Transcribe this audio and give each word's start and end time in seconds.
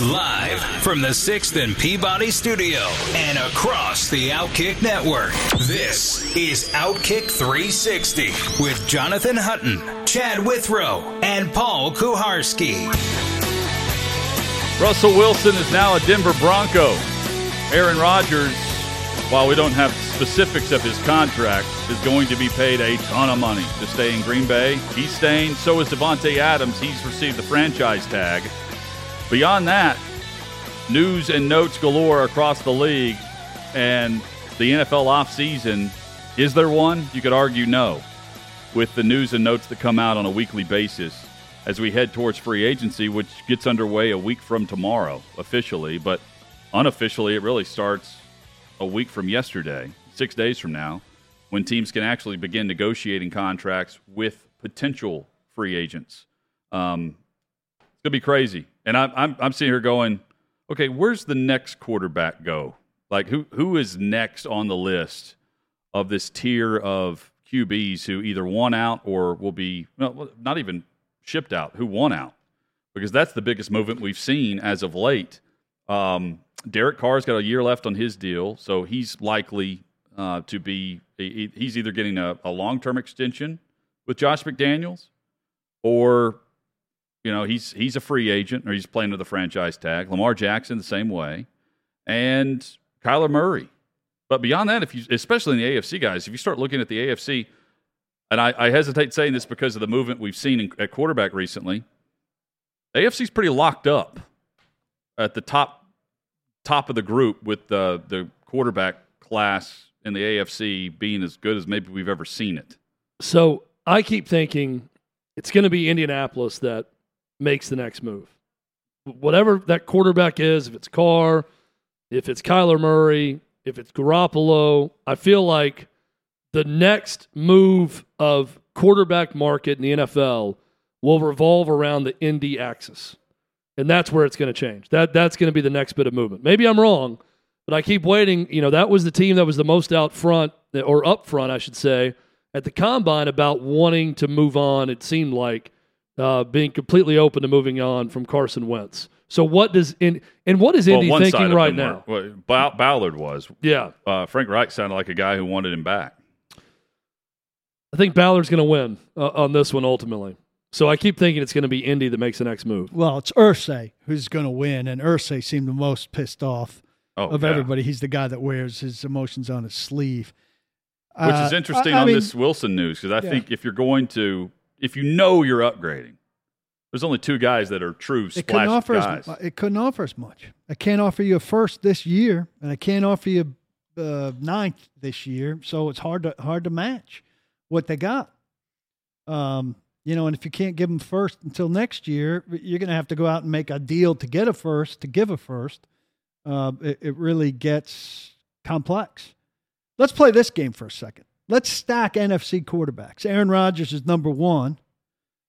Live 0.00 0.60
from 0.82 1.02
the 1.02 1.08
6th 1.08 1.62
and 1.62 1.76
Peabody 1.76 2.30
Studio 2.30 2.78
and 3.12 3.36
across 3.36 4.08
the 4.08 4.30
Outkick 4.30 4.80
Network, 4.80 5.30
this 5.66 6.34
is 6.34 6.70
Outkick 6.70 7.30
360 7.30 8.28
with 8.62 8.82
Jonathan 8.88 9.36
Hutton, 9.36 9.82
Chad 10.06 10.38
Withrow, 10.38 11.02
and 11.22 11.52
Paul 11.52 11.92
Kuharsky. 11.92 12.86
Russell 14.80 15.10
Wilson 15.10 15.54
is 15.56 15.70
now 15.70 15.96
a 15.96 16.00
Denver 16.00 16.32
Bronco. 16.38 16.96
Aaron 17.70 17.98
Rodgers, 17.98 18.56
while 19.28 19.46
we 19.46 19.54
don't 19.54 19.72
have 19.72 19.92
specifics 19.92 20.72
of 20.72 20.80
his 20.82 20.96
contract, 21.02 21.66
is 21.90 21.98
going 21.98 22.26
to 22.28 22.36
be 22.36 22.48
paid 22.48 22.80
a 22.80 22.96
ton 23.08 23.28
of 23.28 23.38
money 23.38 23.66
to 23.80 23.86
stay 23.86 24.14
in 24.14 24.22
Green 24.22 24.48
Bay. 24.48 24.76
He's 24.94 25.14
staying. 25.14 25.56
So 25.56 25.78
is 25.80 25.90
Davante 25.90 26.38
Adams. 26.38 26.80
He's 26.80 27.04
received 27.04 27.36
the 27.36 27.42
franchise 27.42 28.06
tag. 28.06 28.42
Beyond 29.30 29.68
that, 29.68 29.96
news 30.90 31.30
and 31.30 31.48
notes 31.48 31.78
galore 31.78 32.24
across 32.24 32.62
the 32.62 32.72
league 32.72 33.16
and 33.74 34.20
the 34.58 34.72
NFL 34.72 35.06
offseason. 35.06 35.88
Is 36.36 36.52
there 36.52 36.68
one? 36.68 37.06
You 37.12 37.22
could 37.22 37.32
argue 37.32 37.64
no, 37.64 38.02
with 38.74 38.92
the 38.96 39.04
news 39.04 39.32
and 39.32 39.44
notes 39.44 39.68
that 39.68 39.78
come 39.78 40.00
out 40.00 40.16
on 40.16 40.26
a 40.26 40.30
weekly 40.30 40.64
basis 40.64 41.26
as 41.64 41.80
we 41.80 41.92
head 41.92 42.12
towards 42.12 42.38
free 42.38 42.64
agency, 42.64 43.08
which 43.08 43.28
gets 43.46 43.68
underway 43.68 44.10
a 44.10 44.18
week 44.18 44.40
from 44.40 44.66
tomorrow 44.66 45.22
officially, 45.38 45.96
but 45.96 46.20
unofficially, 46.74 47.36
it 47.36 47.42
really 47.42 47.62
starts 47.62 48.16
a 48.80 48.86
week 48.86 49.08
from 49.08 49.28
yesterday, 49.28 49.92
six 50.12 50.34
days 50.34 50.58
from 50.58 50.72
now, 50.72 51.02
when 51.50 51.62
teams 51.62 51.92
can 51.92 52.02
actually 52.02 52.36
begin 52.36 52.66
negotiating 52.66 53.30
contracts 53.30 54.00
with 54.08 54.48
potential 54.58 55.28
free 55.54 55.76
agents. 55.76 56.26
Um, 56.72 57.14
it's 58.00 58.04
gonna 58.04 58.12
be 58.12 58.20
crazy, 58.20 58.66
and 58.86 58.96
I'm, 58.96 59.12
I'm 59.14 59.36
I'm 59.40 59.52
sitting 59.52 59.70
here 59.70 59.80
going, 59.80 60.20
okay, 60.72 60.88
where's 60.88 61.26
the 61.26 61.34
next 61.34 61.80
quarterback 61.80 62.42
go? 62.42 62.74
Like 63.10 63.28
who 63.28 63.44
who 63.50 63.76
is 63.76 63.98
next 63.98 64.46
on 64.46 64.68
the 64.68 64.76
list 64.76 65.36
of 65.92 66.08
this 66.08 66.30
tier 66.30 66.78
of 66.78 67.30
QBs 67.52 68.06
who 68.06 68.22
either 68.22 68.46
won 68.46 68.72
out 68.72 69.02
or 69.04 69.34
will 69.34 69.52
be 69.52 69.86
well, 69.98 70.30
not 70.40 70.56
even 70.56 70.82
shipped 71.20 71.52
out, 71.52 71.76
who 71.76 71.84
won 71.84 72.10
out? 72.10 72.32
Because 72.94 73.12
that's 73.12 73.34
the 73.34 73.42
biggest 73.42 73.70
movement 73.70 74.00
we've 74.00 74.18
seen 74.18 74.58
as 74.58 74.82
of 74.82 74.94
late. 74.94 75.40
Um, 75.86 76.40
Derek 76.70 76.96
Carr's 76.96 77.26
got 77.26 77.36
a 77.36 77.42
year 77.42 77.62
left 77.62 77.84
on 77.84 77.96
his 77.96 78.16
deal, 78.16 78.56
so 78.56 78.84
he's 78.84 79.20
likely 79.20 79.84
uh, 80.16 80.40
to 80.46 80.58
be. 80.58 81.02
He's 81.18 81.76
either 81.76 81.92
getting 81.92 82.16
a, 82.16 82.38
a 82.44 82.50
long 82.50 82.80
term 82.80 82.96
extension 82.96 83.58
with 84.06 84.16
Josh 84.16 84.44
McDaniels, 84.44 85.08
or 85.82 86.40
you 87.24 87.32
know 87.32 87.44
he's 87.44 87.72
he's 87.72 87.96
a 87.96 88.00
free 88.00 88.30
agent 88.30 88.68
or 88.68 88.72
he's 88.72 88.86
playing 88.86 89.10
with 89.10 89.20
a 89.20 89.24
franchise 89.24 89.76
tag. 89.76 90.10
Lamar 90.10 90.34
Jackson 90.34 90.78
the 90.78 90.84
same 90.84 91.08
way, 91.08 91.46
and 92.06 92.66
Kyler 93.04 93.30
Murray. 93.30 93.68
But 94.28 94.42
beyond 94.42 94.68
that, 94.70 94.82
if 94.82 94.94
you 94.94 95.04
especially 95.10 95.54
in 95.54 95.58
the 95.58 95.76
AFC 95.76 96.00
guys, 96.00 96.26
if 96.26 96.32
you 96.32 96.38
start 96.38 96.58
looking 96.58 96.80
at 96.80 96.88
the 96.88 97.08
AFC, 97.08 97.46
and 98.30 98.40
I, 98.40 98.54
I 98.56 98.70
hesitate 98.70 99.12
saying 99.12 99.32
this 99.32 99.44
because 99.44 99.74
of 99.74 99.80
the 99.80 99.88
movement 99.88 100.20
we've 100.20 100.36
seen 100.36 100.60
in, 100.60 100.72
at 100.78 100.90
quarterback 100.90 101.32
recently, 101.34 101.84
AFC's 102.94 103.30
pretty 103.30 103.50
locked 103.50 103.86
up 103.86 104.20
at 105.18 105.34
the 105.34 105.40
top 105.40 105.84
top 106.64 106.88
of 106.88 106.94
the 106.94 107.02
group 107.02 107.42
with 107.42 107.66
the 107.68 108.02
the 108.08 108.28
quarterback 108.46 108.96
class 109.20 109.86
in 110.04 110.12
the 110.12 110.20
AFC 110.20 110.98
being 110.98 111.22
as 111.22 111.36
good 111.36 111.56
as 111.56 111.66
maybe 111.66 111.90
we've 111.90 112.08
ever 112.08 112.24
seen 112.24 112.56
it. 112.56 112.76
So 113.20 113.64
I 113.86 114.02
keep 114.02 114.26
thinking 114.26 114.88
it's 115.36 115.50
going 115.50 115.64
to 115.64 115.70
be 115.70 115.90
Indianapolis 115.90 116.58
that 116.60 116.86
makes 117.40 117.68
the 117.68 117.76
next 117.76 118.02
move. 118.02 118.34
Whatever 119.04 119.62
that 119.66 119.86
quarterback 119.86 120.40
is, 120.40 120.68
if 120.68 120.74
it's 120.74 120.88
Carr, 120.88 121.46
if 122.10 122.28
it's 122.28 122.42
Kyler 122.42 122.78
Murray, 122.78 123.40
if 123.64 123.78
it's 123.78 123.92
Garoppolo, 123.92 124.90
I 125.06 125.14
feel 125.14 125.44
like 125.44 125.88
the 126.52 126.64
next 126.64 127.28
move 127.34 128.04
of 128.18 128.58
quarterback 128.74 129.34
market 129.34 129.78
in 129.78 129.82
the 129.82 129.92
NFL 129.92 130.56
will 131.02 131.20
revolve 131.20 131.70
around 131.70 132.04
the 132.04 132.18
Indy 132.20 132.58
axis. 132.58 133.16
And 133.76 133.88
that's 133.88 134.12
where 134.12 134.26
it's 134.26 134.36
going 134.36 134.52
to 134.52 134.58
change. 134.58 134.90
That 134.90 135.12
that's 135.12 135.36
going 135.36 135.48
to 135.48 135.52
be 135.52 135.60
the 135.60 135.70
next 135.70 135.94
bit 135.94 136.06
of 136.06 136.12
movement. 136.12 136.44
Maybe 136.44 136.66
I'm 136.66 136.78
wrong, 136.78 137.18
but 137.66 137.74
I 137.74 137.82
keep 137.82 138.02
waiting. 138.02 138.52
You 138.52 138.60
know, 138.60 138.70
that 138.70 138.90
was 138.90 139.04
the 139.04 139.10
team 139.10 139.36
that 139.36 139.46
was 139.46 139.56
the 139.56 139.64
most 139.64 139.92
out 139.92 140.12
front 140.12 140.52
or 140.74 141.06
up 141.06 141.24
front, 141.26 141.50
I 141.50 141.58
should 141.58 141.76
say, 141.76 142.14
at 142.52 142.64
the 142.64 142.70
combine 142.70 143.28
about 143.28 143.62
wanting 143.62 144.14
to 144.16 144.28
move 144.28 144.56
on. 144.56 144.90
It 144.90 145.02
seemed 145.02 145.32
like 145.32 145.70
uh, 146.20 146.44
being 146.44 146.70
completely 146.70 147.16
open 147.18 147.42
to 147.42 147.48
moving 147.48 147.80
on 147.80 148.08
from 148.08 148.26
Carson 148.26 148.68
Wentz. 148.68 149.08
So 149.28 149.44
what 149.44 149.72
does 149.72 149.94
in 150.00 150.20
and 150.44 150.60
what 150.60 150.74
is 150.74 150.88
Indy 150.88 151.08
well, 151.10 151.20
thinking 151.20 151.52
right 151.52 151.74
now? 151.74 152.04
Were, 152.06 152.34
well, 152.48 152.72
Ballard 152.76 153.16
was. 153.16 153.48
Yeah. 153.62 153.92
Uh, 154.06 154.26
Frank 154.26 154.48
Reich 154.48 154.70
sounded 154.70 154.94
like 154.94 155.08
a 155.08 155.14
guy 155.14 155.36
who 155.36 155.44
wanted 155.44 155.72
him 155.72 155.84
back. 155.84 156.16
I 157.92 157.96
think 157.96 158.14
Ballard's 158.14 158.48
going 158.48 158.58
to 158.58 158.64
win 158.64 158.98
uh, 159.16 159.28
on 159.28 159.52
this 159.52 159.74
one 159.74 159.84
ultimately. 159.84 160.36
So 160.72 160.88
I 160.88 160.96
keep 160.96 161.18
thinking 161.18 161.42
it's 161.42 161.52
going 161.52 161.62
to 161.62 161.68
be 161.68 161.78
Indy 161.80 162.08
that 162.08 162.18
makes 162.18 162.38
the 162.38 162.44
next 162.44 162.64
move. 162.64 162.92
Well, 162.92 163.18
it's 163.18 163.32
Irsay 163.32 163.92
who's 164.06 164.28
going 164.28 164.44
to 164.44 164.50
win, 164.50 164.86
and 164.86 165.00
Irsay 165.00 165.42
seemed 165.42 165.66
the 165.66 165.72
most 165.72 166.12
pissed 166.12 166.42
off 166.44 166.82
oh, 167.16 167.28
of 167.30 167.42
yeah. 167.42 167.50
everybody. 167.50 167.82
He's 167.82 168.00
the 168.00 168.08
guy 168.08 168.28
that 168.28 168.40
wears 168.40 168.80
his 168.80 169.04
emotions 169.04 169.50
on 169.50 169.64
his 169.64 169.74
sleeve. 169.74 170.32
Which 171.16 171.34
Uh, 171.34 171.42
is 171.46 171.52
interesting 171.52 171.92
I- 171.94 171.98
I 171.98 172.00
on 172.02 172.06
mean, 172.06 172.14
this 172.14 172.34
Wilson 172.34 172.76
news 172.76 173.00
because 173.00 173.10
I 173.10 173.24
Yeah. 173.26 173.30
think 173.32 173.50
if 173.50 173.64
you're 173.64 173.72
going 173.72 174.06
to, 174.08 174.52
if 174.80 174.96
you 174.96 175.02
know 175.02 175.42
you're 175.42 175.60
upgrading, 175.60 176.14
there's 176.92 177.04
only 177.04 177.18
two 177.18 177.38
guys 177.38 177.68
that 177.68 177.82
are 177.82 177.92
true 177.92 178.26
It 178.26 178.32
splash 178.32 178.44
couldn't 178.46 178.68
offer 178.68 178.94
guys. 178.94 179.28
as 179.28 179.36
it 179.40 179.56
couldn't 179.56 179.78
offer 179.78 180.02
as 180.02 180.18
much. 180.18 180.48
I 180.68 180.74
can't 180.74 181.00
offer 181.00 181.22
you 181.22 181.36
a 181.36 181.40
first 181.40 181.82
this 181.82 182.04
year, 182.04 182.48
and 182.60 182.70
I 182.70 182.76
can't 182.76 183.04
offer 183.04 183.30
you 183.30 183.54
uh, 183.96 184.32
ninth 184.40 184.88
this 185.00 185.26
year. 185.26 185.60
So 185.62 185.88
it's 185.88 186.00
hard 186.00 186.24
to 186.24 186.34
hard 186.38 186.64
to 186.64 186.70
match 186.70 187.22
what 187.68 187.86
they 187.86 187.96
got. 187.96 188.32
Um, 189.26 189.76
you 190.04 190.16
know, 190.16 190.26
and 190.26 190.34
if 190.34 190.44
you 190.44 190.50
can't 190.50 190.74
give 190.76 190.88
them 190.88 190.98
first 190.98 191.38
until 191.44 191.68
next 191.68 192.08
year, 192.08 192.42
you're 192.50 192.78
going 192.78 192.88
to 192.88 192.94
have 192.94 193.08
to 193.08 193.14
go 193.14 193.26
out 193.26 193.42
and 193.42 193.52
make 193.52 193.70
a 193.70 193.78
deal 193.78 194.14
to 194.16 194.26
get 194.26 194.48
a 194.48 194.52
first 194.52 195.02
to 195.02 195.06
give 195.06 195.30
a 195.30 195.36
first. 195.36 195.86
Uh, 196.44 196.72
it, 196.80 196.98
it 197.02 197.16
really 197.16 197.52
gets 197.52 198.32
complex. 198.64 199.34
Let's 199.98 200.12
play 200.12 200.30
this 200.30 200.50
game 200.50 200.72
for 200.72 200.86
a 200.86 200.90
second. 200.90 201.26
Let's 201.50 201.68
stack 201.68 202.14
NFC 202.14 202.64
quarterbacks. 202.64 203.26
Aaron 203.26 203.48
Rodgers 203.50 203.92
is 203.92 204.06
number 204.06 204.30
one. 204.30 204.78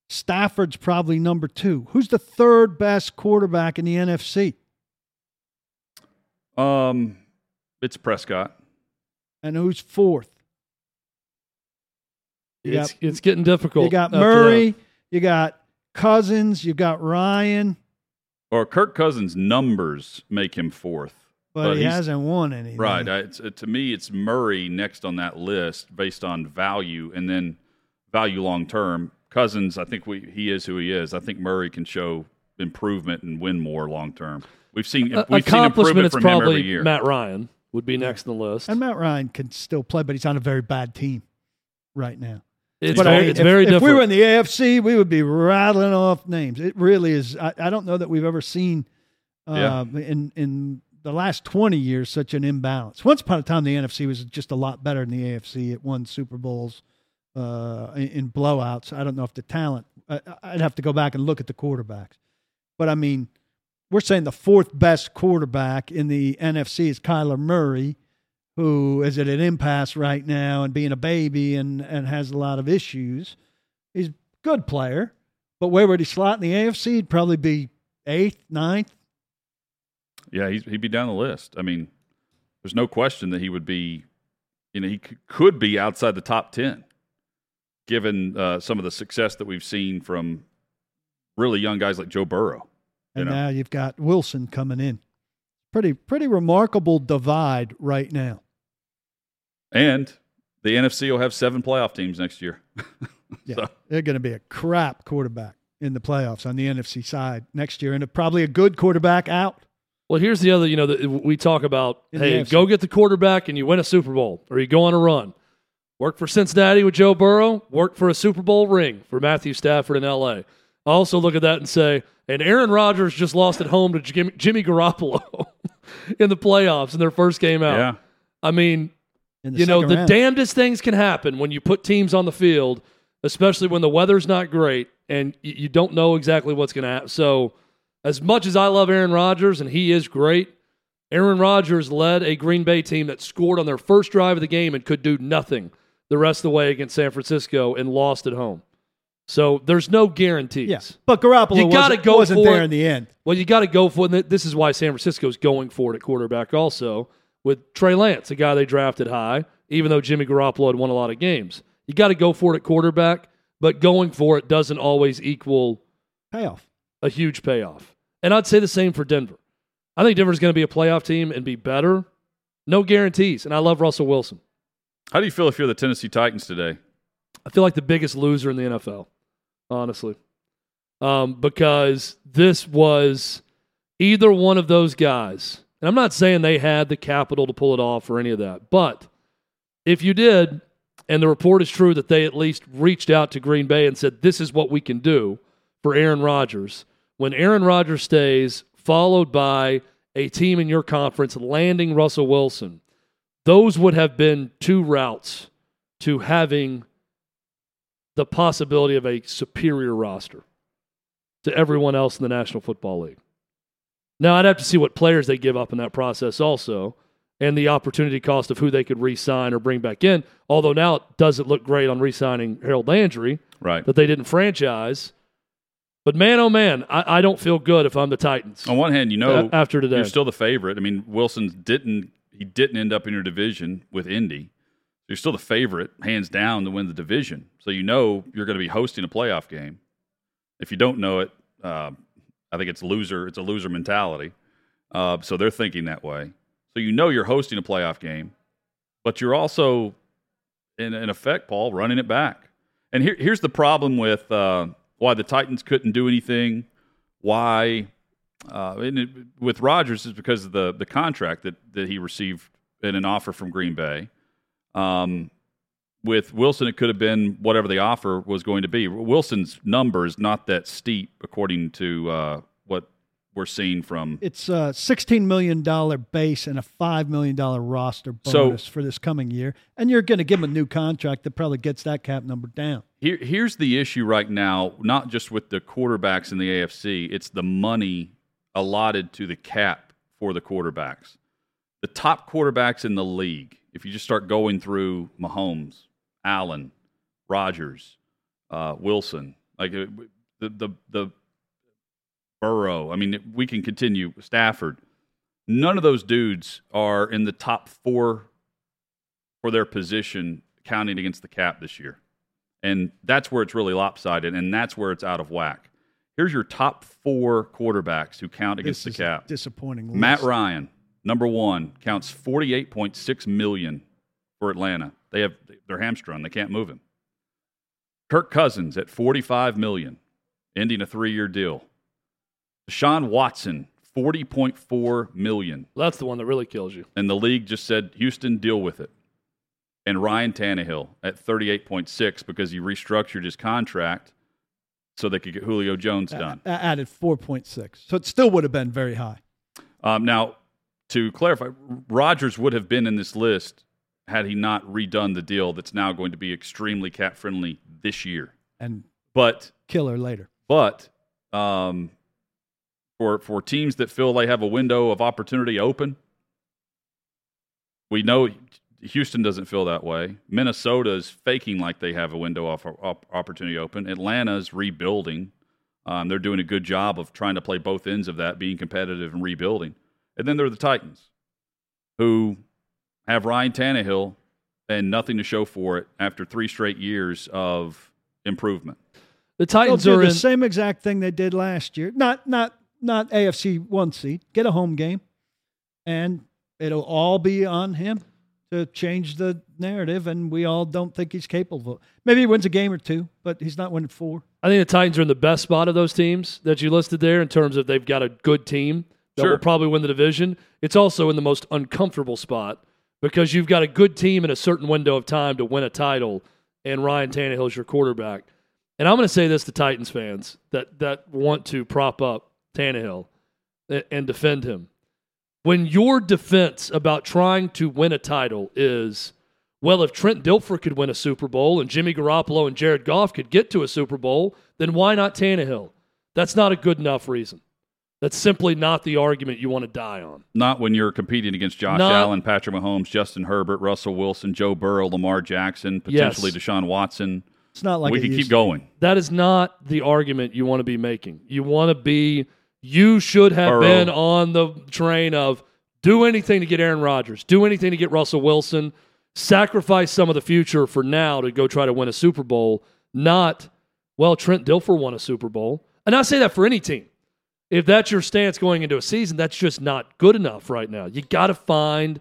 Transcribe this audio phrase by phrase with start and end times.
[0.08, 1.86] Stafford's probably number two.
[1.90, 4.54] Who's the third best quarterback in the NFC?
[6.56, 7.16] Um,
[7.80, 8.58] it's Prescott.
[9.42, 10.28] And who's fourth?
[12.64, 13.84] You It's got- it's getting difficult.
[13.86, 14.70] You got Murray.
[14.72, 14.80] that.
[15.10, 15.60] You got
[15.94, 16.64] Cousins.
[16.64, 17.76] You got Ryan,
[18.50, 21.21] Or Kirk Cousins' numbers make him fourth.
[21.54, 22.78] But, he hasn't won anything.
[22.78, 23.06] Right.
[23.08, 27.56] I, it's, to me, it's Murray next on that list based on value and then
[28.10, 29.12] value long term.
[29.30, 31.14] Cousins, I think we, he is who he is.
[31.14, 32.26] I think Murray can show
[32.58, 34.44] improvement and win more long term.
[34.74, 36.82] We've seen Uh, we've seen improvement from him every year.
[36.82, 38.68] Matt Ryan would be next on the list.
[38.68, 41.22] And Matt Ryan can still play, but he's on a very bad team
[41.94, 42.42] right now.
[42.80, 43.84] It's but very, I- it's if, very if different.
[43.92, 46.58] we were in the AFC, we would be rattling off names.
[46.60, 47.36] It really is.
[47.36, 48.86] I, I don't know that we've ever seen
[49.46, 53.04] uh, in in the last twenty years such an imbalance.
[53.04, 55.72] Once upon a time, the NFC was just a lot better than the AFC.
[55.72, 56.82] It won Super Bowls
[57.36, 58.92] uh, in, in blowouts.
[58.92, 59.86] I don't know if the talent.
[60.08, 62.18] I, I'd have to go back and look at the quarterbacks,
[62.78, 63.28] but I mean,
[63.92, 67.96] we're saying the fourth best quarterback in the NFC is Kyler Murray,
[68.56, 72.38] who is at an impasse right now and being a baby and, and has a
[72.38, 73.36] lot of issues.
[73.92, 75.12] He's a good player,
[75.60, 76.92] but where would he slot in the AFC?
[76.92, 77.68] He'd probably be
[78.06, 78.90] eighth, ninth.
[80.32, 81.54] Yeah, he's, he'd be down the list.
[81.58, 81.88] I mean,
[82.62, 84.04] there's no question that he would be,
[84.72, 86.84] you know, he could be outside the top 10,
[87.86, 90.44] given uh, some of the success that we've seen from
[91.36, 92.66] really young guys like Joe Burrow.
[93.14, 93.34] And know.
[93.34, 94.98] now you've got Wilson coming in.
[95.72, 98.40] Pretty pretty remarkable divide right now.
[99.70, 100.12] And
[100.62, 102.62] the NFC will have seven playoff teams next year.
[103.46, 107.04] Yeah, So- they're going to be a crap quarterback in the playoffs on the NFC
[107.04, 109.64] side next year, and probably a good quarterback out.
[110.12, 112.86] Well, here's the other, you know, that we talk about, In hey, go get the
[112.86, 115.32] quarterback and you win a Super Bowl or you go on a run.
[115.98, 119.96] Work for Cincinnati with Joe Burrow, work for a Super Bowl ring for Matthew Stafford
[119.96, 120.32] in LA.
[120.34, 120.44] I
[120.84, 124.32] also look at that and say, and Aaron Rodgers just lost at home to Jimmy,
[124.36, 125.46] Jimmy Garoppolo
[126.18, 127.78] in the playoffs in their first game out.
[127.78, 127.94] Yeah.
[128.42, 128.90] I mean,
[129.42, 130.08] you know, the round.
[130.08, 132.82] damnedest things can happen when you put teams on the field,
[133.22, 137.08] especially when the weather's not great and you don't know exactly what's going to happen.
[137.08, 137.54] So,
[138.04, 140.48] as much as I love Aaron Rodgers and he is great,
[141.10, 144.46] Aaron Rodgers led a Green Bay team that scored on their first drive of the
[144.46, 145.70] game and could do nothing
[146.08, 148.62] the rest of the way against San Francisco and lost at home.
[149.28, 150.68] So, there's no guarantees.
[150.68, 152.64] Yes, but Garoppolo You gotta wasn't, go wasn't for there it.
[152.64, 153.06] in the end.
[153.24, 154.28] Well, you got to go for it.
[154.28, 157.08] This is why San Francisco's going for it at quarterback also
[157.44, 160.94] with Trey Lance, a guy they drafted high, even though Jimmy Garoppolo had won a
[160.94, 161.62] lot of games.
[161.86, 163.28] You got to go for it at quarterback,
[163.60, 165.80] but going for it doesn't always equal
[166.32, 166.68] Payoff.
[167.00, 167.91] a huge payoff.
[168.22, 169.38] And I'd say the same for Denver.
[169.96, 172.04] I think Denver's going to be a playoff team and be better.
[172.66, 173.44] No guarantees.
[173.44, 174.40] And I love Russell Wilson.
[175.12, 176.78] How do you feel if you're the Tennessee Titans today?
[177.44, 179.06] I feel like the biggest loser in the NFL,
[179.68, 180.14] honestly,
[181.00, 183.42] um, because this was
[183.98, 185.60] either one of those guys.
[185.80, 188.38] And I'm not saying they had the capital to pull it off or any of
[188.38, 189.08] that, but
[189.84, 190.60] if you did,
[191.08, 193.98] and the report is true that they at least reached out to Green Bay and
[193.98, 195.40] said, "This is what we can do
[195.82, 196.84] for Aaron Rodgers."
[197.16, 199.82] When Aaron Rodgers stays, followed by
[200.14, 202.80] a team in your conference landing Russell Wilson,
[203.44, 205.48] those would have been two routes
[206.00, 206.84] to having
[208.14, 210.44] the possibility of a superior roster
[211.44, 213.18] to everyone else in the National Football League.
[214.20, 216.94] Now, I'd have to see what players they give up in that process also
[217.40, 220.22] and the opportunity cost of who they could re sign or bring back in.
[220.48, 223.84] Although now it doesn't look great on re signing Harold Landry Right.
[223.86, 225.12] that they didn't franchise.
[226.04, 228.92] But man, oh man, I, I don't feel good if I'm the Titans On one
[228.92, 229.96] hand, you know, after today.
[229.96, 230.76] you're still the favorite.
[230.76, 234.50] I mean, Wilson didn't he didn't end up in your division with Indy.
[235.06, 237.50] You're still the favorite, hands down, to win the division.
[237.58, 239.78] So you know you're going to be hosting a playoff game.
[240.58, 241.30] If you don't know it,
[241.62, 241.90] uh,
[242.50, 243.26] I think it's loser.
[243.26, 244.32] It's a loser mentality.
[244.90, 246.32] Uh, so they're thinking that way.
[246.74, 248.32] So you know you're hosting a playoff game,
[249.04, 249.94] but you're also,
[250.78, 252.48] in, in effect, Paul, running it back.
[252.92, 254.68] And here, here's the problem with uh,
[255.02, 256.64] why the Titans couldn't do anything.
[257.22, 257.88] Why
[258.48, 259.08] uh, it,
[259.40, 262.48] with Rodgers is because of the the contract that that he received
[262.84, 264.08] in an offer from Green Bay.
[264.76, 265.32] Um,
[266.04, 268.86] with Wilson, it could have been whatever the offer was going to be.
[268.86, 272.40] Wilson's number is not that steep, according to uh,
[273.34, 274.18] we're seeing from.
[274.20, 275.62] It's a $16 million
[276.12, 279.54] base and a $5 million roster So- bonus for this coming year.
[279.76, 282.48] And you're going to give him a new contract that probably gets that cap number
[282.48, 282.82] down.
[283.00, 287.28] Here, here's the issue right now, not just with the quarterbacks in the AFC, it's
[287.30, 288.12] the money
[288.54, 291.16] allotted to the cap for the quarterbacks.
[291.80, 295.86] The top quarterbacks in the league, if you just start going through Mahomes,
[296.24, 296.70] Allen,
[297.28, 297.96] Rodgers,
[298.50, 299.86] uh, Wilson, like uh,
[300.38, 301.10] the, the, the
[302.42, 304.78] Burrow, I mean, we can continue, Stafford.
[305.46, 308.26] None of those dudes are in the top four
[309.40, 311.98] for their position counting against the cap this year.
[312.60, 315.70] And that's where it's really lopsided, and that's where it's out of whack.
[316.16, 319.28] Here's your top four quarterbacks who count against the cap.
[319.28, 319.98] disappointing list.
[319.98, 320.68] Matt Ryan,
[321.04, 323.82] number one, counts 48.6 million
[324.40, 324.92] for Atlanta.
[325.12, 325.32] They have
[325.68, 326.80] they're hamstrung; they can't move him.
[328.10, 329.98] Kirk Cousins at 45 million,
[330.56, 331.64] ending a three-year deal.
[332.70, 336.84] Deshaun Watson, 40.4 million, That's the one that really kills you.
[336.96, 338.90] and the league just said, "Houston, deal with it."
[339.84, 344.12] And Ryan Tannehill at 38.6 because he restructured his contract
[344.96, 346.40] so they could get Julio Jones done.
[346.44, 347.84] a- added 4.6.
[347.88, 349.18] So it still would have been very high.
[349.82, 350.36] Um, now,
[350.90, 351.48] to clarify,
[351.88, 353.64] Rodgers would have been in this list
[354.06, 358.04] had he not redone the deal that's now going to be extremely cap friendly this
[358.04, 358.34] year.
[358.60, 360.28] And But killer later.
[360.48, 360.88] but
[361.32, 361.90] um,
[363.02, 365.96] for for teams that feel they have a window of opportunity open.
[367.90, 368.28] We know
[368.80, 370.16] Houston doesn't feel that way.
[370.28, 372.64] Minnesota is faking like they have a window of
[373.12, 373.88] opportunity open.
[373.88, 375.32] Atlanta's rebuilding.
[375.84, 378.56] Um, they're doing a good job of trying to play both ends of that, being
[378.56, 379.74] competitive and rebuilding.
[380.16, 381.10] And then there are the Titans,
[381.98, 382.36] who
[383.08, 384.14] have Ryan Tannehill
[384.68, 387.90] and nothing to show for it after three straight years of
[388.24, 388.78] improvement.
[389.38, 391.90] The Titans do are the in, same exact thing they did last year.
[391.94, 394.24] Not not not AFC one seed.
[394.32, 395.00] Get a home game,
[395.86, 396.22] and
[396.58, 398.00] it'll all be on him
[398.50, 400.06] to change the narrative.
[400.06, 401.80] And we all don't think he's capable.
[402.04, 404.22] Maybe he wins a game or two, but he's not winning four.
[404.42, 407.00] I think the Titans are in the best spot of those teams that you listed
[407.00, 408.84] there in terms of they've got a good team
[409.16, 409.30] that Sure.
[409.32, 410.36] will probably win the division.
[410.60, 412.64] It's also in the most uncomfortable spot
[413.00, 415.70] because you've got a good team in a certain window of time to win a
[415.70, 416.22] title,
[416.64, 418.24] and Ryan Tannehill is your quarterback.
[418.78, 422.31] And I'm going to say this to Titans fans that that want to prop up
[422.54, 423.06] Tannehill
[423.90, 424.68] and defend him.
[425.42, 429.12] When your defense about trying to win a title is,
[429.60, 433.12] well, if Trent Dilfer could win a Super Bowl and Jimmy Garoppolo and Jared Goff
[433.12, 435.70] could get to a Super Bowl, then why not Tannehill?
[436.14, 437.40] That's not a good enough reason.
[438.00, 440.24] That's simply not the argument you want to die on.
[440.34, 444.54] Not when you're competing against Josh Not- Allen, Patrick Mahomes, Justin Herbert, Russell Wilson, Joe
[444.56, 446.42] Burrow, Lamar Jackson, potentially Yes.
[446.44, 447.22] Deshaun Watson.
[447.52, 448.30] It's not like we it could used keep to.
[448.30, 448.68] going.
[448.80, 451.20] That is not the argument you want to be making.
[451.28, 452.26] You want to be,
[452.62, 453.60] you should have Burrow.
[453.60, 455.42] been on the train of
[455.82, 458.72] do anything to get Aaron Rodgers, do anything to get Russell Wilson,
[459.14, 462.62] sacrifice some of the future for now to go try to win a Super Bowl,
[462.94, 463.48] not,
[463.96, 465.66] well, Trent Dilfer won a Super Bowl.
[465.84, 466.86] And I say that for any team.
[467.50, 470.86] If that's your stance going into a season, that's just not good enough right now.
[470.86, 472.00] You got to find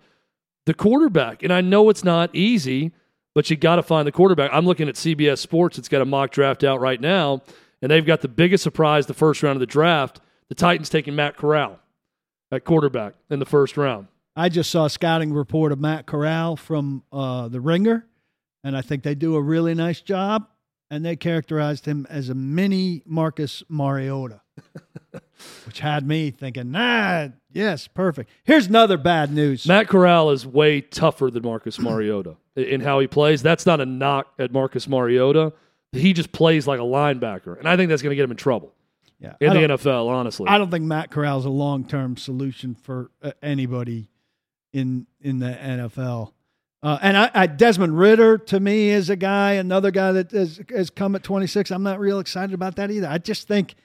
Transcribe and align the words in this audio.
the 0.66 0.74
quarterback. 0.74 1.44
And 1.44 1.52
I 1.52 1.60
know 1.60 1.90
it's 1.90 2.06
not 2.06 2.34
easy, 2.34 2.94
but 3.34 3.50
you 3.50 3.58
got 3.58 3.76
to 3.76 3.84
find 3.84 4.08
the 4.08 4.14
quarterback. 4.14 4.52
I'm 4.54 4.66
looking 4.66 4.88
at 4.88 4.96
CBS 4.96 5.40
Sports. 5.40 5.78
It's 5.78 5.90
got 5.90 6.02
a 6.02 6.06
mock 6.06 6.32
draft 6.32 6.64
out 6.64 6.80
right 6.80 7.02
now, 7.02 7.42
and 7.82 7.92
they've 7.92 8.06
got 8.06 8.22
the 8.22 8.30
biggest 8.30 8.64
surprise 8.64 9.08
the 9.08 9.14
first 9.14 9.44
round 9.44 9.58
of 9.58 9.60
the 9.60 9.66
draft. 9.66 10.22
The 10.52 10.56
Titans 10.56 10.90
taking 10.90 11.16
Matt 11.16 11.38
Corral 11.38 11.80
at 12.52 12.66
quarterback 12.66 13.14
in 13.30 13.40
the 13.40 13.46
first 13.46 13.78
round. 13.78 14.08
I 14.36 14.50
just 14.50 14.70
saw 14.70 14.84
a 14.84 14.90
scouting 14.90 15.32
report 15.32 15.72
of 15.72 15.80
Matt 15.80 16.06
Corral 16.06 16.58
from 16.58 17.04
uh, 17.10 17.48
the 17.48 17.62
Ringer, 17.62 18.06
and 18.62 18.76
I 18.76 18.82
think 18.82 19.04
they 19.04 19.16
do 19.16 19.38
a 19.38 19.42
really 19.42 19.74
nice 19.74 20.02
job. 20.02 20.46
And 20.90 21.06
they 21.06 21.16
characterized 21.16 21.86
him 21.86 22.06
as 22.10 22.28
a 22.28 22.36
mini 22.36 23.02
Marcus 23.06 23.64
Mariota, 23.70 24.42
which 25.66 25.80
had 25.80 26.06
me 26.06 26.32
thinking, 26.32 26.72
nah, 26.72 27.30
yes, 27.54 27.88
perfect. 27.88 28.30
Here's 28.44 28.68
another 28.68 28.98
bad 28.98 29.32
news. 29.32 29.66
Matt 29.66 29.88
Corral 29.88 30.32
is 30.32 30.46
way 30.46 30.82
tougher 30.82 31.32
than 31.32 31.44
Marcus 31.44 31.80
Mariota 31.80 32.36
in- 32.58 32.66
in 32.66 32.82
how 32.82 33.00
he 33.00 33.08
plays. 33.08 33.42
That's 33.42 33.66
not 33.66 33.80
a 33.80 33.86
knock 33.86 34.28
at 34.38 34.52
Marcus 34.52 34.86
Mariota. 34.86 35.54
He 35.94 36.12
just 36.12 36.34
plays 36.34 36.68
like 36.68 36.82
a 36.82 36.84
linebacker, 36.84 37.58
and 37.58 37.70
I 37.70 37.78
think 37.78 37.88
that's 37.88 38.02
going 38.02 38.12
to 38.12 38.18
get 38.18 38.26
him 38.26 38.32
in 38.32 38.38
trouble 38.38 38.74
yeah, 39.22 39.36
in 39.40 39.54
the 39.54 39.60
NFL. 39.60 40.08
Honestly, 40.08 40.48
I 40.50 40.58
don't 40.58 40.72
think 40.72 40.86
Matt 40.86 41.12
Corral's 41.12 41.46
a 41.46 41.50
long 41.50 41.86
term 41.86 42.18
solution 42.18 42.76
for 42.76 43.12
uh, 43.22 43.32
anybody 43.42 44.10
in 44.74 45.08
in 45.22 45.40
the 45.40 45.52
NFL. 45.52 46.34
Uh, 46.84 46.98
and 47.02 47.16
I, 47.16 47.32
I, 47.34 47.46
Desmond 47.46 47.98
Ridder 47.98 48.40
to 48.40 48.60
me 48.60 48.90
is 48.90 49.12
a 49.12 49.16
guy, 49.16 49.54
another 49.54 49.92
guy 49.92 50.14
that 50.14 50.32
has, 50.32 50.60
has 50.70 50.90
come 50.90 51.14
at 51.14 51.22
26. 51.22 51.70
I'm 51.70 51.84
not 51.84 52.00
real 52.00 52.18
excited 52.18 52.56
about 52.56 52.78
that 52.78 52.90
either. 52.90 53.08
I 53.08 53.20
just 53.20 53.48
think 53.48 53.76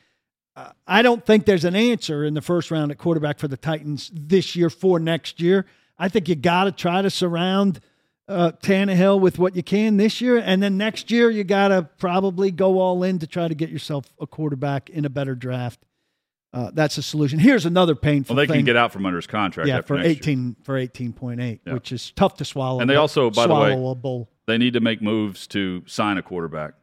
uh, 0.56 0.70
I 0.86 1.02
don't 1.02 1.24
think 1.24 1.44
there's 1.44 1.66
an 1.66 1.76
answer 1.76 2.24
in 2.24 2.32
the 2.32 2.40
first 2.40 2.70
round 2.70 2.90
at 2.90 2.96
quarterback 2.96 3.38
for 3.38 3.48
the 3.48 3.58
Titans 3.58 4.10
this 4.14 4.56
year 4.56 4.70
for 4.70 4.98
next 4.98 5.40
year. 5.40 5.66
I 5.98 6.08
think 6.08 6.28
you 6.28 6.34
got 6.34 6.64
to 6.64 6.72
try 6.72 7.02
to 7.02 7.10
surround 7.10 7.80
uh, 8.28 8.52
Tannehill 8.62 9.20
with 9.20 9.38
what 9.38 9.54
you 9.56 9.62
can 9.62 9.96
this 9.96 10.20
year, 10.20 10.38
and 10.38 10.62
then 10.62 10.76
next 10.76 11.10
year 11.10 11.30
you 11.30 11.44
got 11.44 11.68
to 11.68 11.82
probably 11.98 12.50
go 12.50 12.80
all 12.80 13.02
in 13.02 13.18
to 13.20 13.26
try 13.26 13.46
to 13.48 13.54
get 13.54 13.68
yourself 13.70 14.06
a 14.20 14.26
quarterback 14.26 14.90
in 14.90 15.04
a 15.04 15.08
better 15.10 15.34
draft. 15.34 15.80
Uh, 16.52 16.70
that's 16.72 16.96
a 16.96 17.02
solution. 17.02 17.38
Here's 17.38 17.66
another 17.66 17.94
painful 17.94 18.34
Well, 18.34 18.42
they 18.44 18.48
thing. 18.50 18.60
can 18.60 18.64
get 18.64 18.76
out 18.76 18.90
from 18.92 19.04
under 19.04 19.16
his 19.16 19.26
contract. 19.26 19.68
yeah, 19.68 19.82
for 19.82 19.94
next 19.96 20.06
year. 20.06 20.12
eighteen 20.16 20.56
for 20.62 20.76
eighteen 20.76 21.12
point 21.12 21.40
eight, 21.40 21.60
Yeah. 21.66 21.74
which 21.74 21.92
is 21.92 22.12
tough 22.16 22.34
to 22.38 22.44
swallow. 22.44 22.80
And 22.80 22.88
they 22.88 22.96
also, 22.96 23.30
by 23.30 23.46
the 23.46 23.54
way- 23.54 23.74
swallowable. 23.74 24.28
They 24.46 24.56
need 24.58 24.72
to 24.74 24.80
make 24.80 25.02
moves 25.02 25.46
to 25.48 25.82
sign 25.86 26.18
a 26.18 26.22
quarterback 26.22 26.74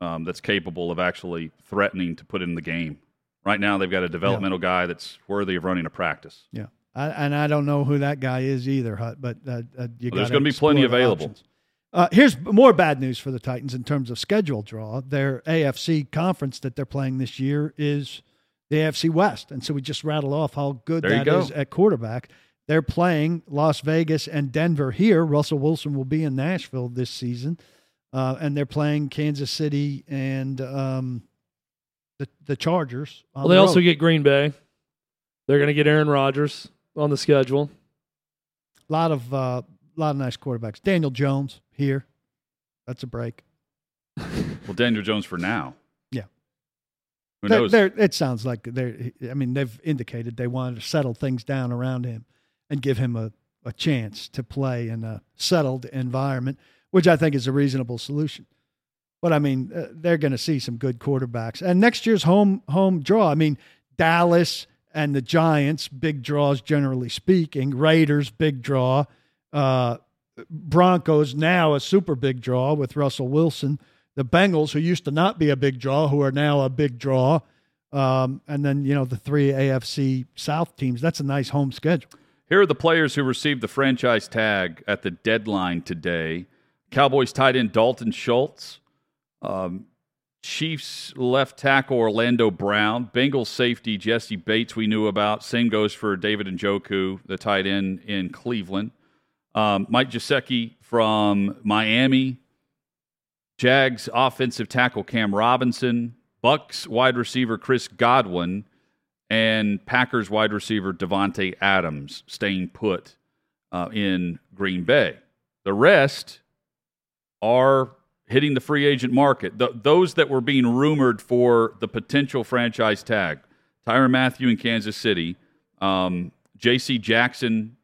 um, 0.00 0.24
that's 0.24 0.40
capable 0.40 0.90
of 0.90 0.98
actually 0.98 1.50
threatening 1.64 2.16
to 2.16 2.24
put 2.24 2.42
in 2.42 2.54
the 2.54 2.60
game. 2.62 2.98
Right 3.44 3.58
now, 3.60 3.76
they've 3.76 3.90
got 3.90 4.04
a 4.04 4.08
developmental 4.08 4.58
guy 4.58 4.86
that's 4.86 5.18
worthy 5.28 5.56
of 5.56 5.64
running 5.64 5.84
a 5.84 5.90
practice. 5.90 6.44
Yeah, 6.52 6.66
I, 6.94 7.08
and 7.08 7.34
I 7.34 7.46
don't 7.46 7.64
know 7.66 7.84
who 7.84 7.98
that 7.98 8.20
guy 8.20 8.40
is 8.40 8.68
either, 8.68 8.96
Hut. 8.96 9.20
But 9.20 9.38
uh, 9.46 9.62
uh, 9.78 9.88
you 9.98 10.10
Well, 10.10 10.18
there's 10.18 10.30
gonna 10.30 10.44
be 10.44 10.52
plenty 10.52 10.82
available. 10.84 11.34
Uh, 11.92 12.08
here's 12.10 12.38
more 12.40 12.72
bad 12.72 13.00
news 13.00 13.18
for 13.18 13.30
the 13.30 13.38
Titans 13.40 13.74
in 13.74 13.84
terms 13.84 14.10
of 14.10 14.18
schedule 14.18 14.62
draw. 14.62 15.00
Their 15.02 15.42
AFC 15.46 16.10
conference 16.10 16.58
that 16.60 16.74
they're 16.74 16.86
playing 16.86 17.18
this 17.18 17.38
year 17.38 17.74
is 17.76 18.22
the 18.70 18.76
AFC 18.78 19.10
West, 19.10 19.50
and 19.50 19.62
so 19.62 19.74
we 19.74 19.82
just 19.82 20.02
rattle 20.02 20.32
off 20.32 20.54
how 20.54 20.80
good 20.86 21.04
There 21.04 21.10
that 21.10 21.26
go. 21.26 21.40
is 21.40 21.50
at 21.50 21.68
quarterback. 21.70 22.30
They're 22.68 22.80
playing 22.80 23.42
Las 23.46 23.80
Vegas 23.80 24.26
and 24.26 24.50
Denver 24.52 24.92
here. 24.92 25.24
Russell 25.24 25.58
Wilson 25.58 25.94
will 25.94 26.06
be 26.06 26.24
in 26.24 26.34
Nashville 26.34 26.88
this 26.88 27.10
season, 27.10 27.58
uh, 28.12 28.36
and 28.40 28.56
they're 28.56 28.64
playing 28.64 29.08
Kansas 29.10 29.50
City 29.50 30.04
and 30.08 30.60
um, 30.62 31.22
the 32.18 32.28
the 32.46 32.56
Chargers. 32.56 33.24
well, 33.34 33.48
they 33.48 33.56
the 33.56 33.60
also 33.60 33.80
get 33.80 33.98
Green 33.98 34.22
Bay. 34.22 34.52
They're 35.46 35.58
going 35.58 35.68
to 35.68 35.74
get 35.74 35.86
Aaron 35.86 36.08
Rodgers 36.08 36.68
on 36.96 37.10
the 37.10 37.16
schedule. 37.16 37.70
A 38.88 38.92
lot 38.92 39.10
of 39.12 39.32
uh, 39.32 39.62
lot 39.96 40.10
of 40.10 40.16
nice 40.16 40.36
quarterbacks. 40.36 40.82
Daniel 40.82 41.10
Jones 41.10 41.60
here. 41.70 42.06
That's 42.86 43.02
a 43.02 43.06
break. 43.06 43.42
Well, 44.64 44.74
Daniel 44.74 45.02
Jones 45.02 45.26
for 45.26 45.38
now. 45.38 45.74
Yeah. 46.12 46.22
Who 47.42 47.48
They're- 47.48 47.58
knows? 47.62 47.72
they're- 47.72 47.92
it 47.96 48.14
sounds 48.14 48.46
like 48.46 48.62
they're. 48.62 49.10
I 49.28 49.34
mean, 49.34 49.54
they've 49.54 49.80
indicated 49.82 50.36
they 50.36 50.46
wanted 50.46 50.76
to 50.76 50.86
settle 50.86 51.14
things 51.14 51.42
down 51.42 51.72
around 51.72 52.04
him 52.06 52.26
and 52.70 52.80
give 52.80 52.96
him 52.96 53.16
a, 53.16 53.32
a 53.64 53.72
chance 53.72 54.28
to 54.28 54.44
play 54.44 54.88
in 54.88 55.02
a 55.02 55.20
settled 55.34 55.86
environment, 55.86 56.60
which 56.92 57.08
I 57.08 57.16
think 57.16 57.34
is 57.34 57.48
a 57.48 57.52
reasonable 57.52 57.98
solution. 57.98 58.46
But 59.20 59.32
I 59.32 59.40
mean, 59.40 59.72
uh, 59.74 59.88
they're 59.90 60.16
going 60.16 60.30
to 60.32 60.38
see 60.38 60.60
some 60.60 60.76
good 60.76 61.00
quarterbacks, 61.00 61.60
and 61.60 61.80
next 61.80 62.06
year's 62.06 62.22
home 62.22 62.62
home 62.68 63.00
draw. 63.02 63.28
I 63.30 63.34
mean, 63.34 63.58
Dallas 63.98 64.68
and 64.94 65.14
the 65.14 65.22
Giants, 65.22 65.88
big 65.88 66.22
draws 66.22 66.60
generally 66.60 67.08
speaking. 67.08 67.70
Raiders, 67.70 68.30
big 68.30 68.62
draw. 68.62 69.04
Uh, 69.52 69.98
Broncos 70.48 71.34
now 71.34 71.74
a 71.74 71.80
super 71.80 72.14
big 72.14 72.40
draw 72.40 72.72
with 72.74 72.96
Russell 72.96 73.28
Wilson. 73.28 73.78
The 74.14 74.24
Bengals, 74.24 74.72
who 74.72 74.78
used 74.78 75.04
to 75.06 75.10
not 75.10 75.38
be 75.38 75.50
a 75.50 75.56
big 75.56 75.78
draw, 75.78 76.08
who 76.08 76.22
are 76.22 76.32
now 76.32 76.60
a 76.60 76.68
big 76.68 76.98
draw. 76.98 77.40
Um, 77.92 78.40
and 78.48 78.64
then, 78.64 78.84
you 78.84 78.94
know, 78.94 79.04
the 79.04 79.16
three 79.16 79.50
AFC 79.52 80.26
South 80.34 80.76
teams. 80.76 81.00
That's 81.00 81.20
a 81.20 81.24
nice 81.24 81.50
home 81.50 81.72
schedule. 81.72 82.10
Here 82.48 82.60
are 82.60 82.66
the 82.66 82.74
players 82.74 83.14
who 83.14 83.22
received 83.22 83.60
the 83.60 83.68
franchise 83.68 84.28
tag 84.28 84.82
at 84.86 85.02
the 85.02 85.10
deadline 85.10 85.82
today. 85.82 86.46
Cowboys 86.90 87.32
tight 87.32 87.56
end 87.56 87.72
Dalton 87.72 88.12
Schultz, 88.12 88.80
um, 89.40 89.86
Chiefs 90.42 91.16
left 91.16 91.56
tackle 91.56 91.96
Orlando 91.96 92.50
Brown, 92.50 93.10
Bengals 93.14 93.46
safety 93.46 93.96
Jessie 93.96 94.36
Bates. 94.36 94.74
We 94.74 94.88
knew 94.88 95.06
about. 95.06 95.44
Same 95.44 95.68
goes 95.68 95.94
for 95.94 96.16
David 96.16 96.48
and 96.48 96.58
Njoku, 96.58 97.20
the 97.26 97.38
tight 97.38 97.66
end 97.66 98.00
in 98.00 98.30
Cleveland. 98.30 98.90
Um, 99.54 99.86
Mike 99.88 100.10
Gesicki 100.10 100.74
from 100.80 101.56
Miami, 101.62 102.38
Jags 103.56 104.08
offensive 104.12 104.68
tackle 104.68 105.04
Cam 105.04 105.34
Robinson, 105.34 106.16
Bucs 106.42 106.88
wide 106.88 107.16
receiver 107.16 107.56
Chris 107.56 107.86
Godwin, 107.86 108.64
and 109.30 109.84
Packers 109.86 110.28
wide 110.28 110.52
receiver 110.52 110.92
Davante 110.92 111.54
Adams 111.60 112.24
staying 112.26 112.68
put 112.70 113.16
uh, 113.70 113.88
in 113.92 114.40
Green 114.54 114.82
Bay. 114.82 115.18
The 115.64 115.72
rest 115.72 116.40
are 117.40 117.92
hitting 118.32 118.54
the 118.54 118.60
free 118.60 118.84
agent 118.84 119.12
market. 119.12 119.58
The, 119.58 119.70
those 119.72 120.14
that 120.14 120.28
were 120.28 120.40
being 120.40 120.66
rumored 120.66 121.22
for 121.22 121.74
the 121.80 121.88
potential 121.88 122.44
franchise 122.44 123.02
tag 123.02 123.40
Tyrann 123.86 124.10
Mathieu 124.10 124.48
in 124.48 124.56
Kansas 124.56 124.96
City, 124.96 125.36
um, 125.80 126.30
J.C. 126.56 126.98
Jackson 126.98 127.76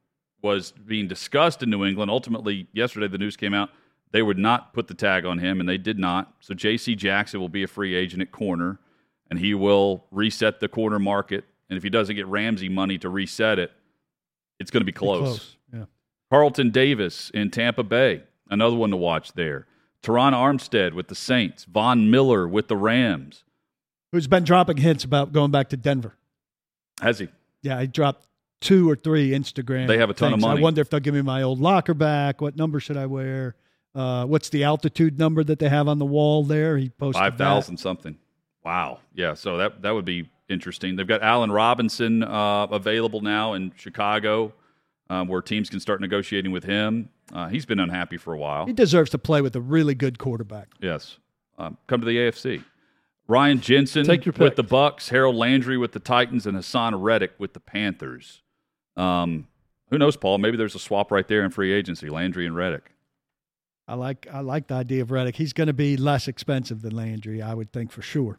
was 0.42 0.72
being 0.72 1.08
discussed 1.08 1.62
in 1.62 1.70
New 1.70 1.84
England. 1.84 2.10
Ultimately, 2.10 2.68
yesterday 2.72 3.08
the 3.08 3.18
news 3.18 3.36
came 3.36 3.54
out 3.54 3.70
they 4.10 4.22
would 4.22 4.38
not 4.38 4.72
put 4.72 4.88
the 4.88 4.94
tag 4.94 5.24
on 5.24 5.38
him, 5.38 5.60
and 5.60 5.68
they 5.68 5.78
did 5.78 5.98
not. 5.98 6.32
So 6.40 6.54
J.C. 6.54 6.94
Jackson 6.94 7.40
will 7.40 7.48
be 7.48 7.62
a 7.62 7.66
free 7.66 7.94
agent 7.94 8.22
at 8.22 8.32
corner, 8.32 8.78
and 9.30 9.38
he 9.38 9.54
will 9.54 10.04
reset 10.10 10.60
the 10.60 10.68
corner 10.68 10.98
market. 10.98 11.44
And 11.68 11.76
if 11.76 11.82
he 11.82 11.90
doesn't 11.90 12.16
get 12.16 12.26
Ramsey 12.26 12.68
money 12.68 12.96
to 12.98 13.10
reset 13.10 13.58
it, 13.58 13.72
it's 14.58 14.70
going 14.70 14.80
to 14.80 14.86
be 14.86 14.92
close. 14.92 15.18
Be 15.18 15.26
close. 15.26 15.56
Yeah. 15.74 15.84
Carlton 16.30 16.70
Davis 16.70 17.30
in 17.34 17.50
Tampa 17.50 17.82
Bay, 17.82 18.22
another 18.48 18.76
one 18.76 18.90
to 18.90 18.96
watch 18.96 19.32
there. 19.34 19.66
Terron 20.02 20.32
Armstead 20.32 20.92
with 20.92 21.08
the 21.08 21.14
Saints. 21.14 21.64
Von 21.64 22.10
Miller 22.10 22.46
with 22.46 22.68
the 22.68 22.76
Rams. 22.76 23.44
Who's 24.12 24.26
been 24.26 24.44
dropping 24.44 24.78
hints 24.78 25.04
about 25.04 25.32
going 25.32 25.50
back 25.50 25.68
to 25.70 25.76
Denver? 25.76 26.14
Has 27.00 27.18
he? 27.18 27.28
Yeah, 27.62 27.80
he 27.80 27.86
dropped 27.86 28.26
two 28.60 28.88
or 28.88 28.96
three 28.96 29.30
Instagram. 29.30 29.86
They 29.86 29.98
have 29.98 30.10
a 30.10 30.14
ton 30.14 30.30
things. 30.30 30.42
of 30.42 30.48
money. 30.48 30.60
I 30.60 30.62
wonder 30.62 30.80
if 30.80 30.90
they'll 30.90 31.00
give 31.00 31.14
me 31.14 31.22
my 31.22 31.42
old 31.42 31.60
locker 31.60 31.94
back. 31.94 32.40
What 32.40 32.56
number 32.56 32.80
should 32.80 32.96
I 32.96 33.06
wear? 33.06 33.56
Uh, 33.94 34.24
what's 34.26 34.48
the 34.48 34.64
altitude 34.64 35.18
number 35.18 35.42
that 35.44 35.58
they 35.58 35.68
have 35.68 35.88
on 35.88 35.98
the 35.98 36.06
wall 36.06 36.44
there? 36.44 36.76
He 36.76 36.88
posted 36.88 37.20
five 37.20 37.36
thousand 37.36 37.78
something. 37.78 38.16
Wow. 38.64 39.00
Yeah. 39.14 39.34
So 39.34 39.56
that 39.58 39.82
that 39.82 39.90
would 39.90 40.04
be 40.04 40.30
interesting. 40.48 40.96
They've 40.96 41.06
got 41.06 41.22
Allen 41.22 41.50
Robinson 41.50 42.22
uh, 42.22 42.66
available 42.70 43.20
now 43.20 43.54
in 43.54 43.72
Chicago, 43.76 44.52
um, 45.10 45.28
where 45.28 45.42
teams 45.42 45.68
can 45.68 45.80
start 45.80 46.00
negotiating 46.00 46.52
with 46.52 46.64
him. 46.64 47.10
Uh, 47.32 47.48
he's 47.48 47.66
been 47.66 47.80
unhappy 47.80 48.16
for 48.16 48.32
a 48.32 48.38
while. 48.38 48.66
He 48.66 48.72
deserves 48.72 49.10
to 49.10 49.18
play 49.18 49.40
with 49.40 49.54
a 49.54 49.60
really 49.60 49.94
good 49.94 50.18
quarterback. 50.18 50.68
Yes. 50.80 51.18
Um, 51.58 51.76
come 51.86 52.00
to 52.00 52.06
the 52.06 52.16
AFC. 52.16 52.64
Ryan 53.26 53.60
Jensen 53.60 54.06
Take 54.06 54.24
your 54.24 54.34
with 54.38 54.56
the 54.56 54.64
Bucs, 54.64 55.10
Harold 55.10 55.36
Landry 55.36 55.76
with 55.76 55.92
the 55.92 55.98
Titans, 56.00 56.46
and 56.46 56.56
Haason 56.56 57.00
Reddick 57.00 57.32
with 57.38 57.52
the 57.52 57.60
Panthers. 57.60 58.42
Um, 58.96 59.46
who 59.90 59.98
knows, 59.98 60.16
Paul? 60.16 60.38
Maybe 60.38 60.56
there's 60.56 60.74
a 60.74 60.78
swap 60.78 61.12
right 61.12 61.28
there 61.28 61.44
in 61.44 61.50
free 61.50 61.72
agency, 61.72 62.08
Landry 62.08 62.46
and 62.46 62.56
Reddick. 62.56 62.92
I 63.86 63.94
like 63.94 64.26
I 64.32 64.40
like 64.40 64.68
the 64.68 64.74
idea 64.74 65.02
of 65.02 65.10
Reddick. 65.10 65.36
He's 65.36 65.52
going 65.52 65.66
to 65.66 65.72
be 65.72 65.96
less 65.96 66.28
expensive 66.28 66.82
than 66.82 66.94
Landry, 66.94 67.40
I 67.40 67.54
would 67.54 67.72
think 67.72 67.90
for 67.90 68.02
sure. 68.02 68.38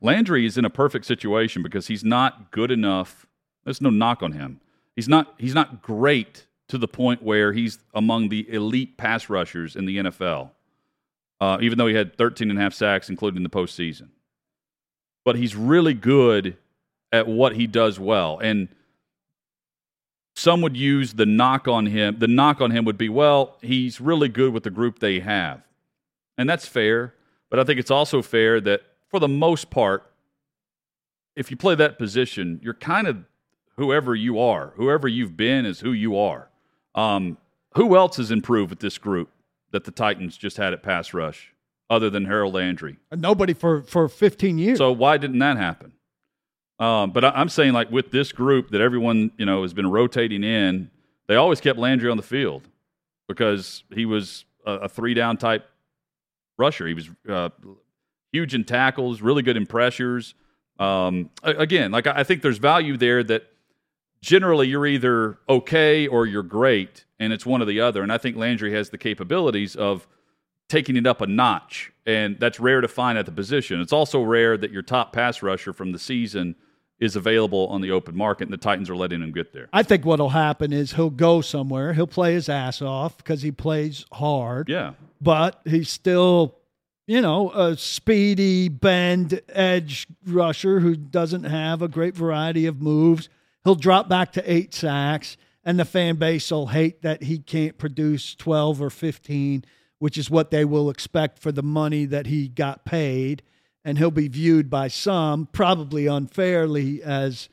Landry 0.00 0.44
is 0.46 0.58
in 0.58 0.64
a 0.64 0.70
perfect 0.70 1.06
situation 1.06 1.62
because 1.62 1.86
he's 1.86 2.04
not 2.04 2.50
good 2.50 2.70
enough. 2.70 3.26
There's 3.64 3.80
no 3.80 3.90
knock 3.90 4.22
on 4.22 4.32
him. 4.32 4.60
He's 4.94 5.08
not 5.08 5.34
he's 5.38 5.54
not 5.54 5.82
great 5.82 6.46
to 6.74 6.78
the 6.78 6.88
point 6.88 7.22
where 7.22 7.52
he's 7.52 7.78
among 7.94 8.30
the 8.30 8.52
elite 8.52 8.96
pass 8.96 9.30
rushers 9.30 9.76
in 9.76 9.86
the 9.86 9.98
NFL. 9.98 10.50
Uh, 11.40 11.56
even 11.60 11.78
though 11.78 11.86
he 11.86 11.94
had 11.94 12.16
13 12.18 12.50
and 12.50 12.58
a 12.58 12.62
half 12.62 12.74
sacks, 12.74 13.08
including 13.08 13.44
the 13.44 13.48
postseason. 13.48 14.08
But 15.24 15.36
he's 15.36 15.54
really 15.54 15.94
good 15.94 16.56
at 17.12 17.28
what 17.28 17.54
he 17.54 17.68
does 17.68 18.00
well. 18.00 18.40
And 18.42 18.66
some 20.34 20.62
would 20.62 20.76
use 20.76 21.12
the 21.12 21.26
knock 21.26 21.68
on 21.68 21.86
him. 21.86 22.18
The 22.18 22.26
knock 22.26 22.60
on 22.60 22.72
him 22.72 22.84
would 22.86 22.98
be, 22.98 23.08
well, 23.08 23.56
he's 23.62 24.00
really 24.00 24.28
good 24.28 24.52
with 24.52 24.64
the 24.64 24.70
group 24.70 24.98
they 24.98 25.20
have. 25.20 25.62
And 26.36 26.50
that's 26.50 26.66
fair. 26.66 27.14
But 27.50 27.60
I 27.60 27.64
think 27.64 27.78
it's 27.78 27.92
also 27.92 28.20
fair 28.20 28.60
that 28.62 28.82
for 29.10 29.20
the 29.20 29.28
most 29.28 29.70
part, 29.70 30.10
if 31.36 31.52
you 31.52 31.56
play 31.56 31.76
that 31.76 31.98
position, 31.98 32.58
you're 32.64 32.74
kind 32.74 33.06
of 33.06 33.18
whoever 33.76 34.16
you 34.16 34.40
are. 34.40 34.72
Whoever 34.74 35.06
you've 35.06 35.36
been 35.36 35.66
is 35.66 35.78
who 35.78 35.92
you 35.92 36.16
are. 36.16 36.48
Um, 36.94 37.38
who 37.74 37.96
else 37.96 38.16
has 38.18 38.30
improved 38.30 38.70
with 38.70 38.80
this 38.80 38.98
group 38.98 39.30
that 39.72 39.84
the 39.84 39.90
Titans 39.90 40.36
just 40.36 40.56
had 40.56 40.72
at 40.72 40.82
pass 40.82 41.12
rush 41.12 41.52
other 41.90 42.08
than 42.08 42.26
Harold 42.26 42.54
Landry? 42.54 42.96
Nobody 43.12 43.52
for 43.52 43.82
for 43.82 44.08
15 44.08 44.58
years. 44.58 44.78
So 44.78 44.92
why 44.92 45.16
didn't 45.16 45.40
that 45.40 45.56
happen? 45.56 45.92
Um, 46.78 47.10
but 47.10 47.24
I, 47.24 47.30
I'm 47.30 47.48
saying, 47.48 47.72
like 47.72 47.90
with 47.90 48.10
this 48.10 48.32
group 48.32 48.70
that 48.70 48.80
everyone 48.80 49.32
you 49.36 49.46
know 49.46 49.62
has 49.62 49.74
been 49.74 49.90
rotating 49.90 50.44
in, 50.44 50.90
they 51.26 51.36
always 51.36 51.60
kept 51.60 51.78
Landry 51.78 52.10
on 52.10 52.16
the 52.16 52.22
field 52.22 52.68
because 53.28 53.84
he 53.92 54.06
was 54.06 54.44
a, 54.66 54.72
a 54.72 54.88
three 54.88 55.14
down 55.14 55.36
type 55.36 55.66
rusher. 56.58 56.86
He 56.86 56.94
was 56.94 57.10
uh, 57.28 57.50
huge 58.32 58.54
in 58.54 58.64
tackles, 58.64 59.20
really 59.20 59.42
good 59.42 59.56
in 59.56 59.66
pressures. 59.66 60.34
Um, 60.78 61.30
again, 61.42 61.92
like 61.92 62.06
I 62.06 62.20
I 62.20 62.24
think 62.24 62.42
there's 62.42 62.58
value 62.58 62.96
there 62.96 63.22
that 63.24 63.44
generally 64.24 64.66
you're 64.66 64.86
either 64.86 65.38
okay 65.48 66.06
or 66.06 66.24
you're 66.24 66.42
great, 66.42 67.04
and 67.20 67.32
it's 67.32 67.44
one 67.44 67.60
or 67.60 67.66
the 67.66 67.80
other. 67.80 68.02
And 68.02 68.10
I 68.10 68.16
think 68.16 68.36
Landry 68.36 68.72
has 68.72 68.88
the 68.88 68.96
capabilities 68.96 69.76
of 69.76 70.08
taking 70.68 70.96
it 70.96 71.06
up 71.06 71.20
a 71.20 71.26
notch, 71.26 71.92
and 72.06 72.40
that's 72.40 72.58
rare 72.58 72.80
to 72.80 72.88
find 72.88 73.18
at 73.18 73.26
the 73.26 73.32
position. 73.32 73.82
It's 73.82 73.92
also 73.92 74.22
rare 74.22 74.56
that 74.56 74.70
your 74.70 74.80
top 74.80 75.12
pass 75.12 75.42
rusher 75.42 75.74
from 75.74 75.92
the 75.92 75.98
season 75.98 76.56
is 76.98 77.16
available 77.16 77.66
on 77.66 77.82
the 77.82 77.90
open 77.90 78.16
market, 78.16 78.44
and 78.44 78.52
the 78.52 78.56
Titans 78.56 78.88
are 78.88 78.96
letting 78.96 79.20
him 79.20 79.30
get 79.30 79.52
there. 79.52 79.68
I 79.74 79.82
think 79.82 80.06
what'll 80.06 80.30
happen 80.30 80.72
is 80.72 80.92
he'll 80.92 81.10
go 81.10 81.42
somewhere. 81.42 81.92
He'll 81.92 82.06
play 82.06 82.32
his 82.32 82.48
ass 82.48 82.80
off 82.80 83.18
because 83.18 83.42
he 83.42 83.50
plays 83.52 84.06
hard. 84.10 84.70
Yeah, 84.70 84.94
but 85.20 85.60
he's 85.66 85.90
still, 85.90 86.56
you 87.06 87.20
know, 87.20 87.50
a 87.50 87.76
speedy 87.76 88.70
bend 88.70 89.42
edge 89.50 90.06
rusher 90.26 90.80
who 90.80 90.96
doesn't 90.96 91.44
have 91.44 91.82
a 91.82 91.88
great 91.88 92.14
variety 92.14 92.64
of 92.64 92.80
moves. 92.80 93.28
He'll 93.64 93.74
drop 93.74 94.08
back 94.08 94.32
to 94.32 94.52
eight 94.52 94.74
sacks, 94.74 95.36
and 95.64 95.78
the 95.78 95.84
fan 95.84 96.16
base 96.16 96.50
will 96.50 96.68
hate 96.68 97.02
that 97.02 97.24
he 97.24 97.38
can't 97.38 97.78
produce 97.78 98.34
12 98.34 98.82
or 98.82 98.90
15, 98.90 99.64
which 99.98 100.18
is 100.18 100.30
what 100.30 100.50
they 100.50 100.64
will 100.64 100.90
expect 100.90 101.38
for 101.38 101.50
the 101.50 101.62
money 101.62 102.04
that 102.04 102.26
he 102.26 102.48
got 102.48 102.84
paid. 102.84 103.42
And 103.86 103.98
he'll 103.98 104.10
be 104.10 104.28
viewed 104.28 104.70
by 104.70 104.88
some, 104.88 105.46
probably 105.52 106.06
unfairly, 106.06 107.02
as 107.02 107.48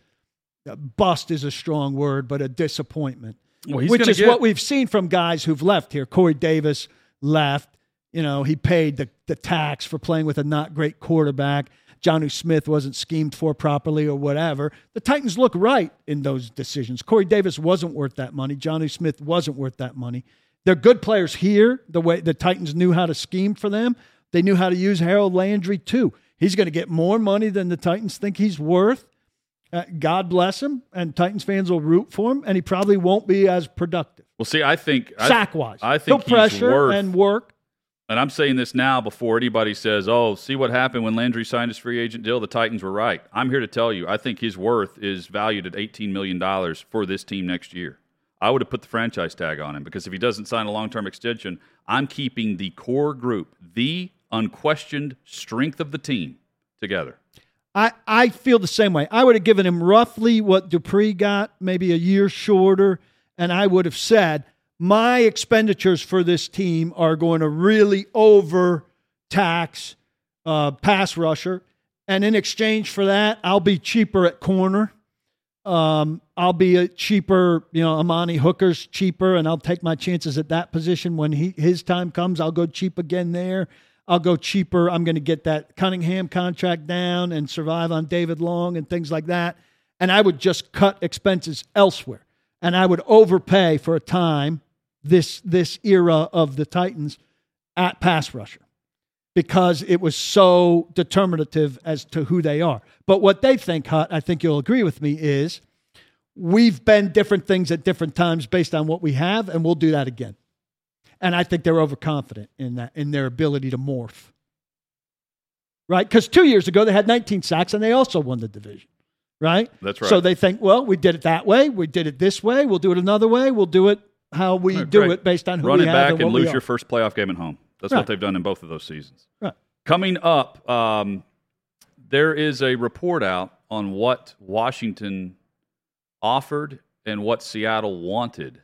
uh, 0.70 0.76
bust 0.76 1.32
is 1.32 1.44
a 1.44 1.52
strong 1.52 1.94
word, 1.96 2.28
but 2.28 2.42
a 2.42 2.48
disappointment 2.48 3.38
well, 3.68 3.80
he's 3.80 3.90
which 3.90 4.08
is 4.08 4.18
get- 4.18 4.28
what 4.28 4.42
we've 4.42 4.60
seen 4.60 4.88
from 4.88 5.08
guys 5.08 5.44
who've 5.44 5.62
left 5.62 5.94
here. 5.94 6.06
Corey 6.06 6.34
Davis 6.34 6.88
left. 7.22 7.70
You 8.12 8.24
know, 8.24 8.44
he 8.44 8.56
paid 8.56 8.98
the, 8.98 9.10
the 9.28 9.36
tax 9.36 9.86
for 9.86 9.98
playing 9.98 10.26
with 10.26 10.38
a 10.38 10.44
not 10.44 10.74
great 10.74 11.00
quarterback. 11.00 11.70
Jonnu 12.02 12.32
Smith 12.32 12.68
wasn't 12.68 12.96
schemed 12.96 13.36
for 13.36 13.54
properly 13.54 14.08
or 14.08 14.18
whatever. 14.18 14.72
The 14.94 15.00
Titans 15.00 15.38
look 15.38 15.54
right 15.56 15.92
in 16.08 16.24
those 16.24 16.50
decisions. 16.50 17.02
Corey 17.02 17.26
Davis 17.26 17.60
wasn't 17.60 17.94
worth 17.94 18.16
that 18.16 18.34
money. 18.34 18.56
Jonnu 18.56 18.90
Smith 18.90 19.22
wasn't 19.22 19.58
worth 19.58 19.78
that 19.78 19.96
money. 19.96 20.26
They're 20.66 20.76
good 20.76 21.02
players 21.02 21.36
here, 21.36 21.82
the 21.90 22.02
way 22.02 22.22
the 22.22 22.34
Titans 22.34 22.76
knew 22.76 22.92
how 22.92 23.06
to 23.06 23.14
scheme 23.14 23.56
for 23.56 23.70
them. 23.70 23.96
They 24.32 24.42
knew 24.42 24.56
how 24.56 24.70
to 24.70 24.76
use 24.76 25.00
Harold 25.00 25.34
Landry 25.34 25.78
too. 25.78 26.14
He's 26.38 26.56
going 26.56 26.66
to 26.68 26.72
get 26.72 26.90
more 26.90 27.20
money 27.20 27.50
than 27.50 27.70
the 27.70 27.78
Titans 27.78 28.18
think 28.18 28.38
he's 28.38 28.60
worth. 28.60 29.06
Uh, 29.74 29.84
God 30.00 30.28
bless 30.30 30.62
him, 30.62 30.84
and 30.92 31.16
Titans 31.16 31.44
fans 31.44 31.72
will 31.72 31.80
root 31.82 32.12
for 32.12 32.32
him, 32.32 32.44
and 32.46 32.56
he 32.58 32.62
probably 32.62 32.98
won't 32.98 33.26
be 33.26 33.48
as 33.48 33.68
productive 33.68 34.26
well, 34.42 34.46
see, 34.48 34.64
I 34.64 34.76
think 34.76 35.14
sack 35.20 35.54
wise. 35.54 35.78
I 35.84 36.00
think 36.00 36.24
he'll 36.24 36.40
he's 36.40 36.58
pressure 36.58 36.72
worth- 36.72 36.96
and 36.96 37.14
work. 37.14 37.51
And 38.12 38.20
I'm 38.20 38.30
saying 38.30 38.58
this 38.58 38.76
now 38.76 39.00
before 39.00 39.38
anybody 39.38 39.74
says, 39.74 40.10
"Oh, 40.10 40.36
see 40.36 40.58
what 40.58 40.70
happened 40.70 41.06
when 41.06 41.16
Landry 41.16 41.46
signed 41.46 41.72
his 41.72 41.78
free 41.78 41.98
agent 41.98 42.26
deal." 42.26 42.42
The 42.42 42.46
Titans 42.46 42.84
were 42.84 42.92
right. 42.92 43.22
I'm 43.32 43.50
here 43.50 43.62
to 43.62 43.68
tell 43.68 43.94
you, 43.94 44.06
I 44.06 44.18
think 44.18 44.40
his 44.40 44.58
worth 44.58 44.98
is 44.98 45.28
valued 45.28 45.66
at 45.66 45.78
18 45.78 46.12
million 46.12 46.38
dollars 46.38 46.84
for 46.90 47.06
this 47.06 47.24
team 47.24 47.48
next 47.48 47.74
year. 47.74 48.00
I 48.42 48.50
would 48.50 48.62
have 48.62 48.70
put 48.70 48.82
the 48.82 48.90
franchise 48.90 49.34
tag 49.34 49.62
on 49.62 49.78
him 49.78 49.84
because 49.86 50.08
if 50.08 50.12
he 50.12 50.20
doesn't 50.20 50.50
sign 50.50 50.66
a 50.66 50.72
long-term 50.72 51.08
extension, 51.08 51.62
I'm 51.88 52.06
keeping 52.06 52.58
the 52.58 52.72
core 52.72 53.14
group, 53.14 53.56
the 53.62 54.12
unquestioned 54.30 55.16
strength 55.24 55.80
of 55.80 55.92
the 55.92 55.98
team, 55.98 56.36
together. 56.82 57.18
I, 57.74 57.94
I 58.06 58.28
feel 58.28 58.60
the 58.60 58.68
same 58.68 58.92
way. 58.92 59.08
I 59.10 59.24
would 59.24 59.36
have 59.36 59.46
given 59.46 59.66
him 59.66 59.82
roughly 59.82 60.42
what 60.42 60.68
Dupree 60.68 61.14
got, 61.14 61.54
maybe 61.62 61.94
a 61.94 61.96
year 61.96 62.28
shorter, 62.28 63.00
and 63.38 63.54
I 63.54 63.68
would 63.68 63.86
have 63.86 63.96
said 63.96 64.44
my 64.84 65.20
expenditures 65.20 66.02
for 66.02 66.24
this 66.24 66.48
team 66.48 66.92
are 66.96 67.16
going 67.16 67.42
to 67.42 67.48
really 67.48 68.08
overtax 68.16 69.96
uh, 70.44 70.72
pass 70.72 71.16
rusher, 71.16 71.62
and 72.08 72.26
in 72.26 72.34
exchange 72.34 72.90
for 72.90 73.06
that, 73.06 73.38
I'll 73.44 73.60
be 73.60 73.78
cheaper 73.78 74.26
at 74.26 74.40
corner. 74.40 74.92
Um, 75.66 76.20
I'll 76.36 76.52
be 76.52 76.78
a 76.78 76.88
cheaper, 76.88 77.68
you 77.72 77.84
know, 77.84 78.00
Amani 78.00 78.38
Hooker's 78.38 78.88
cheaper, 78.88 79.36
and 79.36 79.48
I'll 79.48 79.60
take 79.60 79.84
my 79.84 79.94
chances 79.94 80.40
at 80.40 80.50
that 80.50 80.72
position 80.72 81.16
when 81.16 81.34
he 81.34 81.54
his 81.56 81.84
time 81.84 82.10
comes. 82.10 82.40
I'll 82.40 82.52
go 82.52 82.66
cheap 82.66 82.98
again 82.98 83.34
there. 83.34 83.68
I'll 84.08 84.18
go 84.18 84.36
cheaper. 84.36 84.90
I'm 84.90 85.04
going 85.04 85.14
to 85.14 85.22
get 85.22 85.44
that 85.44 85.76
Cunningham 85.76 86.28
contract 86.28 86.88
down 86.88 87.32
and 87.32 87.48
survive 87.48 87.92
on 87.92 88.06
David 88.06 88.42
Long 88.42 88.78
and 88.78 88.90
things 88.90 89.12
like 89.12 89.28
that. 89.28 89.58
And 90.00 90.12
I 90.12 90.22
would 90.22 90.40
just 90.40 90.72
cut 90.72 90.98
expenses 91.02 91.66
elsewhere, 91.76 92.26
and 92.64 92.76
I 92.76 92.88
would 92.88 93.02
overpay 93.06 93.78
for 93.78 93.96
a 93.96 94.00
time 94.00 94.62
this 95.04 95.42
this 95.42 95.80
era 95.84 96.30
of 96.32 96.56
the 96.56 96.66
Titans 96.66 97.18
at 97.76 98.00
pass 98.00 98.34
rusher. 98.34 98.62
because 99.34 99.82
it 99.84 100.02
was 100.02 100.16
so 100.16 100.90
determinative 100.94 101.80
as 101.86 102.04
to 102.06 102.26
who 102.26 102.42
they 102.42 102.62
are. 102.62 102.82
But 103.06 103.22
what 103.22 103.42
they 103.42 103.58
think, 103.58 103.88
Hut, 103.88 104.10
I 104.12 104.20
think 104.20 104.44
you'll 104.44 104.60
agree 104.60 104.84
with 104.84 105.02
me, 105.02 105.14
is 105.14 105.62
we've 106.36 106.84
been 106.84 107.12
different 107.12 107.48
things 107.48 107.72
at 107.72 107.84
different 107.84 108.16
times 108.16 108.46
based 108.46 108.76
on 108.76 108.88
what 108.88 109.02
we 109.02 109.14
have, 109.14 109.48
and 109.50 109.64
we'll 109.64 109.76
do 109.76 109.92
that 109.92 110.08
again. 110.08 110.36
And 111.22 111.36
I 111.36 111.44
think 111.44 111.64
they're 111.64 111.80
overconfident 111.80 112.50
in 112.58 112.76
that, 112.76 112.92
in 112.96 113.12
their 113.12 113.26
ability 113.26 113.70
to 113.70 113.78
morph. 113.78 114.32
Right? 115.88 116.08
Because 116.08 116.28
two 116.28 116.46
years 116.46 116.68
ago 116.68 116.84
they 116.86 116.94
had 116.94 117.08
19 117.08 117.42
sacks 117.42 117.74
and 117.74 117.84
they 117.84 117.92
also 117.92 118.20
won 118.20 118.40
the 118.40 118.48
division. 118.48 118.90
Right? 119.40 119.70
That's 119.82 120.02
right. 120.02 120.10
So 120.10 120.20
they 120.22 120.36
think, 120.36 120.62
well, 120.62 120.86
we 120.86 120.98
did 120.98 121.16
it 121.16 121.22
that 121.24 121.46
way, 121.46 121.70
we 121.70 121.88
did 121.88 122.06
it 122.06 122.20
this 122.20 122.44
way, 122.44 122.66
we'll 122.66 122.80
do 122.80 122.92
it 122.92 122.98
another 122.98 123.28
way, 123.28 123.50
we'll 123.50 123.66
do 123.66 123.90
it 123.90 124.00
how 124.32 124.56
we 124.56 124.78
Right, 124.78 124.90
do 124.90 125.00
Greg, 125.00 125.12
it 125.12 125.24
based 125.24 125.48
on 125.50 125.60
who 125.60 125.68
Run 125.68 125.80
we 125.80 125.84
it 125.86 125.88
have 125.88 125.96
back 125.96 126.12
and, 126.14 126.22
and 126.22 126.34
what 126.34 126.42
lose 126.42 126.52
your 126.52 126.62
first 126.62 126.88
playoff 126.88 127.14
game 127.16 127.30
at 127.30 127.36
home. 127.36 127.58
That's 127.82 127.92
Right. 127.94 128.00
what 128.00 128.08
they've 128.08 128.20
done 128.20 128.36
in 128.36 128.42
both 128.42 128.64
of 128.64 128.70
those 128.70 128.84
seasons. 128.84 129.28
Right. 129.42 129.54
Coming 129.86 130.18
up, 130.22 130.68
um, 130.70 131.24
there 132.10 132.34
is 132.34 132.62
a 132.62 132.76
report 132.76 133.24
out 133.24 133.58
on 133.70 133.92
what 133.92 134.36
Washington 134.40 135.36
offered 136.22 136.80
and 137.06 137.24
what 137.24 137.42
Seattle 137.42 138.00
wanted 138.02 138.62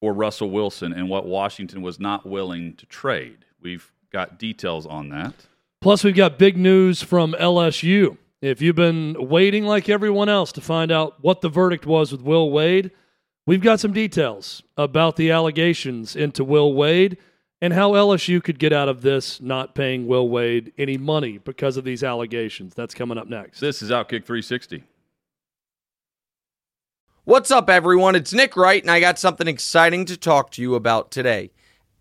for 0.00 0.12
Russell 0.12 0.50
Wilson 0.50 0.92
and 0.92 1.08
what 1.08 1.26
Washington 1.26 1.82
was 1.82 1.98
not 1.98 2.24
willing 2.24 2.74
to 2.76 2.86
trade. 2.86 3.38
We've 3.60 3.90
got 4.12 4.38
details 4.38 4.86
on 4.86 5.08
that. 5.08 5.34
Plus, 5.80 6.04
we've 6.04 6.14
got 6.14 6.38
big 6.38 6.56
news 6.56 7.02
from 7.02 7.34
LSU. 7.38 8.16
If 8.40 8.62
you've 8.62 8.76
been 8.76 9.16
waiting 9.28 9.64
like 9.64 9.88
everyone 9.88 10.28
else 10.28 10.52
to 10.52 10.60
find 10.60 10.92
out 10.92 11.16
what 11.22 11.40
the 11.40 11.48
verdict 11.48 11.86
was 11.86 12.12
with 12.12 12.22
Will 12.22 12.50
Wade, 12.52 12.92
we've 13.48 13.62
got 13.62 13.80
some 13.80 13.94
details 13.94 14.62
about 14.76 15.16
the 15.16 15.30
allegations 15.30 16.14
into 16.14 16.44
Will 16.44 16.74
Wade 16.74 17.16
and 17.62 17.72
how 17.72 17.92
LSU 17.92 18.44
could 18.44 18.58
get 18.58 18.74
out 18.74 18.90
of 18.90 19.00
this 19.00 19.40
not 19.40 19.74
paying 19.74 20.06
Will 20.06 20.28
Wade 20.28 20.70
any 20.76 20.98
money 20.98 21.38
because 21.38 21.78
of 21.78 21.84
these 21.84 22.04
allegations. 22.04 22.74
That's 22.74 22.94
coming 22.94 23.16
up 23.16 23.26
next. 23.26 23.60
This 23.60 23.80
is 23.80 23.90
Outkick 23.90 24.26
360. 24.26 24.84
What's 27.24 27.50
up, 27.50 27.70
everyone? 27.70 28.16
It's 28.16 28.34
Nick 28.34 28.54
Wright, 28.54 28.82
and 28.82 28.90
I 28.90 29.00
got 29.00 29.18
something 29.18 29.48
exciting 29.48 30.04
to 30.04 30.18
talk 30.18 30.50
to 30.52 30.62
you 30.62 30.74
about 30.74 31.10
today. 31.10 31.50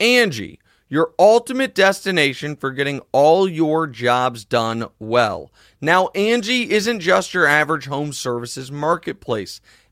Angie, 0.02 0.60
your 0.90 1.14
ultimate 1.18 1.74
destination 1.74 2.58
for 2.58 2.72
getting 2.72 3.00
all 3.14 3.48
your 3.48 3.88
jobs 3.88 4.44
done 4.44 4.88
well. 5.00 5.52
Now, 5.80 6.08
Angie 6.10 6.72
isn't 6.72 7.00
just 7.00 7.34
your 7.34 7.46
average 7.46 7.86
home 7.86 8.12
services 8.12 8.70
marketplace. 8.70 9.62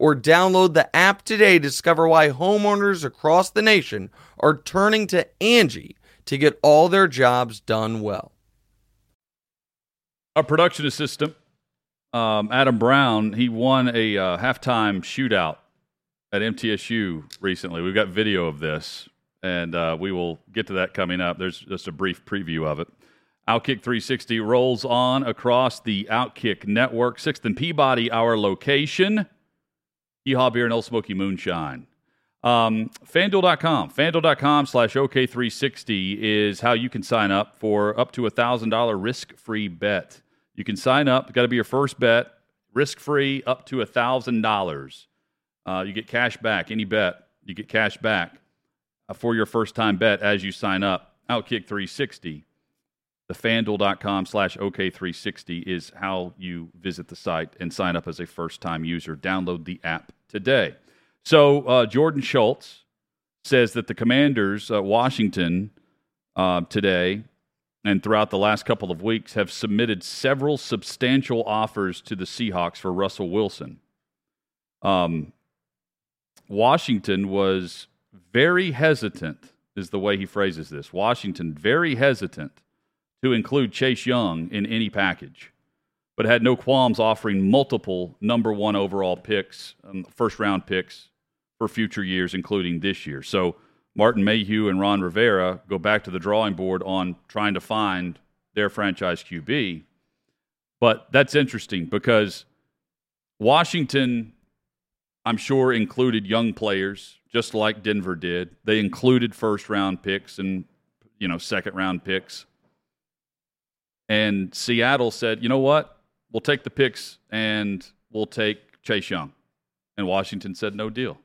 or 0.00 0.16
download 0.16 0.72
the 0.72 0.96
app 0.96 1.22
today 1.22 1.58
to 1.58 1.60
discover 1.60 2.08
why 2.08 2.30
homeowners 2.30 3.04
across 3.04 3.50
the 3.50 3.60
nation 3.60 4.10
are 4.38 4.56
turning 4.56 5.06
to 5.06 5.28
Angie 5.42 5.94
to 6.24 6.38
get 6.38 6.58
all 6.62 6.88
their 6.88 7.06
jobs 7.06 7.60
done 7.60 8.00
well. 8.00 8.32
Our 10.34 10.42
production 10.42 10.86
assistant, 10.86 11.34
um, 12.14 12.48
Adam 12.50 12.78
Brown, 12.78 13.34
he 13.34 13.50
won 13.50 13.94
a 13.94 14.16
uh, 14.16 14.38
halftime 14.38 15.02
shootout 15.02 15.58
at 16.32 16.40
MTSU 16.40 17.24
recently. 17.42 17.82
We've 17.82 17.94
got 17.94 18.08
video 18.08 18.46
of 18.46 18.58
this, 18.58 19.06
and 19.42 19.74
uh, 19.74 19.98
we 20.00 20.12
will 20.12 20.40
get 20.50 20.66
to 20.68 20.72
that 20.74 20.94
coming 20.94 21.20
up. 21.20 21.38
There's 21.38 21.58
just 21.58 21.88
a 21.88 21.92
brief 21.92 22.24
preview 22.24 22.64
of 22.64 22.80
it. 22.80 22.88
Outkick 23.46 23.82
360 23.82 24.40
rolls 24.40 24.84
on 24.84 25.24
across 25.24 25.80
the 25.80 26.08
Outkick 26.10 26.66
network. 26.66 27.18
Sixth 27.18 27.44
and 27.44 27.56
Peabody, 27.56 28.10
our 28.10 28.38
location. 28.38 29.26
Yeehaw 30.26 30.52
Beer 30.52 30.64
and 30.64 30.72
Ole 30.72 30.82
Smoky 30.82 31.14
Moonshine. 31.14 31.86
Um, 32.42 32.90
FanDuel.com. 33.06 33.90
FanDuel.com 33.90 34.66
slash 34.66 34.94
OK360 34.94 36.18
is 36.18 36.60
how 36.60 36.72
you 36.72 36.88
can 36.88 37.02
sign 37.02 37.30
up 37.30 37.54
for 37.56 37.98
up 37.98 38.12
to 38.12 38.26
a 38.26 38.30
$1,000 38.30 39.02
risk 39.02 39.36
free 39.36 39.68
bet. 39.68 40.20
You 40.54 40.64
can 40.64 40.76
sign 40.76 41.08
up, 41.08 41.32
got 41.32 41.42
to 41.42 41.48
be 41.48 41.56
your 41.56 41.64
first 41.64 42.00
bet, 42.00 42.28
risk 42.72 42.98
free 42.98 43.42
up 43.46 43.66
to 43.66 43.82
a 43.82 43.86
$1,000. 43.86 45.06
Uh, 45.66 45.84
you 45.86 45.92
get 45.92 46.06
cash 46.06 46.36
back. 46.38 46.70
Any 46.70 46.84
bet, 46.84 47.16
you 47.44 47.54
get 47.54 47.68
cash 47.68 47.96
back 47.98 48.40
uh, 49.08 49.14
for 49.14 49.34
your 49.34 49.46
first 49.46 49.74
time 49.74 49.96
bet 49.96 50.20
as 50.22 50.42
you 50.42 50.52
sign 50.52 50.82
up. 50.82 51.16
Outkick 51.28 51.66
360. 51.66 52.44
The 53.30 53.48
FanDuel.com 53.48 54.26
slash 54.26 54.56
OK360 54.56 55.62
is 55.62 55.92
how 55.94 56.32
you 56.36 56.68
visit 56.80 57.06
the 57.06 57.14
site 57.14 57.54
and 57.60 57.72
sign 57.72 57.94
up 57.94 58.08
as 58.08 58.18
a 58.18 58.26
first 58.26 58.60
time 58.60 58.84
user. 58.84 59.14
Download 59.14 59.64
the 59.64 59.78
app 59.84 60.10
today. 60.26 60.74
So 61.24 61.62
uh, 61.62 61.86
Jordan 61.86 62.22
Schultz 62.22 62.86
says 63.44 63.72
that 63.74 63.86
the 63.86 63.94
Commanders, 63.94 64.68
uh, 64.68 64.82
Washington, 64.82 65.70
uh, 66.34 66.62
today 66.62 67.22
and 67.84 68.02
throughout 68.02 68.30
the 68.30 68.36
last 68.36 68.66
couple 68.66 68.90
of 68.90 69.00
weeks 69.00 69.34
have 69.34 69.52
submitted 69.52 70.02
several 70.02 70.58
substantial 70.58 71.44
offers 71.44 72.00
to 72.00 72.16
the 72.16 72.24
Seahawks 72.24 72.78
for 72.78 72.92
Russell 72.92 73.30
Wilson. 73.30 73.78
Um, 74.82 75.32
Washington 76.48 77.28
was 77.28 77.86
very 78.32 78.72
hesitant, 78.72 79.52
is 79.76 79.90
the 79.90 80.00
way 80.00 80.16
he 80.16 80.26
phrases 80.26 80.68
this. 80.68 80.92
Washington 80.92 81.54
very 81.54 81.94
hesitant 81.94 82.60
to 83.22 83.32
include 83.32 83.72
Chase 83.72 84.06
Young 84.06 84.48
in 84.50 84.66
any 84.66 84.88
package, 84.90 85.52
but 86.16 86.26
had 86.26 86.42
no 86.42 86.56
qualms 86.56 86.98
offering 86.98 87.50
multiple 87.50 88.16
number 88.20 88.52
one 88.52 88.76
overall 88.76 89.16
picks, 89.16 89.74
um, 89.84 90.04
first 90.14 90.38
round 90.38 90.66
picks 90.66 91.08
for 91.58 91.68
future 91.68 92.04
years, 92.04 92.34
including 92.34 92.80
this 92.80 93.06
year. 93.06 93.22
So 93.22 93.56
Martin 93.94 94.24
Mayhew 94.24 94.68
and 94.68 94.80
Ron 94.80 95.00
Rivera 95.00 95.60
go 95.68 95.78
back 95.78 96.04
to 96.04 96.10
the 96.10 96.18
drawing 96.18 96.54
board 96.54 96.82
on 96.84 97.16
trying 97.28 97.54
to 97.54 97.60
find 97.60 98.18
their 98.54 98.70
franchise 98.70 99.22
QB. 99.22 99.82
But 100.80 101.08
that's 101.12 101.34
interesting 101.34 101.84
because 101.86 102.46
Washington, 103.38 104.32
I'm 105.24 105.36
sure, 105.36 105.72
included 105.72 106.26
young 106.26 106.54
players 106.54 107.18
just 107.32 107.54
like 107.54 107.82
Denver 107.82 108.16
did. 108.16 108.56
They 108.64 108.80
included 108.80 109.34
first 109.34 109.68
round 109.68 110.02
picks 110.02 110.38
and 110.38 110.64
you 111.18 111.28
know 111.28 111.38
second 111.38 111.74
round 111.74 112.04
picks. 112.04 112.46
And 114.10 114.52
Seattle 114.52 115.12
said, 115.12 115.40
you 115.40 115.48
know 115.48 115.60
what? 115.60 115.96
We'll 116.32 116.40
take 116.40 116.64
the 116.64 116.70
picks 116.70 117.18
and 117.30 117.86
we'll 118.10 118.26
take 118.26 118.82
Chase 118.82 119.08
Young. 119.08 119.32
And 119.96 120.06
Washington 120.06 120.56
said, 120.56 120.74
no 120.74 120.90
deal. 120.90 121.16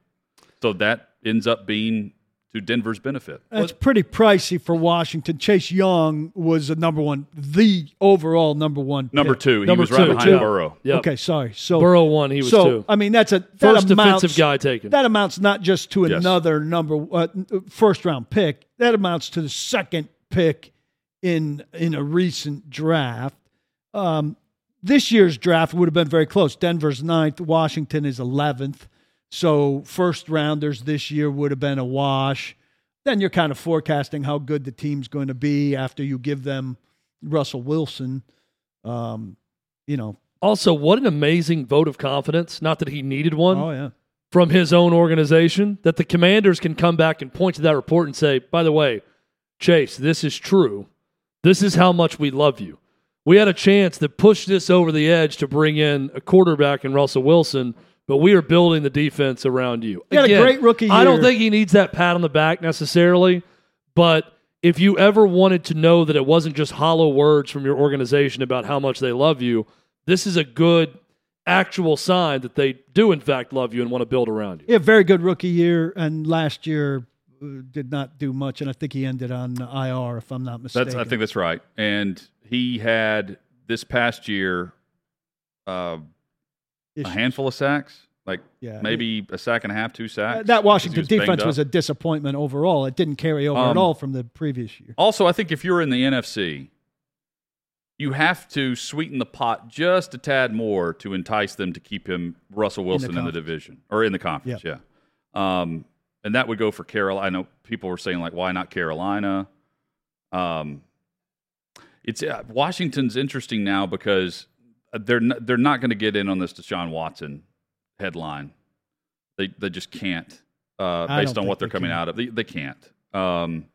So 0.61 0.71
that 0.73 1.09
ends 1.25 1.47
up 1.47 1.65
being 1.65 2.13
to 2.53 2.61
Denver's 2.61 2.99
benefit. 2.99 3.41
That's 3.49 3.71
pretty 3.71 4.03
pricey 4.03 4.61
for 4.61 4.75
Washington. 4.75 5.39
Chase 5.39 5.71
Young 5.71 6.31
was 6.35 6.67
the 6.67 6.75
number 6.75 7.01
one, 7.01 7.25
the 7.33 7.87
overall 7.99 8.53
number 8.53 8.81
one. 8.81 9.09
Number 9.11 9.33
pick. 9.33 9.41
two, 9.41 9.61
he 9.61 9.65
Number 9.65 9.81
was 9.81 9.91
right 9.91 10.07
behind 10.07 10.29
yeah. 10.29 10.37
Burrow. 10.37 10.77
Yep. 10.83 10.99
Okay, 10.99 11.15
sorry. 11.15 11.53
So 11.55 11.79
Burrow 11.79 12.03
one, 12.03 12.29
he 12.29 12.37
was 12.37 12.51
so 12.51 12.63
two. 12.65 12.85
I 12.87 12.95
mean 12.95 13.11
that's 13.11 13.31
a 13.31 13.39
that 13.39 13.59
First 13.59 13.89
amounts, 13.89 14.21
defensive 14.21 14.37
guy 14.37 14.57
taken. 14.57 14.91
That 14.91 15.05
amounts 15.05 15.39
not 15.39 15.61
just 15.61 15.91
to 15.93 16.05
Yes. 16.07 16.19
another 16.21 16.59
number 16.59 17.05
uh, 17.11 17.27
first 17.67 18.05
round 18.05 18.29
pick. 18.29 18.67
That 18.77 18.93
amounts 18.93 19.31
to 19.31 19.41
the 19.41 19.49
second 19.49 20.07
pick 20.29 20.71
in 21.25 21.63
in 21.73 21.95
a 21.95 22.03
recent 22.03 22.69
draft. 22.69 23.35
Um, 23.95 24.37
this 24.83 25.11
year's 25.11 25.37
draft 25.39 25.73
would 25.73 25.87
have 25.87 25.93
been 25.93 26.07
very 26.07 26.27
close. 26.27 26.55
Denver's 26.55 27.01
ninth, 27.01 27.41
Washington 27.41 28.05
is 28.05 28.19
eleventh. 28.19 28.87
So 29.31 29.81
first 29.85 30.29
rounders 30.29 30.83
this 30.83 31.09
year 31.09 31.31
would 31.31 31.49
have 31.51 31.59
been 31.59 31.79
a 31.79 31.85
wash. 31.85 32.55
Then 33.05 33.19
you're 33.19 33.31
kind 33.31 33.51
of 33.51 33.57
forecasting 33.57 34.23
how 34.23 34.37
good 34.37 34.63
the 34.65 34.71
team's 34.71 35.07
going 35.07 35.27
to 35.27 35.33
be 35.33 35.75
after 35.75 36.03
you 36.03 36.19
give 36.19 36.43
them 36.43 36.77
Russell 37.23 37.63
Wilson. 37.63 38.21
Um, 38.83 39.35
you 39.87 39.97
know, 39.97 40.17
Also, 40.41 40.73
what 40.73 40.99
an 40.99 41.07
amazing 41.07 41.65
vote 41.65 41.87
of 41.87 41.97
confidence. 41.97 42.61
Not 42.61 42.77
that 42.79 42.89
he 42.89 43.01
needed 43.01 43.33
one 43.33 43.57
oh 43.57 43.71
yeah, 43.71 43.89
from 44.31 44.51
his 44.51 44.71
own 44.71 44.93
organization, 44.93 45.79
that 45.81 45.95
the 45.95 46.03
commanders 46.03 46.59
can 46.59 46.75
come 46.75 46.95
back 46.95 47.21
and 47.23 47.33
point 47.33 47.55
to 47.55 47.63
that 47.63 47.75
report 47.75 48.07
and 48.07 48.15
say, 48.15 48.37
by 48.39 48.61
the 48.61 48.71
way, 48.71 49.01
Chase, 49.59 49.97
this 49.97 50.23
is 50.23 50.37
true. 50.37 50.85
This 51.45 51.61
is 51.61 51.75
how 51.75 51.93
much 51.93 52.17
we 52.17 52.31
love 52.31 52.59
you. 52.59 52.79
We 53.23 53.37
had 53.37 53.47
a 53.47 53.53
chance 53.53 53.99
to 53.99 54.09
push 54.09 54.47
this 54.47 54.67
over 54.71 54.91
the 54.91 55.11
edge 55.11 55.37
to 55.37 55.47
bring 55.47 55.77
in 55.77 56.09
a 56.15 56.19
quarterback 56.19 56.83
in 56.83 56.91
Russell 56.91 57.21
Wilson, 57.21 57.75
but 58.07 58.17
we 58.17 58.33
are 58.33 58.41
building 58.41 58.81
the 58.81 58.89
defense 58.89 59.45
around 59.45 59.83
you. 59.83 60.03
He 60.09 60.15
had 60.15 60.25
a 60.25 60.41
great 60.41 60.59
rookie 60.59 60.85
year. 60.85 60.95
I 60.95 61.03
don't 61.03 61.21
think 61.21 61.39
he 61.39 61.51
needs 61.51 61.73
that 61.73 61.91
pat 61.91 62.15
on 62.15 62.21
the 62.21 62.29
back 62.29 62.63
necessarily, 62.63 63.43
but 63.93 64.33
if 64.63 64.79
you 64.79 64.97
ever 64.97 65.27
wanted 65.27 65.63
to 65.65 65.75
know 65.75 66.03
that 66.03 66.15
it 66.15 66.25
wasn't 66.25 66.55
just 66.55 66.71
hollow 66.71 67.09
words 67.09 67.51
from 67.51 67.63
your 67.63 67.77
organization 67.77 68.41
about 68.41 68.65
how 68.65 68.79
much 68.79 68.99
they 68.99 69.11
love 69.11 69.39
you, 69.43 69.67
this 70.07 70.25
is 70.25 70.37
a 70.37 70.43
good 70.43 70.97
actual 71.45 71.95
sign 71.95 72.41
that 72.41 72.55
they 72.55 72.73
do 72.95 73.11
in 73.11 73.19
fact 73.19 73.53
love 73.53 73.71
you 73.71 73.83
and 73.83 73.91
want 73.91 74.01
to 74.01 74.07
build 74.07 74.29
around 74.29 74.61
you. 74.61 74.65
Yeah, 74.69 74.79
very 74.79 75.03
good 75.03 75.21
rookie 75.21 75.47
year, 75.47 75.93
and 75.95 76.25
last 76.25 76.65
year 76.65 77.05
did 77.71 77.91
not 77.91 78.17
do 78.17 78.33
much, 78.33 78.61
and 78.61 78.69
I 78.69 78.73
think 78.73 78.93
he 78.93 79.05
ended 79.05 79.31
on 79.31 79.55
IR 79.61 80.17
if 80.17 80.31
I'm 80.31 80.43
not 80.43 80.61
mistaken. 80.61 80.85
That's 80.93 80.95
I 80.95 81.09
think 81.09 81.19
that's 81.19 81.35
right. 81.35 81.61
And 81.77 82.21
he 82.43 82.77
had 82.79 83.37
this 83.67 83.83
past 83.83 84.27
year 84.27 84.73
uh, 85.67 85.97
a 86.97 87.07
handful 87.07 87.47
of 87.47 87.53
sacks, 87.53 88.07
like 88.25 88.39
Yeah. 88.61 88.79
maybe 88.81 89.25
a 89.31 89.37
sack 89.37 89.63
and 89.63 89.71
a 89.71 89.75
half, 89.75 89.93
two 89.93 90.05
Uh, 90.05 90.07
sacks. 90.07 90.47
that 90.47 90.63
Washington 90.63 91.01
was 91.01 91.07
defense 91.07 91.43
was 91.43 91.57
a 91.57 91.65
disappointment 91.65 92.35
overall. 92.37 92.85
It 92.85 92.95
didn't 92.95 93.15
carry 93.17 93.47
over 93.47 93.59
at 93.59 93.71
Um, 93.71 93.77
all 93.77 93.93
from 93.93 94.11
the 94.13 94.23
previous 94.23 94.79
year. 94.79 94.93
Also, 94.97 95.25
I 95.25 95.31
think 95.31 95.51
if 95.51 95.63
you're 95.65 95.81
in 95.81 95.89
the 95.89 96.03
NFC, 96.03 96.69
you 97.97 98.11
have 98.11 98.47
to 98.49 98.75
sweeten 98.75 99.19
the 99.19 99.25
pot 99.25 99.69
just 99.69 100.13
a 100.13 100.17
tad 100.17 100.53
more 100.53 100.93
to 100.95 101.13
entice 101.13 101.55
them 101.55 101.71
to 101.73 101.79
keep 101.79 102.07
him 102.09 102.35
Russell 102.51 102.83
Wilson 102.85 103.09
in 103.11 103.15
the, 103.15 103.21
conference. 103.21 103.35
division 103.45 103.81
or 103.89 104.03
in 104.03 104.11
the 104.11 104.19
conference. 104.19 104.63
Yeah. 104.63 104.77
Um, 105.33 105.85
and 106.25 106.33
that 106.33 106.47
would 106.47 106.57
go 106.57 106.71
for 106.71 106.83
Carolina. 106.83 107.25
I 107.25 107.29
know 107.29 107.47
people 107.63 107.87
were 107.87 107.99
saying 107.99 108.19
like, 108.19 108.33
why 108.33 108.51
not 108.51 108.71
Carolina? 108.71 109.47
Um, 110.31 110.81
it's 112.03 112.23
uh, 112.23 112.43
Washington's 112.49 113.15
interesting 113.15 113.63
now 113.63 113.85
because 113.85 114.47
they're 114.91 115.17
n- 115.17 115.37
they're 115.41 115.55
not 115.55 115.81
going 115.81 115.91
to 115.91 115.95
get 115.95 116.15
in 116.15 116.27
on 116.27 116.39
this 116.39 116.51
Deshaun 116.51 116.89
Watson 116.89 117.43
headline. 117.99 118.51
They 119.37 119.53
they 119.59 119.69
just 119.69 119.91
can't 119.91 120.41
uh, 120.79 121.07
based 121.07 121.37
on 121.37 121.45
what 121.45 121.59
they're 121.59 121.67
they 121.67 121.73
coming 121.73 121.91
can. 121.91 121.97
out 121.97 122.09
of. 122.09 122.15
They, 122.15 122.25
they 122.25 122.43
can't, 122.43 122.91
um, 123.13 123.65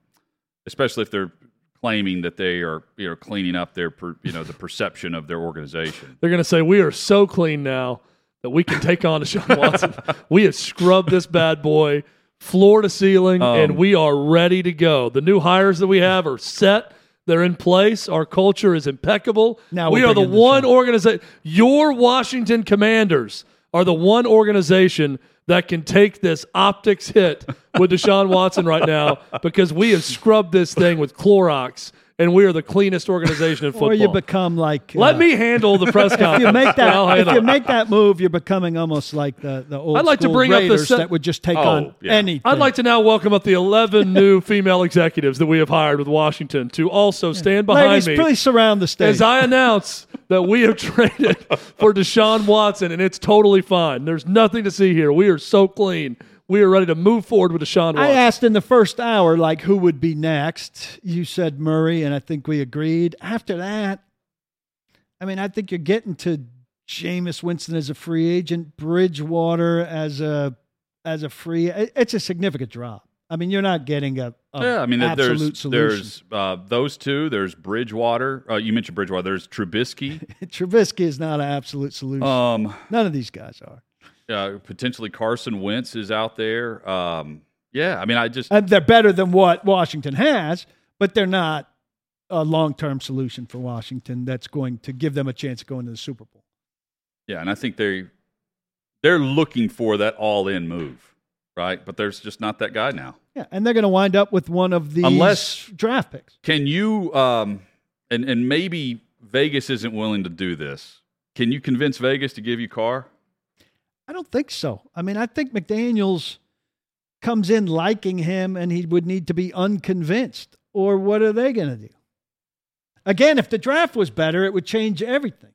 especially 0.67 1.03
if 1.03 1.11
they're 1.11 1.33
claiming 1.81 2.23
that 2.23 2.37
they 2.37 2.63
are 2.63 2.83
you 2.97 3.09
know 3.09 3.17
cleaning 3.17 3.55
up 3.55 3.75
their 3.75 3.91
per, 3.91 4.17
you 4.23 4.33
know 4.33 4.43
the 4.43 4.53
perception 4.53 5.15
of 5.15 5.29
their 5.29 5.39
organization. 5.39 6.19
They're 6.21 6.31
going 6.31 6.39
to 6.39 6.45
say, 6.45 6.63
We 6.63 6.81
are 6.81 6.91
so 6.91 7.29
clean 7.29 7.63
now 7.63 8.01
that 8.43 8.51
we 8.51 8.65
can 8.65 8.81
take 8.81 9.05
on 9.05 9.23
Deshaun 9.23 9.57
Watson. 9.57 9.95
we 10.29 10.45
have 10.45 10.55
scrubbed 10.57 11.11
this 11.11 11.27
bad 11.27 11.63
boy 11.63 12.03
floor 12.41 12.83
to 12.83 12.89
ceiling, 12.89 13.43
Um, 13.43 13.57
and 13.59 13.77
we 13.77 13.95
are 13.95 14.17
ready 14.17 14.63
to 14.63 14.73
go. 14.73 15.09
The 15.11 15.21
new 15.21 15.41
hires 15.41 15.79
that 15.79 15.87
we 15.87 15.99
have 15.99 16.27
are 16.27 16.39
set. 16.39 16.93
They're 17.27 17.45
in 17.45 17.55
place. 17.55 18.09
Our 18.09 18.27
culture 18.27 18.75
is 18.75 18.87
impeccable. 18.87 19.61
Now 19.71 19.91
we 19.91 20.03
we're 20.03 20.15
the 20.15 20.23
the 20.23 20.29
one 20.29 20.65
organization. 20.65 21.21
Your 21.43 21.93
Washington 21.93 22.65
Commanders 22.65 23.45
are 23.73 23.85
the 23.85 23.95
one 23.95 24.27
organization 24.27 25.19
that 25.47 25.69
can 25.69 25.83
take 25.83 26.23
this 26.23 26.45
optics 26.55 27.09
hit 27.09 27.45
with 27.79 27.91
Deshaun 27.91 28.29
Watson 28.29 28.65
right 28.67 28.87
now 28.87 29.19
because 29.43 29.73
we 29.73 29.91
have 29.91 30.03
scrubbed 30.03 30.53
this 30.53 30.75
thing 30.75 30.99
with 30.99 31.15
Clorox, 31.17 31.93
and 32.21 32.35
we 32.35 32.45
are 32.45 32.53
the 32.53 32.63
cleanest 32.63 33.09
organization 33.09 33.67
in 33.67 33.73
football. 33.73 33.91
Or 33.91 33.95
you 33.95 34.09
become 34.09 34.57
like 34.57 34.95
Let 34.95 35.15
uh, 35.15 35.19
me 35.19 35.31
handle 35.33 35.79
the 35.79 35.91
press 35.91 36.15
conference. 36.15 36.31
If 36.41 36.47
you 36.47 36.53
make 36.53 36.77
that, 36.77 37.19
if 37.19 37.35
you 37.35 37.43
make 37.43 37.67
that 37.67 37.89
move, 37.89 38.21
you're 38.21 38.31
becoming 38.31 38.77
almost 38.77 39.15
like 39.15 39.41
the 39.41 39.65
the 39.69 39.79
old 39.79 39.97
I'd 39.97 40.05
like 40.05 40.21
to 40.21 40.29
bring 40.29 40.53
up 40.53 40.61
the 40.61 40.69
Raiders 40.71 40.89
se- 40.89 40.99
that 40.99 41.11
would 41.11 41.23
just 41.23 41.43
take 41.43 41.57
Oh, 41.57 41.63
on 41.63 41.95
yeah. 42.01 42.13
anything. 42.13 42.43
I'd 42.45 42.59
like 42.59 42.75
to 42.75 42.83
now 42.83 43.01
welcome 43.01 43.33
up 43.33 43.43
the 43.45 43.55
11 43.55 44.13
new 44.21 44.41
female 44.41 44.83
executives 44.83 45.39
that 45.39 45.47
we 45.47 45.59
have 45.59 45.69
hired 45.71 45.99
with 45.99 46.09
Washington 46.09 46.69
to 46.71 46.89
also 46.91 47.33
stand 47.33 47.67
behind 47.67 47.89
Ladies, 47.89 48.09
me 48.09 48.17
please 48.17 48.39
surround 48.39 48.81
the 48.83 48.87
stage. 48.87 49.09
as 49.09 49.23
I 49.23 49.41
announce 49.41 50.07
that 50.29 50.43
we 50.43 50.61
have 50.63 50.77
traded 50.77 51.39
for 51.79 51.93
Deshaun 51.93 52.47
Watson, 52.47 52.93
and 52.93 53.01
it's 53.03 53.19
totally 53.19 53.63
fine. 53.63 54.05
There's 54.05 54.27
nothing 54.27 54.63
to 54.65 54.71
see 54.71 54.95
here. 54.95 55.13
We 55.13 55.29
are 55.29 55.39
so 55.39 55.67
clean. 55.67 56.17
We 56.51 56.63
are 56.63 56.69
ready 56.69 56.87
to 56.87 56.97
move 56.97 57.27
forward 57.27 57.53
with 57.53 57.63
Deshaun 57.63 57.97
I 57.97 58.11
asked 58.11 58.43
in 58.43 58.55
the 58.55 58.61
first 58.61 58.99
hour, 58.99 59.37
like, 59.37 59.61
who 59.61 59.77
would 59.77 60.01
be 60.01 60.17
next? 60.17 60.99
You 61.01 61.25
said 61.25 61.61
Murray, 61.61 62.03
and 62.03 62.13
I 62.13 62.19
think 62.19 62.49
we 62.49 62.61
agreed. 62.61 63.15
After 63.21 63.59
that, 63.59 64.03
I 65.21 65.27
mean, 65.27 65.39
I 65.39 65.47
think 65.47 65.71
you're 65.71 65.79
getting 65.79 66.17
to 66.17 66.45
Jameis 66.89 67.45
Winston 67.45 67.77
as 67.77 67.89
a 67.89 67.95
free 67.95 68.29
agent, 68.29 68.77
Bridgewater 68.77 69.87
as 69.87 70.21
a 70.21 70.57
as 71.05 71.23
a 71.23 71.29
free. 71.31 71.71
It's 71.71 72.15
a 72.15 72.21
significant 72.21 72.73
drop. 72.73 73.09
I 73.31 73.37
mean, 73.37 73.53
you're 73.53 73.63
not 73.63 73.85
getting 73.85 74.19
a, 74.19 74.35
a 74.53 74.61
yeah, 74.65 74.83
I 74.83 74.87
mean, 74.87 75.03
absolute 75.03 75.39
there's 75.39 75.59
solution. 75.61 75.71
there's 75.71 76.23
uh, 76.33 76.57
those 76.67 76.97
two. 76.97 77.31
There's 77.31 77.55
Bridgewater. 77.55 78.45
Uh, 78.51 78.57
you 78.57 78.73
mentioned 78.73 78.97
Bridgewater. 78.97 79.23
There's 79.23 79.47
Trubisky. 79.47 80.29
Trubisky 80.47 81.05
is 81.05 81.21
not 81.21 81.39
an 81.39 81.47
absolute 81.47 81.95
solution. 81.95 82.25
um, 82.25 82.75
None 82.91 83.07
of 83.07 83.13
these 83.13 83.31
guys 83.31 83.63
are. 83.65 83.85
Uh, 84.31 84.59
potentially 84.65 85.11
Carson 85.11 85.61
Wentz 85.61 85.95
is 85.97 86.11
out 86.11 86.37
there. 86.37 86.89
Um, 86.89 87.43
yeah, 87.73 88.01
I 88.01 88.05
mean, 88.05 88.17
I 88.17 88.29
just 88.29 88.53
And 88.53 88.69
they're 88.69 88.81
better 88.81 89.13
than 89.13 89.33
what 89.33 89.65
Washington 89.65 90.15
has, 90.15 90.67
but 90.99 91.15
they're 91.15 91.27
not 91.27 91.71
a 92.29 92.45
long 92.45 92.75
term 92.75 93.01
solution 93.01 93.47
for 93.47 93.59
Washington 93.59 94.25
that's 94.25 94.47
going 94.47 94.79
to 94.79 94.93
give 94.93 95.15
them 95.15 95.29
a 95.29 95.33
chance 95.33 95.63
of 95.63 95.67
going 95.67 95.85
to 95.87 95.91
the 95.93 95.97
Super 95.97 96.25
Bowl. 96.25 96.45
yeah, 97.27 97.41
and 97.41 97.51
I 97.51 97.55
think 97.55 97.77
they 97.77 98.07
they're 99.03 99.19
looking 99.19 99.69
for 99.69 99.97
that 99.97 100.15
all 100.17 100.47
in 100.49 100.69
move, 100.69 101.15
right? 101.57 101.85
But 101.85 101.97
there's 101.97 102.21
just 102.21 102.41
not 102.41 102.59
that 102.59 102.73
guy 102.73 102.91
now. 102.91 103.17
Yeah, 103.35 103.47
and 103.51 103.65
they're 103.65 103.75
going 103.75 103.83
to 103.83 103.89
wind 103.89 104.17
up 104.17 104.33
with 104.33 104.49
one 104.49 104.73
of 104.73 104.95
these 104.95 105.05
Unless- 105.05 105.67
draft 105.75 106.13
picks. 106.13 106.39
Can 106.43 106.67
you 106.67 107.13
um, 107.15 107.61
and 108.11 108.25
and 108.29 108.49
maybe 108.49 109.01
Vegas 109.23 109.71
isn't 109.71 109.93
willing 109.95 110.25
to 110.25 110.31
do 110.31 110.57
this. 110.57 111.01
Can 111.35 111.53
you 111.53 111.61
convince 111.61 111.99
Vegas 111.99 112.33
to 112.35 112.41
give 112.41 112.59
you 112.59 112.69
Carr? 112.69 113.07
I 114.11 114.13
don't 114.13 114.27
think 114.29 114.51
so. 114.51 114.83
I 114.93 115.03
mean, 115.03 115.17
I 115.17 115.27
think 115.27 115.53
McDaniels 115.53 116.39
comes 117.23 117.49
in 117.49 117.67
liking 117.67 118.19
him, 118.19 118.57
and 118.57 118.73
he 118.73 118.85
would 118.85 119.07
need 119.07 119.29
to 119.29 119.35
be 119.35 119.55
unconvinced. 119.55 120.57
Or 120.73 120.99
what 120.99 121.23
are 121.23 121.33
they 121.33 121.53
going 121.53 121.69
to 121.69 121.77
do? 121.77 121.95
Again, 123.07 123.39
if 123.39 123.49
the 123.49 123.57
draft 123.57 123.95
was 123.95 124.11
better, 124.11 124.45
it 124.45 124.53
would 124.53 124.67
change 124.67 125.01
everything. 125.01 125.53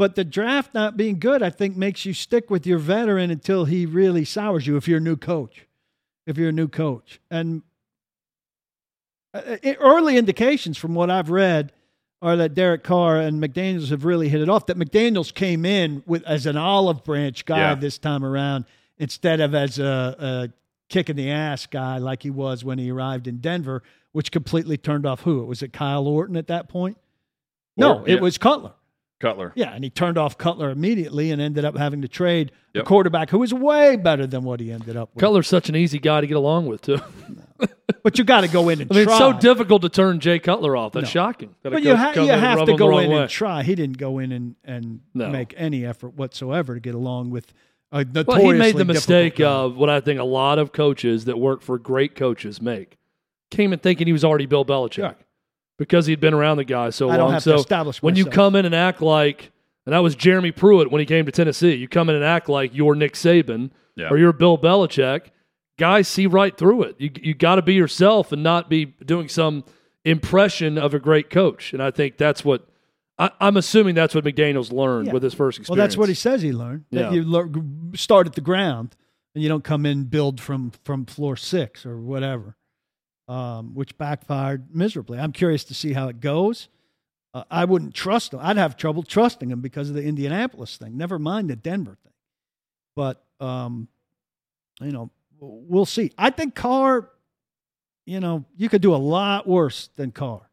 But 0.00 0.16
the 0.16 0.24
draft 0.24 0.74
not 0.74 0.96
being 0.96 1.20
good, 1.20 1.44
I 1.44 1.50
think, 1.50 1.76
makes 1.76 2.04
you 2.04 2.12
stick 2.12 2.50
with 2.50 2.66
your 2.66 2.78
veteran 2.78 3.30
until 3.30 3.66
he 3.66 3.86
really 3.86 4.24
sours 4.24 4.66
you. 4.66 4.76
If 4.76 4.88
you're 4.88 4.98
a 4.98 5.00
new 5.00 5.16
coach, 5.16 5.68
if 6.26 6.36
you're 6.36 6.48
a 6.48 6.52
new 6.52 6.68
coach, 6.68 7.20
and 7.30 7.62
uh, 9.32 9.58
uh, 9.64 9.74
early 9.78 10.16
indications 10.16 10.76
from 10.76 10.96
what 10.96 11.08
I've 11.08 11.30
read 11.30 11.72
are 12.26 12.36
that 12.36 12.54
Derek 12.54 12.82
Carr 12.82 13.18
and 13.20 13.40
McDaniels 13.42 13.90
have 13.90 14.04
really 14.04 14.28
hit 14.28 14.40
it 14.40 14.48
off. 14.48 14.66
That 14.66 14.76
McDaniels 14.78 15.32
came 15.32 15.64
in 15.64 16.02
with 16.06 16.22
as 16.24 16.46
an 16.46 16.56
olive 16.56 17.04
branch 17.04 17.44
guy 17.44 17.58
Yeah. 17.58 17.74
this 17.76 17.98
time 17.98 18.24
around 18.24 18.64
instead 18.98 19.40
of 19.40 19.54
as 19.54 19.78
a, 19.78 20.16
a 20.18 20.48
kick 20.88 21.08
in 21.08 21.16
the 21.16 21.30
ass 21.30 21.66
guy 21.66 21.98
like 21.98 22.22
he 22.22 22.30
was 22.30 22.64
when 22.64 22.78
he 22.78 22.90
arrived 22.90 23.28
in 23.28 23.38
Denver, 23.38 23.82
which 24.12 24.30
completely 24.32 24.76
turned 24.76 25.06
off 25.06 25.20
who? 25.22 25.44
Was 25.44 25.62
it 25.62 25.72
Kyle 25.72 26.06
Orton 26.08 26.36
at 26.36 26.48
that 26.48 26.68
point? 26.68 26.96
No, 27.76 27.98
Or- 28.00 28.08
it 28.08 28.14
yeah. 28.14 28.20
was 28.20 28.38
Cutler. 28.38 28.72
Cutler. 29.20 29.52
Yeah, 29.54 29.72
and 29.72 29.82
he 29.82 29.88
turned 29.88 30.18
off 30.18 30.36
Cutler 30.36 30.68
immediately 30.70 31.30
and 31.30 31.40
ended 31.40 31.64
up 31.64 31.76
having 31.76 32.02
to 32.02 32.08
trade 32.08 32.52
Yep. 32.74 32.84
a 32.84 32.86
quarterback 32.86 33.30
who 33.30 33.38
was 33.38 33.54
way 33.54 33.96
better 33.96 34.26
than 34.26 34.42
what 34.44 34.60
he 34.60 34.70
ended 34.72 34.96
up 34.96 35.10
with. 35.14 35.20
Cutler's 35.22 35.48
such 35.48 35.68
an 35.70 35.76
easy 35.76 35.98
guy 35.98 36.20
to 36.20 36.26
get 36.26 36.36
along 36.36 36.66
with, 36.66 36.82
too. 36.82 36.98
But 38.02 38.18
you 38.18 38.24
got 38.24 38.42
to 38.42 38.48
go 38.48 38.68
in 38.68 38.80
and 38.80 38.90
I 38.92 38.94
mean, 38.94 39.04
try. 39.04 39.12
it's 39.14 39.18
so 39.18 39.32
difficult 39.32 39.82
to 39.82 39.88
turn 39.88 40.20
Jay 40.20 40.38
Cutler 40.38 40.76
off. 40.76 40.92
That's 40.92 41.06
No. 41.06 41.10
shocking. 41.10 41.54
that 41.62 41.70
But 41.72 41.82
you, 41.82 41.96
ha- 41.96 42.12
you 42.14 42.28
have 42.28 42.64
to 42.66 42.76
go 42.76 42.98
in 42.98 43.10
way. 43.10 43.16
and 43.22 43.30
try. 43.30 43.62
He 43.62 43.74
didn't 43.74 43.98
go 43.98 44.18
in 44.18 44.30
and, 44.32 44.54
and 44.64 45.00
No. 45.14 45.28
make 45.28 45.54
any 45.56 45.84
effort 45.84 46.14
whatsoever 46.14 46.74
to 46.74 46.80
get 46.80 46.94
along 46.94 47.30
with 47.30 47.52
a 47.92 48.04
Well, 48.26 48.38
he 48.40 48.52
made 48.52 48.76
the 48.76 48.84
mistake 48.84 49.36
guy. 49.36 49.48
of 49.50 49.76
what 49.76 49.88
I 49.90 50.00
think 50.00 50.20
a 50.20 50.24
lot 50.24 50.58
of 50.58 50.72
coaches 50.72 51.24
that 51.24 51.38
work 51.38 51.62
for 51.62 51.78
great 51.78 52.14
coaches 52.14 52.60
make. 52.62 52.96
Came 53.50 53.72
in 53.72 53.78
thinking 53.78 54.06
he 54.06 54.12
was 54.12 54.24
already 54.24 54.46
Bill 54.46 54.64
Belichick 54.64 54.98
Yeah. 54.98 55.12
because 55.78 56.06
he'd 56.06 56.20
been 56.20 56.34
around 56.34 56.56
the 56.58 56.64
guy 56.64 56.90
so 56.90 57.08
I 57.10 57.16
don't 57.16 57.26
long. 57.26 57.32
have 57.34 57.42
to 57.44 57.50
so 57.50 57.54
establish 57.56 58.02
when 58.02 58.16
you 58.16 58.26
come 58.26 58.54
in 58.56 58.66
and 58.66 58.74
act 58.74 59.00
like, 59.02 59.50
and 59.86 59.92
that 59.94 60.00
was 60.00 60.14
Jeremy 60.16 60.50
Pruitt 60.52 60.90
when 60.90 60.98
he 61.00 61.06
came 61.06 61.26
to 61.26 61.32
Tennessee, 61.32 61.74
you 61.74 61.86
come 61.88 62.08
in 62.08 62.16
and 62.16 62.24
act 62.24 62.48
like 62.48 62.74
you're 62.74 62.94
Nick 62.96 63.14
Saban 63.14 63.70
Yeah. 63.96 64.08
or 64.10 64.18
you're 64.18 64.32
Bill 64.32 64.58
Belichick. 64.58 65.26
Guys 65.78 66.08
see 66.08 66.26
right 66.26 66.56
through 66.56 66.82
it. 66.84 66.96
You 66.98 67.10
you 67.20 67.34
got 67.34 67.56
to 67.56 67.62
be 67.62 67.74
yourself 67.74 68.32
and 68.32 68.42
not 68.42 68.70
be 68.70 68.86
doing 68.86 69.28
some 69.28 69.64
impression 70.04 70.78
of 70.78 70.94
a 70.94 70.98
great 70.98 71.30
coach. 71.30 71.72
And 71.72 71.82
I 71.82 71.90
think 71.90 72.16
that's 72.16 72.44
what 72.44 72.66
I, 73.18 73.30
I'm 73.40 73.56
assuming 73.56 73.94
that's 73.94 74.14
what 74.14 74.24
McDaniel's 74.24 74.72
learned 74.72 75.08
Yeah. 75.08 75.12
with 75.14 75.22
his 75.22 75.34
first 75.34 75.58
experience. 75.58 75.78
Well, 75.78 75.84
that's 75.86 75.96
what 75.96 76.08
he 76.08 76.14
says 76.14 76.42
he 76.42 76.52
learned. 76.52 76.84
That 76.92 77.12
Yeah. 77.12 77.12
you 77.12 77.24
lear- 77.24 77.50
start 77.94 78.26
at 78.26 78.34
the 78.34 78.40
ground 78.40 78.96
and 79.34 79.42
you 79.42 79.48
don't 79.48 79.64
come 79.64 79.84
in 79.84 79.92
and 79.98 80.10
build 80.10 80.40
from 80.40 80.70
from 80.84 81.04
floor 81.04 81.36
six 81.36 81.84
or 81.84 82.00
whatever, 82.00 82.56
um, 83.28 83.74
which 83.74 83.98
backfired 83.98 84.74
miserably. 84.74 85.18
I'm 85.18 85.32
curious 85.32 85.64
to 85.64 85.74
see 85.74 85.92
how 85.92 86.08
it 86.08 86.20
goes. 86.20 86.68
Uh, 87.34 87.44
I 87.50 87.66
wouldn't 87.66 87.92
trust 87.94 88.32
him. 88.32 88.40
I'd 88.42 88.56
have 88.56 88.78
trouble 88.78 89.02
trusting 89.02 89.50
him 89.50 89.60
because 89.60 89.90
of 89.90 89.94
the 89.94 90.02
Indianapolis 90.04 90.78
thing. 90.78 90.96
Never 90.96 91.18
mind 91.18 91.50
the 91.50 91.56
Denver 91.56 91.98
thing. 92.02 92.12
But 92.94 93.22
um, 93.40 93.88
you 94.80 94.92
know, 94.92 95.10
we'll 95.68 95.86
see. 95.86 96.12
I 96.18 96.30
think 96.30 96.54
Carr. 96.54 97.10
You 98.08 98.20
know, 98.20 98.44
you 98.56 98.68
could 98.68 98.82
do 98.82 98.94
a 98.94 98.96
lot 98.96 99.48
worse 99.48 99.88
than 99.96 100.12
Carr. 100.12 100.48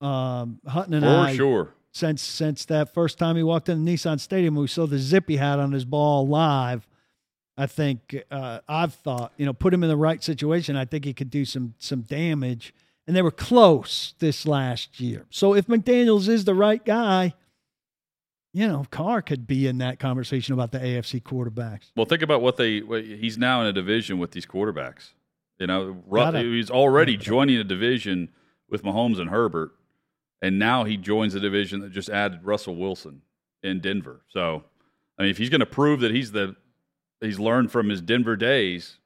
Um, 0.00 0.60
Hutton 0.64 0.94
and 0.94 1.04
For 1.04 1.10
I, 1.10 1.36
sure. 1.36 1.74
since 1.90 2.22
since 2.22 2.64
that 2.66 2.94
first 2.94 3.18
time 3.18 3.34
he 3.34 3.42
walked 3.42 3.68
in 3.68 3.84
the 3.84 3.94
Nissan 3.94 4.20
Stadium, 4.20 4.54
we 4.54 4.68
saw 4.68 4.86
the 4.86 4.98
zip 4.98 5.24
he 5.28 5.38
had 5.38 5.58
on 5.58 5.72
his 5.72 5.84
ball 5.84 6.26
live. 6.26 6.86
I 7.56 7.66
think 7.66 8.16
uh, 8.30 8.60
I've 8.68 8.94
thought, 8.94 9.32
you 9.36 9.44
know, 9.44 9.52
put 9.52 9.74
him 9.74 9.82
in 9.82 9.88
the 9.88 9.96
right 9.96 10.22
situation. 10.22 10.76
I 10.76 10.84
think 10.84 11.04
he 11.04 11.12
could 11.12 11.30
do 11.30 11.44
some 11.44 11.74
some 11.78 12.02
damage, 12.02 12.72
and 13.06 13.16
they 13.16 13.22
were 13.22 13.32
close 13.32 14.14
this 14.20 14.46
last 14.46 15.00
year. 15.00 15.26
So 15.30 15.54
if 15.54 15.66
McDaniel's 15.66 16.28
is 16.28 16.44
the 16.44 16.54
right 16.54 16.84
guy, 16.84 17.34
you 18.52 18.68
know, 18.68 18.84
Carr 18.90 19.22
could 19.22 19.46
be 19.46 19.66
in 19.66 19.78
that 19.78 19.98
conversation 19.98 20.52
about 20.54 20.72
the 20.72 20.78
AFC 20.78 21.22
quarterbacks. 21.22 21.90
Well, 21.96 22.06
think 22.06 22.22
about 22.22 22.42
what 22.42 22.56
they. 22.56 22.80
He's 22.80 23.38
now 23.38 23.60
in 23.62 23.66
a 23.66 23.72
division 23.72 24.18
with 24.18 24.32
these 24.32 24.46
quarterbacks. 24.46 25.10
You 25.58 25.66
know, 25.66 25.94
Gotta- 26.12 26.40
he's 26.40 26.70
already 26.70 27.16
joining 27.16 27.56
a 27.56 27.64
division 27.64 28.30
with 28.68 28.82
Mahomes 28.82 29.18
and 29.18 29.30
Herbert, 29.30 29.72
and 30.40 30.58
now 30.58 30.84
he 30.84 30.96
joins 30.96 31.34
a 31.34 31.40
division 31.40 31.80
that 31.80 31.92
just 31.92 32.08
added 32.10 32.40
Russell 32.44 32.76
Wilson 32.76 33.22
in 33.62 33.80
Denver. 33.80 34.22
So, 34.28 34.64
I 35.18 35.22
mean, 35.22 35.30
if 35.30 35.38
he's 35.38 35.50
going 35.50 35.60
to 35.60 35.66
prove 35.66 36.00
that 36.00 36.10
he's 36.12 36.32
the 36.32 36.56
he's 37.20 37.38
learned 37.38 37.70
from 37.70 37.88
his 37.88 38.00
Denver 38.00 38.36
days, 38.36 38.98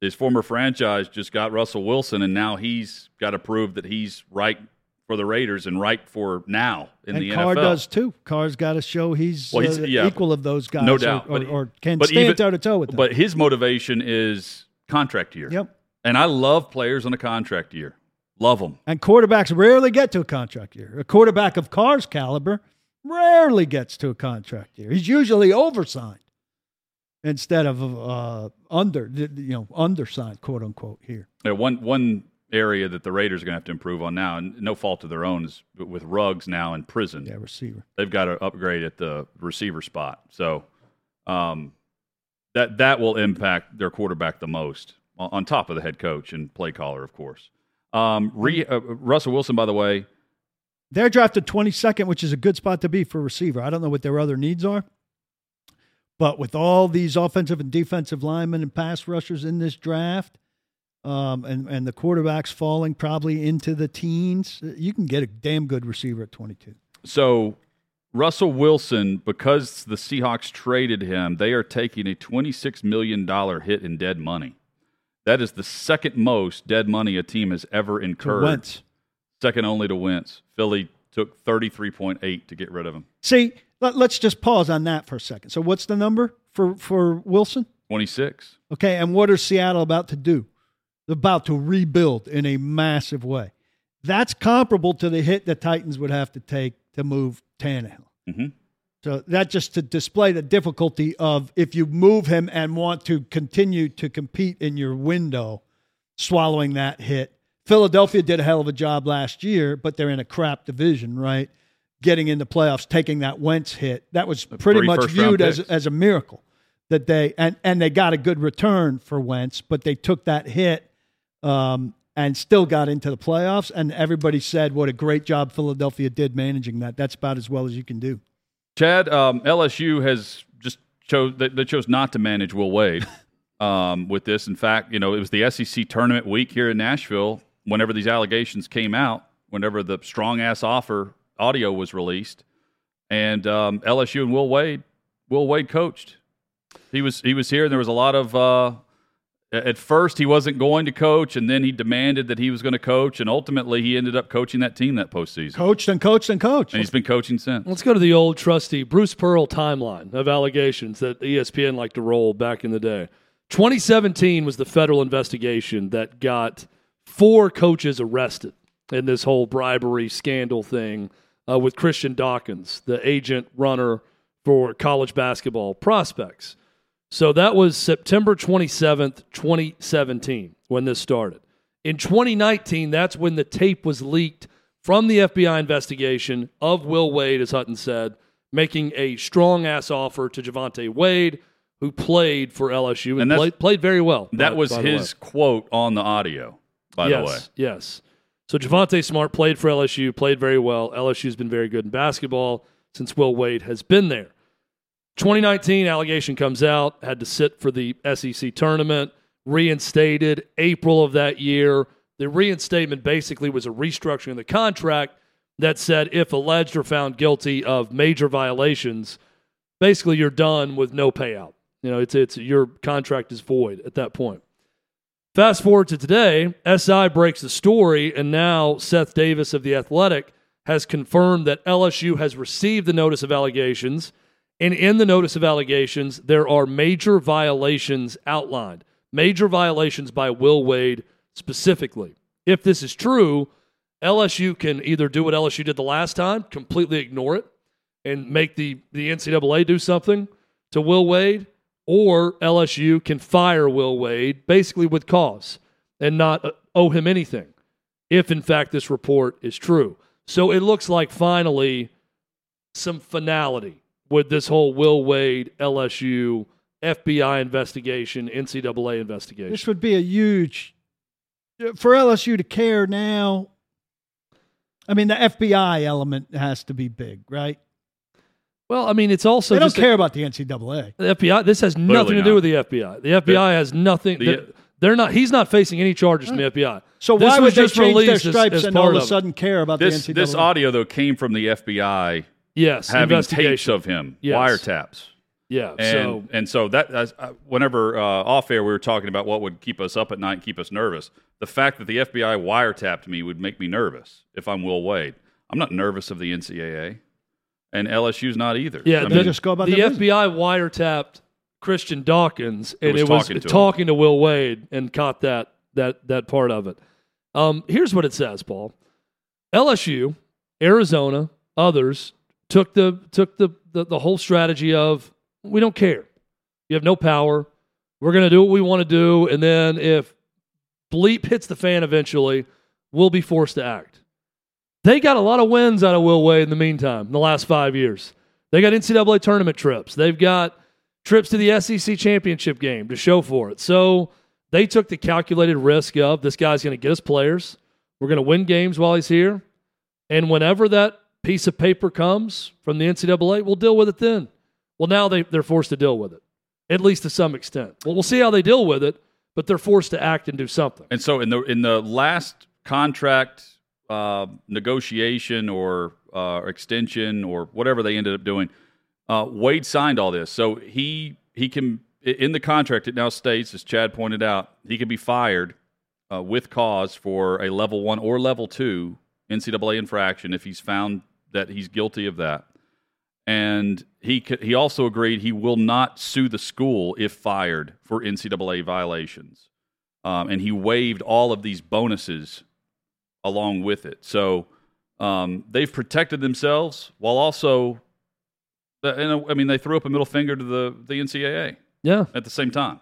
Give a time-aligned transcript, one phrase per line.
[0.00, 4.24] his former franchise just got Russell Wilson, and now he's got to prove that he's
[4.30, 4.58] right
[5.12, 7.62] for the Raiders and right for now in and the Carr NFL.
[7.62, 8.14] does too.
[8.24, 10.06] Carr's got to show he's, Well, he's- uh, yeah.
[10.06, 11.26] equal of those guys, No or- doubt.
[11.28, 12.96] or, But- or can stand toe to toe with them.
[12.96, 15.50] But his motivation is contract year.
[15.52, 15.78] yep.
[16.02, 17.94] And I love players on a contract year.
[18.40, 18.78] Love them.
[18.86, 20.98] And quarterbacks rarely get to a contract year.
[20.98, 22.62] A quarterback of Carr's caliber
[23.04, 24.90] rarely gets to a contract year.
[24.90, 26.20] He's usually oversigned
[27.22, 31.00] instead of uh, under, you know, undersigned, quote unquote.
[31.06, 34.14] Here, Yeah, one one area that the Raiders are going to have to improve on
[34.14, 37.24] now, and no fault of their own, is with Ruggs now in prison.
[37.26, 37.84] yeah, receiver.
[37.96, 40.20] They've got to upgrade at the receiver spot.
[40.30, 40.64] So
[41.26, 41.72] um,
[42.54, 46.32] that that will impact their quarterback the most, on on top of the head coach
[46.32, 47.50] and play caller, of course.
[47.92, 50.06] Um, re, uh, Russell Wilson, by the way,
[50.90, 53.60] They're drafted 22nd, which is a good spot to be for receiver.
[53.62, 54.84] I don't know what their other needs are.
[56.18, 60.38] But with all these offensive and defensive linemen and pass rushers in this draft,
[61.04, 65.66] um, and, and the quarterbacks falling probably into the teens, you can get a damn
[65.66, 66.74] good receiver at 22.
[67.04, 67.56] So
[68.12, 73.26] Russell Wilson, because the Seahawks traded him, they are taking a $26 million
[73.62, 74.54] hit in dead money.
[75.24, 78.42] That is the second most dead money a team has ever incurred.
[78.42, 78.82] Wentz.
[79.40, 80.42] Second only to Wentz.
[80.56, 83.06] Philly took 33.8 to get rid of him.
[83.20, 85.50] See, let, us just pause on that for a second.
[85.50, 87.66] So, what's the number for, for Wilson?
[87.88, 88.56] 26.
[88.72, 90.46] Okay, and what is Seattle about to do?
[91.12, 93.52] About to rebuild in a massive way.
[94.02, 98.04] That's comparable to the hit the Titans would have to take to move Tannehill.
[98.28, 98.46] hmm
[99.04, 103.20] So that just to display the difficulty of if you move him and want to
[103.22, 105.62] continue to compete in your window,
[106.16, 107.32] swallowing that hit.
[107.64, 111.16] Philadelphia did a hell of a job last year, but they're in a crap division,
[111.18, 111.48] right?
[112.02, 115.58] Getting in the playoffs, taking that Wentz hit, that was pretty Three much viewed as
[115.58, 115.70] picks.
[115.70, 116.42] as a miracle
[116.90, 120.48] that they and and they got a good return for Wentz, but they took that
[120.48, 120.90] hit
[121.42, 123.70] um, and still got into the playoffs.
[123.74, 126.96] And everybody said what a great job Philadelphia did managing that.
[126.96, 128.20] That's about as well as you can do.
[128.76, 133.06] Chad, um, LSU has just chose they, they chose not to manage Will Wade
[133.60, 134.46] um, with this.
[134.46, 137.42] In fact, you know it was the SEC tournament week here in Nashville.
[137.64, 142.44] Whenever these allegations came out, whenever the strong ass offer audio was released,
[143.10, 144.82] and um, LSU and Will Wade,
[145.28, 146.16] Will Wade coached.
[146.90, 148.34] He was he was here, and there was a lot of.
[148.34, 148.72] Uh,
[149.52, 152.72] at first, he wasn't going to coach, and then he demanded that he was going
[152.72, 156.30] to coach, and ultimately, he ended up coaching that team that postseason, Coached and coached
[156.30, 156.72] and coached.
[156.72, 157.66] and he's been coaching since.
[157.66, 162.02] Let's go to the old trusty Bruce Pearl timeline of allegations that ESPN liked to
[162.02, 163.08] roll back in the day.
[163.50, 166.66] 2017 was the federal investigation that got
[167.04, 168.54] four coaches arrested
[168.90, 171.10] in this whole bribery scandal thing
[171.48, 174.00] uh, with Christian Dawkins, the agent runner
[174.44, 176.56] for college basketball prospects.
[177.12, 181.40] So that was September 27th, 2017, when this started.
[181.84, 184.48] In 2019, that's when the tape was leaked
[184.80, 188.14] from the FBI investigation of Will Wade, as Hutton said,
[188.50, 191.40] making a strong ass offer to Javante Wade,
[191.80, 194.30] who played for LSU and, And played, played very well.
[194.32, 196.58] That by- was by his quote on the audio,
[196.96, 197.38] by yes, the way.
[197.56, 198.00] Yes.
[198.48, 200.90] So Javonte Smart played for LSU, played very well.
[200.92, 204.28] LSU's been very good in basketball since Will Wade has been there.
[205.16, 209.12] 2019 allegation comes out, had to sit for the SEC tournament,
[209.44, 211.86] reinstated April of that year.
[212.18, 215.14] The reinstatement basically was a restructuring of the contract
[215.58, 219.18] that said if alleged or found guilty of major violations,
[219.80, 221.52] basically you're done with no payout.
[221.82, 224.42] You know, it's it's your contract is void at that point.
[225.34, 230.32] Fast forward to today, SI breaks the story, and now Seth Davis of The Athletic
[230.66, 234.12] has confirmed that LSU has received the notice of allegations.
[234.62, 240.64] And in the notice of allegations, there are major violations outlined, major violations by Will
[240.64, 241.02] Wade
[241.34, 242.14] specifically.
[242.46, 243.48] If this is true,
[244.04, 247.44] LSU can either do what LSU did the last time, completely ignore it,
[248.04, 250.28] and make the, the NCAA do something
[250.70, 251.48] to Will Wade,
[251.84, 255.58] or LSU can fire Will Wade basically with cause
[255.98, 257.52] and not uh, owe him anything
[258.10, 259.96] if, in fact, this report is true.
[260.28, 261.90] So it looks like finally
[262.74, 263.81] some finality
[264.12, 266.44] with this whole Will Wade, LSU,
[266.82, 269.50] FBI investigation, NCAA investigation.
[269.50, 270.74] This would be a huge
[271.76, 273.48] for LSU to care now.
[274.88, 277.58] I mean, the FBI element has to be big, right?
[278.68, 280.94] Well, I mean, it's also they don't just care a, about the NCAA.
[280.96, 281.44] The FBI.
[281.44, 283.02] This has Clearly nothing to do with the FBI.
[283.02, 284.18] The FBI has nothing.
[284.18, 284.46] the- they're,
[284.80, 285.12] they're not.
[285.12, 286.82] He's not facing any charges from the FBI.
[286.98, 288.88] So This why was would they just change their released as- stripes as and all
[288.94, 290.16] of a sudden care about This the NCAA?
[290.16, 292.24] this audio though came from the FBI
[292.54, 293.50] Yes, having investigation.
[293.52, 294.36] tapes of him, Yes.
[294.36, 295.06] wiretaps.
[295.48, 295.74] Yeah.
[295.78, 299.26] And, so and so that as- uh, whenever uh, off air we were talking about
[299.26, 301.10] what would keep us up at night and keep us nervous.
[301.40, 305.14] The fact that the FBI wiretapped me would make me nervous if I'm Will Wade.
[305.50, 306.98] I'm not nervous of the NCAA,
[307.72, 308.80] and LSU's not either.
[308.86, 310.08] yeah, I the, mean, just go about the their business.
[310.08, 311.20] FBI wiretapped
[311.60, 315.52] Christian Dawkins, and was it was talking to talking to Will Wade and caught that
[315.74, 316.78] that that part of it.
[317.34, 318.72] Um, here's what it says, Paul.
[319.54, 320.16] LSU,
[320.62, 322.12] Arizona, others
[322.52, 325.10] took the took the, the the whole strategy of
[325.42, 326.04] we don't care.
[326.68, 327.46] You have no power.
[327.98, 330.12] We're going to do what we want to do, and then if
[330.92, 332.44] bleep hits the fan eventually,
[332.92, 334.00] we'll be forced to act.
[334.84, 337.18] They got a lot of wins out of Will Wade in the meantime, in the
[337.18, 338.12] last five years.
[338.50, 339.94] They got NCAA tournament trips.
[339.94, 340.58] They've got
[341.04, 343.60] trips to the SEC championship game to show for it.
[343.60, 344.10] So
[344.50, 347.56] they took the calculated risk of this guy's going to get us players.
[347.98, 349.42] We're going to win games while he's here.
[350.10, 354.28] And whenever that piece of paper comes from the NCAA, we'll deal with it then.
[354.78, 356.22] Well, now they, they're forced to deal with it,
[356.68, 357.74] at least to some extent.
[357.84, 359.00] Well, we'll see how they deal with it,
[359.34, 360.86] but they're forced to act and do something.
[360.90, 363.44] And so in the in the last contract
[363.88, 368.50] uh, negotiation or uh, extension or whatever they ended up doing,
[369.08, 370.30] uh, Wade signed all this.
[370.30, 374.76] So he he can in the contract it now states, as Chad pointed out, he
[374.76, 375.54] can be fired
[376.12, 378.98] uh, with cause for a level one or level two
[379.30, 381.02] NCAA infraction if he's found
[381.32, 382.44] that he's guilty of that.
[383.26, 388.64] And he he also agreed he will not sue the school if fired for NCAA
[388.64, 389.48] violations
[390.04, 392.42] um, and he waived all of these bonuses
[393.22, 393.98] along with it.
[394.00, 394.46] So
[394.98, 397.80] um, they've protected themselves while also,
[398.82, 402.06] and, I mean, they threw up a middle finger to the the NCAA Yeah.
[402.14, 402.80] at the same time.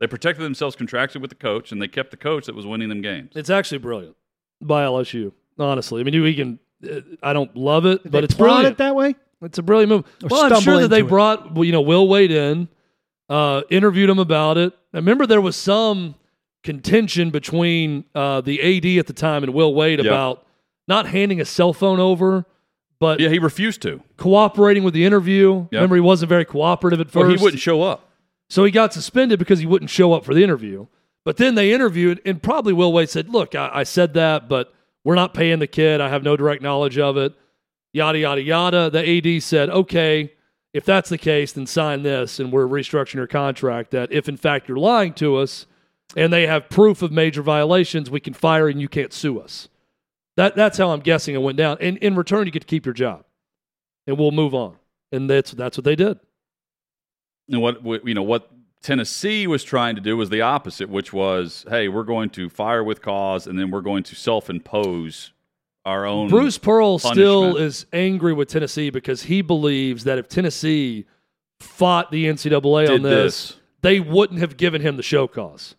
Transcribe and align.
They 0.00 0.08
protected 0.08 0.44
themselves 0.44 0.74
contractually 0.76 1.20
with 1.22 1.30
the 1.30 1.36
coach, 1.36 1.70
and 1.72 1.80
they 1.80 1.88
kept 1.88 2.10
the 2.10 2.16
coach 2.18 2.46
that 2.46 2.54
was 2.56 2.66
winning 2.66 2.88
them 2.88 3.00
games. 3.00 3.32
It's 3.36 3.48
actually 3.50 3.78
brilliant 3.78 4.16
by 4.60 4.84
LSU, 4.84 5.32
honestly. 5.58 6.00
I 6.00 6.04
mean, 6.04 6.12
you 6.14 6.34
can, 6.34 6.58
I 7.22 7.32
don't 7.32 7.54
love 7.56 7.86
it, 7.86 8.02
Did 8.02 8.12
but 8.12 8.20
they 8.20 8.24
it's 8.24 8.34
brilliant. 8.34 8.66
it 8.72 8.78
that 8.78 8.94
way. 8.94 9.14
It's 9.42 9.58
a 9.58 9.62
brilliant 9.62 9.90
move. 9.90 10.04
Or 10.24 10.28
well, 10.30 10.52
I'm 10.54 10.60
sure 10.62 10.80
that 10.80 10.88
they 10.88 11.00
it. 11.00 11.08
brought 11.08 11.56
you 11.64 11.72
know 11.72 11.80
Will 11.82 12.08
Wade 12.08 12.30
in, 12.30 12.68
uh, 13.28 13.62
interviewed 13.70 14.10
him 14.10 14.18
about 14.18 14.58
it. 14.58 14.72
I 14.92 14.98
remember 14.98 15.26
there 15.26 15.40
was 15.40 15.56
some 15.56 16.14
contention 16.62 17.30
between 17.30 18.04
uh, 18.14 18.40
the 18.40 18.60
AD 18.60 18.98
at 18.98 19.06
the 19.06 19.12
time 19.12 19.42
and 19.44 19.54
Will 19.54 19.74
Wade 19.74 20.00
Yeah. 20.02 20.10
about 20.10 20.46
not 20.88 21.06
handing 21.06 21.40
a 21.40 21.44
cell 21.44 21.72
phone 21.72 22.00
over, 22.00 22.44
but 22.98 23.20
Yeah, 23.20 23.28
he 23.28 23.38
refused 23.38 23.82
to. 23.82 24.02
cooperating 24.16 24.82
with 24.84 24.94
the 24.94 25.04
interview. 25.04 25.66
Yeah. 25.70 25.78
Remember, 25.78 25.96
he 25.96 26.00
wasn't 26.00 26.28
very 26.28 26.44
cooperative 26.44 27.00
at 27.00 27.06
first. 27.10 27.26
Well, 27.26 27.36
he 27.36 27.42
wouldn't 27.42 27.60
show 27.62 27.82
up. 27.82 28.08
So 28.48 28.64
he 28.64 28.70
got 28.70 28.92
suspended 28.92 29.38
because 29.38 29.58
he 29.58 29.66
wouldn't 29.66 29.90
show 29.90 30.12
up 30.12 30.24
for 30.24 30.32
the 30.34 30.42
interview. 30.42 30.86
But 31.24 31.36
then 31.38 31.56
they 31.56 31.72
interviewed, 31.72 32.20
and 32.24 32.40
probably 32.42 32.72
Will 32.72 32.92
Wade 32.92 33.10
said, 33.10 33.28
Look, 33.28 33.54
I, 33.56 33.70
I 33.74 33.82
said 33.82 34.14
that, 34.14 34.48
but 34.48 34.72
we're 35.06 35.14
not 35.14 35.34
paying 35.34 35.60
the 35.60 35.68
kid. 35.68 36.00
I 36.00 36.08
have 36.08 36.24
no 36.24 36.36
direct 36.36 36.62
knowledge 36.62 36.98
of 36.98 37.16
it. 37.16 37.32
Yada, 37.92 38.18
yada, 38.18 38.42
yada. 38.42 38.90
The 38.90 39.36
AD 39.36 39.40
said, 39.40 39.70
Okay, 39.70 40.32
if 40.72 40.84
that's 40.84 41.10
the 41.10 41.16
case, 41.16 41.52
then 41.52 41.64
sign 41.64 42.02
this, 42.02 42.40
and 42.40 42.50
we're 42.50 42.66
restructuring 42.66 43.14
your 43.14 43.28
contract 43.28 43.92
that 43.92 44.10
if 44.10 44.28
in 44.28 44.36
fact 44.36 44.66
you're 44.68 44.76
lying 44.76 45.12
to 45.14 45.36
us 45.36 45.66
and 46.16 46.32
they 46.32 46.48
have 46.48 46.68
proof 46.68 47.02
of 47.02 47.12
major 47.12 47.40
violations, 47.40 48.10
we 48.10 48.18
can 48.18 48.34
fire 48.34 48.66
and 48.66 48.80
you 48.80 48.88
can't 48.88 49.12
sue 49.12 49.38
us. 49.38 49.68
That, 50.36 50.56
that's 50.56 50.76
how 50.76 50.90
I'm 50.90 50.98
guessing 50.98 51.36
it 51.36 51.38
went 51.38 51.56
down. 51.56 51.76
And 51.80 51.98
in 51.98 52.16
return, 52.16 52.46
you 52.46 52.50
get 52.50 52.62
to 52.62 52.66
keep 52.66 52.84
your 52.84 52.92
job, 52.92 53.24
and 54.08 54.18
we'll 54.18 54.32
move 54.32 54.56
on. 54.56 54.74
And 55.12 55.30
that's, 55.30 55.52
that's 55.52 55.78
what 55.78 55.84
they 55.84 55.94
did. 55.94 56.18
And 57.48 57.62
what 57.62 58.04
you 58.04 58.14
know 58.14 58.24
what 58.24 58.50
Tennessee 58.86 59.48
was 59.48 59.64
trying 59.64 59.96
to 59.96 60.00
do 60.00 60.16
was 60.16 60.30
the 60.30 60.42
opposite, 60.42 60.88
which 60.88 61.12
was, 61.12 61.66
hey, 61.68 61.88
we're 61.88 62.04
going 62.04 62.30
to 62.30 62.48
fire 62.48 62.84
with 62.84 63.02
cause, 63.02 63.48
and 63.48 63.58
then 63.58 63.72
we're 63.72 63.80
going 63.80 64.04
to 64.04 64.14
self-impose 64.14 65.32
our 65.84 66.06
own. 66.06 66.28
Bruce 66.28 66.56
Pearl 66.56 67.00
still 67.00 67.56
is 67.56 67.86
angry 67.92 68.32
with 68.32 68.48
Tennessee 68.48 68.90
because 68.90 69.24
he 69.24 69.42
believes 69.42 70.04
that 70.04 70.18
if 70.18 70.28
Tennessee 70.28 71.04
fought 71.58 72.12
the 72.12 72.26
NCAA 72.26 72.88
on 72.88 73.02
this, 73.02 73.48
this. 73.48 73.56
they 73.82 73.98
wouldn't 73.98 74.38
have 74.38 74.56
given 74.56 74.80
him 74.82 74.96
the 74.96 75.02
show 75.02 75.26
cause. 75.26 75.74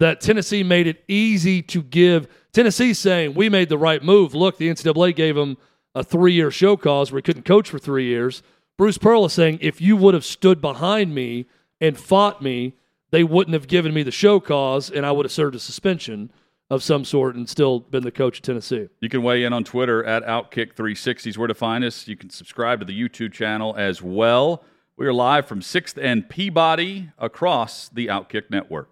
That 0.00 0.20
Tennessee 0.20 0.64
made 0.64 0.88
it 0.88 1.04
easy 1.06 1.62
to 1.62 1.80
give. 1.80 2.26
Tennessee's 2.52 2.98
saying 2.98 3.34
we 3.34 3.50
made 3.50 3.68
the 3.68 3.78
right 3.78 4.02
move. 4.02 4.34
Look, 4.34 4.58
the 4.58 4.68
NCAA 4.68 5.14
gave 5.14 5.36
him 5.36 5.58
a 5.94 6.02
three-year 6.02 6.50
show 6.50 6.76
cause 6.76 7.12
where 7.12 7.18
he 7.18 7.22
couldn't 7.22 7.44
coach 7.44 7.70
for 7.70 7.78
three 7.78 8.06
years. 8.06 8.42
Bruce 8.76 8.98
Pearl 8.98 9.26
is 9.26 9.32
saying 9.32 9.60
if 9.60 9.80
you 9.80 9.96
would 9.96 10.14
have 10.14 10.24
stood 10.24 10.60
behind 10.60 11.14
me 11.14 11.46
and 11.82 11.98
fought 11.98 12.40
me, 12.40 12.74
they 13.10 13.24
wouldn't 13.24 13.52
have 13.52 13.66
given 13.66 13.92
me 13.92 14.04
the 14.04 14.12
show 14.12 14.38
cause, 14.40 14.88
and 14.88 15.04
I 15.04 15.10
would 15.10 15.26
have 15.26 15.32
served 15.32 15.56
a 15.56 15.58
suspension 15.58 16.32
of 16.70 16.82
some 16.82 17.04
sort 17.04 17.34
and 17.34 17.46
still 17.46 17.80
been 17.80 18.04
the 18.04 18.12
coach 18.12 18.38
of 18.38 18.42
Tennessee. 18.42 18.88
You 19.00 19.08
can 19.10 19.22
weigh 19.22 19.42
in 19.42 19.52
on 19.52 19.64
Twitter 19.64 20.02
at 20.04 20.24
Outkick360 20.24 21.26
is 21.26 21.36
where 21.36 21.48
to 21.48 21.54
find 21.54 21.84
us. 21.84 22.06
You 22.06 22.16
can 22.16 22.30
subscribe 22.30 22.78
to 22.78 22.86
the 22.86 22.98
YouTube 22.98 23.32
channel 23.32 23.74
as 23.76 24.00
well. 24.00 24.64
We 24.96 25.06
are 25.06 25.12
live 25.12 25.46
from 25.46 25.60
6th 25.60 25.98
and 26.00 26.28
Peabody 26.28 27.10
across 27.18 27.88
the 27.88 28.06
Outkick 28.06 28.48
network. 28.48 28.91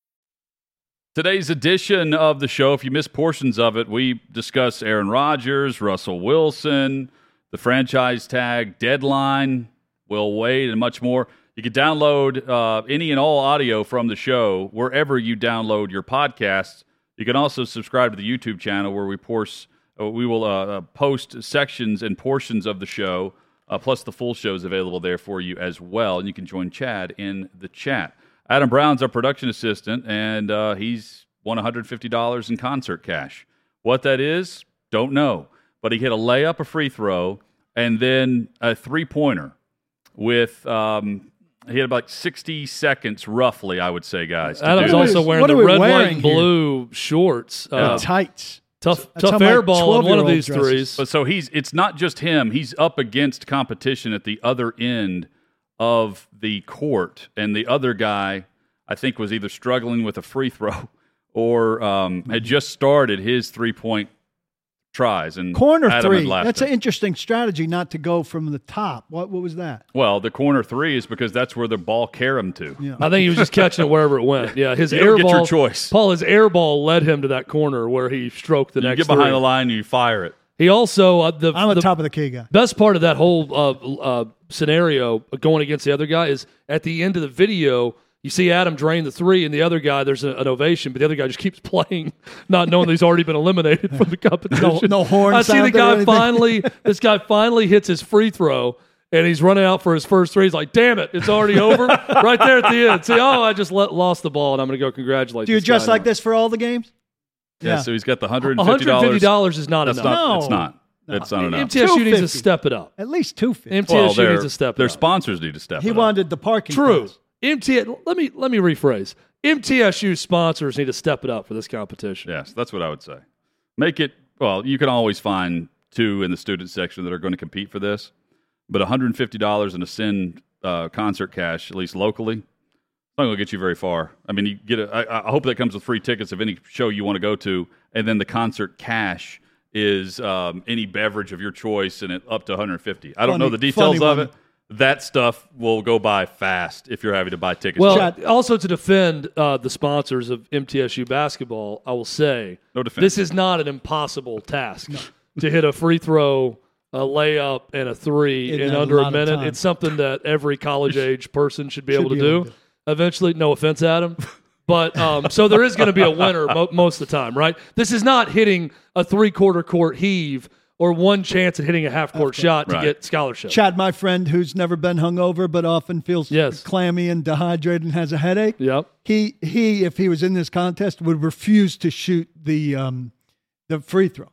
Today's 1.13 1.49
edition 1.49 2.13
of 2.13 2.39
the 2.39 2.47
show, 2.47 2.73
if 2.73 2.85
you 2.85 2.89
missed 2.89 3.11
portions 3.11 3.59
of 3.59 3.75
it, 3.75 3.89
we 3.89 4.21
discuss 4.31 4.81
Aaron 4.81 5.09
Rodgers, 5.09 5.81
Russell 5.81 6.21
Wilson, 6.21 7.11
the 7.51 7.57
franchise 7.57 8.27
tag, 8.27 8.79
deadline, 8.79 9.67
Will 10.07 10.37
Wade, 10.37 10.69
and 10.69 10.79
much 10.79 11.01
more. 11.01 11.27
You 11.57 11.63
can 11.63 11.73
download 11.73 12.47
uh, 12.47 12.83
any 12.87 13.11
and 13.11 13.19
all 13.19 13.39
audio 13.39 13.83
from 13.83 14.07
the 14.07 14.15
show 14.15 14.69
wherever 14.71 15.17
you 15.17 15.35
download 15.35 15.91
your 15.91 16.01
podcasts. 16.01 16.85
You 17.17 17.25
can 17.25 17.35
also 17.35 17.65
subscribe 17.65 18.13
to 18.13 18.15
the 18.15 18.37
YouTube 18.37 18.61
channel 18.61 18.93
where 18.93 19.05
we 19.05 19.17
porse, 19.17 19.67
uh, 19.99 20.09
we 20.09 20.25
will 20.25 20.45
uh, 20.45 20.65
uh, 20.65 20.81
post 20.93 21.43
sections 21.43 22.01
and 22.01 22.17
portions 22.17 22.65
of 22.65 22.79
the 22.79 22.85
show, 22.85 23.33
uh, 23.67 23.77
plus 23.77 24.01
the 24.03 24.13
full 24.13 24.33
show 24.33 24.55
is 24.55 24.63
available 24.63 25.01
there 25.01 25.17
for 25.17 25.41
you 25.41 25.57
as 25.57 25.81
well. 25.81 26.19
And 26.19 26.27
you 26.29 26.33
can 26.33 26.45
join 26.45 26.69
Chad 26.69 27.13
in 27.17 27.49
the 27.53 27.67
chat. 27.67 28.15
Adam 28.51 28.67
Brown's 28.67 29.01
our 29.01 29.07
production 29.07 29.47
assistant, 29.47 30.03
and 30.05 30.51
uh, 30.51 30.75
he's 30.75 31.25
won 31.45 31.57
$150 31.57 32.49
in 32.49 32.57
concert 32.57 33.01
cash. 33.01 33.47
What 33.81 34.01
that 34.01 34.19
is, 34.19 34.65
don't 34.91 35.13
know. 35.13 35.47
But 35.81 35.93
he 35.93 35.99
hit 35.99 36.11
a 36.11 36.17
layup, 36.17 36.59
a 36.59 36.65
free 36.65 36.89
throw, 36.89 37.39
and 37.77 38.01
then 38.01 38.49
a 38.59 38.75
three 38.75 39.05
pointer 39.05 39.53
with 40.15 40.65
um, 40.67 41.31
he 41.69 41.77
had 41.77 41.85
about 41.85 42.09
60 42.09 42.65
seconds 42.65 43.25
roughly, 43.25 43.79
I 43.79 43.89
would 43.89 44.03
say, 44.03 44.25
guys. 44.25 44.61
Adam's 44.61 44.93
also 44.93 45.21
wearing 45.21 45.41
What 45.41 45.47
the 45.47 45.55
we 45.55 45.63
red, 45.63 45.79
white, 45.79 45.89
wearing 45.89 46.13
and 46.15 46.21
here? 46.21 46.33
blue 46.35 46.89
shorts. 46.91 47.69
Uh, 47.71 47.97
Tights. 47.97 48.59
tough, 48.81 49.07
That's 49.13 49.31
tough 49.31 49.41
air 49.41 49.61
ball 49.61 49.97
in 50.01 50.05
one 50.05 50.19
of 50.19 50.27
these 50.27 50.45
dresses. 50.47 50.67
threes. 50.67 50.97
But 50.97 51.07
so 51.07 51.23
he's 51.23 51.49
it's 51.53 51.73
not 51.73 51.95
just 51.95 52.19
him. 52.19 52.51
He's 52.51 52.75
up 52.77 52.99
against 52.99 53.47
competition 53.47 54.11
at 54.11 54.25
the 54.25 54.41
other 54.43 54.73
end 54.77 55.29
of 55.81 56.27
the 56.39 56.61
court, 56.61 57.29
and 57.35 57.55
the 57.55 57.65
other 57.65 57.95
guy 57.95 58.45
I 58.87 58.93
think 58.93 59.17
was 59.17 59.33
either 59.33 59.49
struggling 59.49 60.03
with 60.03 60.15
a 60.15 60.21
free 60.21 60.51
throw 60.51 60.89
or 61.33 61.81
um, 61.81 62.23
had 62.25 62.43
just 62.43 62.69
started 62.69 63.17
his 63.19 63.49
three 63.49 63.73
point 63.73 64.09
tries. 64.93 65.37
And 65.37 65.55
Corner 65.55 65.87
Adam 65.89 66.11
three. 66.11 66.27
That's 66.29 66.61
an 66.61 66.67
interesting 66.67 67.15
strategy 67.15 67.65
not 67.65 67.89
to 67.91 67.97
go 67.97 68.21
from 68.21 68.51
the 68.51 68.59
top. 68.59 69.05
What 69.09 69.31
what 69.31 69.41
was 69.41 69.55
that? 69.55 69.85
Well, 69.95 70.19
the 70.19 70.29
corner 70.29 70.61
three 70.63 70.97
is 70.97 71.07
because 71.07 71.31
that's 71.31 71.55
where 71.55 71.67
the 71.67 71.79
ball 71.79 72.05
carried 72.05 72.41
him 72.41 72.53
to. 72.53 72.75
Yeah. 72.79 72.97
I 72.99 73.09
think 73.09 73.23
he 73.23 73.29
was 73.29 73.37
just 73.39 73.51
catching 73.51 73.83
it 73.83 73.89
wherever 73.89 74.19
it 74.19 74.23
went. 74.23 74.55
Yeah, 74.55 74.75
his 74.75 74.93
air 74.93 75.05
don't 75.05 75.17
get 75.17 75.23
ball. 75.23 75.35
your 75.37 75.45
choice. 75.47 75.89
Paul, 75.89 76.11
his 76.11 76.21
air 76.21 76.47
ball 76.47 76.85
led 76.85 77.01
him 77.01 77.23
to 77.23 77.29
that 77.29 77.47
corner 77.47 77.89
where 77.89 78.07
he 78.09 78.29
stroked 78.29 78.75
the 78.75 78.81
You 78.81 78.89
next. 78.89 78.97
get 78.99 79.07
behind 79.07 79.25
three. 79.27 79.31
the 79.31 79.39
line 79.39 79.61
and 79.69 79.71
you 79.77 79.83
fire 79.83 80.25
it. 80.25 80.35
He 80.61 80.69
also 80.69 81.21
uh, 81.21 81.31
the 81.31 81.53
I'm 81.55 81.71
a 81.71 81.73
the 81.73 81.81
top 81.81 81.97
of 81.97 82.03
the 82.03 82.09
key 82.11 82.29
guy. 82.29 82.45
best 82.51 82.77
part 82.77 82.95
of 82.95 83.01
that 83.01 83.17
whole 83.17 83.51
uh, 83.51 83.71
uh, 83.71 84.25
scenario 84.49 85.17
going 85.39 85.63
against 85.63 85.85
the 85.85 85.91
other 85.91 86.05
guy 86.05 86.27
is 86.27 86.45
at 86.69 86.83
the 86.83 87.01
end 87.01 87.15
of 87.15 87.23
the 87.23 87.27
video. 87.27 87.95
You 88.21 88.29
see 88.29 88.51
Adam 88.51 88.75
drain 88.75 89.03
the 89.03 89.11
three, 89.11 89.43
and 89.43 89.51
the 89.51 89.63
other 89.63 89.79
guy, 89.79 90.03
there's 90.03 90.23
a, 90.23 90.35
an 90.35 90.47
ovation, 90.47 90.93
but 90.93 90.99
the 90.99 91.05
other 91.05 91.15
guy 91.15 91.25
just 91.25 91.39
keeps 91.39 91.59
playing, 91.63 92.13
not 92.47 92.69
knowing 92.69 92.85
that 92.85 92.93
he's 92.93 93.01
already 93.01 93.23
been 93.23 93.35
eliminated 93.35 93.89
from 93.97 94.11
the 94.11 94.17
competition. 94.29 94.87
no 94.87 95.03
horn 95.03 95.33
I 95.33 95.41
see 95.41 95.59
the 95.59 95.71
guy 95.71 96.05
finally, 96.05 96.63
this 96.83 96.99
guy 96.99 97.17
finally 97.17 97.65
hits 97.65 97.87
his 97.87 98.03
free 98.03 98.29
throw, 98.29 98.77
and 99.11 99.25
he's 99.25 99.41
running 99.41 99.63
out 99.63 99.81
for 99.81 99.95
his 99.95 100.05
first 100.05 100.31
three. 100.31 100.45
He's 100.45 100.53
like, 100.53 100.73
damn 100.73 100.99
it, 100.99 101.09
it's 101.13 101.27
already 101.27 101.59
over. 101.59 101.87
right 101.87 102.37
there 102.37 102.59
at 102.59 102.69
the 102.69 102.91
end. 102.91 103.03
See, 103.03 103.19
oh, 103.19 103.41
I 103.41 103.53
just 103.53 103.71
let, 103.71 103.91
lost 103.91 104.21
the 104.21 104.29
ball, 104.29 104.53
and 104.53 104.61
I'm 104.61 104.67
going 104.67 104.79
to 104.79 104.85
go 104.85 104.91
congratulate 104.91 105.47
Do 105.47 105.53
you 105.53 105.59
dress 105.59 105.87
like 105.87 106.01
now. 106.01 106.11
this 106.11 106.19
for 106.19 106.35
all 106.35 106.49
the 106.49 106.57
games? 106.57 106.91
Yeah. 107.61 107.75
Yeah. 107.75 107.81
So 107.81 107.91
he's 107.91 108.03
got 108.03 108.19
the 108.19 108.27
hundred 108.27 108.57
$150 108.57 109.01
fifty 109.01 109.19
dollars. 109.19 109.57
is 109.57 109.69
not 109.69 109.85
That's 109.85 109.99
enough. 109.99 110.13
not. 110.13 110.27
No. 110.27 110.37
It's 110.39 110.49
not. 110.49 110.77
It's 111.07 111.31
not 111.31 111.45
enough. 111.45 111.69
MTSU 111.69 111.71
needs 111.71 111.91
to 111.93 112.27
250. 112.27 112.37
step 112.37 112.65
it 112.65 112.73
up. 112.73 112.93
At 112.97 113.09
least 113.09 113.37
two 113.37 113.53
fifty. 113.53 113.69
MTSU 113.81 114.17
well, 114.17 114.31
needs 114.31 114.43
to 114.43 114.49
step 114.49 114.75
it 114.75 114.77
their 114.77 114.85
up. 114.85 114.91
sponsors 114.91 115.41
need 115.41 115.53
to 115.53 115.59
step. 115.59 115.81
He 115.81 115.89
it 115.89 115.91
up. 115.91 115.97
wanted 115.97 116.29
the 116.29 116.37
parking. 116.37 116.75
True. 116.75 117.01
pass. 117.07 117.17
MT. 117.43 117.83
Let 118.05 118.17
me 118.17 118.29
let 118.33 118.51
me 118.51 118.59
rephrase. 118.59 119.15
MTSU 119.43 120.17
sponsors 120.17 120.77
need 120.77 120.85
to 120.85 120.93
step 120.93 121.23
it 121.23 121.29
up 121.31 121.47
for 121.47 121.53
this 121.55 121.67
competition. 121.67 122.31
Yes, 122.31 122.53
that's 122.53 122.71
what 122.71 122.81
I 122.81 122.89
would 122.89 123.01
say. 123.01 123.17
Make 123.77 123.99
it 123.99 124.13
well. 124.39 124.65
You 124.65 124.77
can 124.77 124.89
always 124.89 125.19
find 125.19 125.67
two 125.89 126.21
in 126.23 126.31
the 126.31 126.37
student 126.37 126.69
section 126.69 127.03
that 127.03 127.11
are 127.11 127.17
going 127.17 127.33
to 127.33 127.37
compete 127.37 127.69
for 127.71 127.79
this, 127.79 128.11
but 128.69 128.79
one 128.79 128.87
hundred 128.87 129.07
and 129.07 129.17
fifty 129.17 129.37
dollars 129.39 129.73
in 129.73 129.81
a 129.81 129.87
sin 129.87 130.39
uh, 130.63 130.89
concert 130.89 131.31
cash, 131.31 131.71
at 131.71 131.75
least 131.75 131.95
locally, 131.95 132.35
it's 132.35 132.45
not 133.21 133.27
going 133.27 133.37
to 133.37 133.43
get 133.43 133.51
you 133.53 133.59
very 133.59 133.75
far. 133.75 134.11
I 134.27 134.31
mean, 134.33 134.45
you 134.45 134.55
get. 134.55 134.79
A, 134.79 134.89
I, 134.93 135.27
I 135.27 135.31
hope 135.31 135.43
that 135.43 135.55
comes 135.55 135.73
with 135.73 135.83
free 135.83 135.99
tickets 135.99 136.31
of 136.31 136.41
any 136.41 136.57
show 136.67 136.89
you 136.89 137.03
want 137.03 137.15
to 137.15 137.19
go 137.21 137.35
to, 137.37 137.67
and 137.93 138.07
then 138.07 138.17
the 138.17 138.25
concert 138.25 138.77
cash 138.77 139.41
is 139.73 140.19
um, 140.19 140.63
any 140.67 140.85
beverage 140.85 141.31
of 141.31 141.39
your 141.41 141.51
choice, 141.51 142.01
and 142.01 142.11
it 142.11 142.23
up 142.29 142.45
to 142.47 142.51
one 142.53 142.59
hundred 142.59 142.79
fifty. 142.81 143.15
I 143.17 143.25
don't 143.25 143.39
know 143.39 143.49
the 143.49 143.57
details 143.57 143.95
of 144.01 144.17
one. 144.17 144.19
it. 144.27 144.31
That 144.71 145.03
stuff 145.03 145.49
will 145.57 145.81
go 145.81 145.99
by 145.99 146.25
fast 146.25 146.87
if 146.89 147.03
you're 147.03 147.13
having 147.13 147.31
to 147.31 147.37
buy 147.37 147.55
tickets. 147.55 147.81
Well, 147.81 147.97
Chad- 147.97 148.23
also 148.23 148.55
to 148.55 148.67
defend 148.69 149.27
uh, 149.35 149.57
the 149.57 149.69
sponsors 149.69 150.29
of 150.29 150.49
MTSU 150.49 151.05
basketball, 151.09 151.81
I 151.85 151.91
will 151.91 152.05
say 152.05 152.57
No 152.73 152.81
defense. 152.81 153.01
this 153.03 153.17
is 153.17 153.33
not 153.33 153.59
an 153.59 153.67
impossible 153.67 154.39
task 154.39 154.89
to 155.39 155.49
hit 155.51 155.65
a 155.65 155.73
free 155.73 155.97
throw, 155.97 156.57
a 156.93 156.99
layup, 156.99 157.63
and 157.73 157.89
a 157.89 157.95
three 157.95 158.53
In 158.53 158.61
in, 158.61 158.73
a 158.73 158.79
under 158.79 158.99
a 158.99 159.11
minute. 159.11 159.45
It's 159.45 159.59
something 159.59 159.97
that 159.97 160.21
every 160.25 160.55
college 160.55 160.95
age 160.95 161.33
person 161.33 161.67
should 161.67 161.85
be 161.85 161.91
Should 161.93 161.99
able 161.99 162.09
to 162.11 162.15
be 162.15 162.21
do. 162.21 162.35
able 162.35 162.45
to 162.45 162.51
do. 162.51 162.55
Eventually, 162.87 163.33
no 163.33 163.51
offense, 163.51 163.81
Adam. 163.83 164.17
But 164.67 164.95
um, 164.97 165.29
so 165.29 165.47
there 165.47 165.63
is 165.63 165.75
going 165.75 165.87
to 165.87 165.93
be 165.93 166.01
a 166.01 166.09
winner 166.09 166.45
mo- 166.47 166.69
most 166.71 167.01
of 167.01 167.07
the 167.07 167.11
time, 167.11 167.37
right? 167.37 167.57
This 167.75 167.91
is 167.91 168.03
not 168.03 168.29
hitting 168.31 168.71
a 168.95 169.03
three 169.03 169.29
quarter 169.31 169.63
court 169.63 169.97
heave 169.97 170.47
or 170.79 170.93
one 170.93 171.23
chance 171.23 171.59
at 171.59 171.65
hitting 171.65 171.85
a 171.85 171.89
half 171.91 172.13
court 172.13 172.33
shot 172.35 172.69
to 172.69 172.75
Right. 172.75 172.83
get 172.85 173.03
scholarship. 173.03 173.51
Chad, 173.51 173.75
my 173.77 173.91
friend, 173.91 174.29
who's 174.29 174.55
never 174.55 174.75
been 174.75 174.97
hungover 174.97 175.51
but 175.51 175.65
often 175.65 176.01
feels 176.01 176.31
Yes. 176.31 176.63
clammy 176.63 177.09
and 177.09 177.23
dehydrated 177.23 177.83
and 177.83 177.91
has 177.93 178.11
a 178.13 178.17
headache. 178.17 178.55
Yep. 178.59 178.87
He 179.03 179.35
he, 179.41 179.83
if 179.83 179.97
he 179.97 180.07
was 180.09 180.23
in 180.23 180.33
this 180.33 180.49
contest, 180.49 181.01
would 181.01 181.21
refuse 181.21 181.75
to 181.77 181.91
shoot 181.91 182.29
the 182.41 182.75
um, 182.75 183.11
the 183.67 183.79
free 183.81 184.07
throw. 184.07 184.29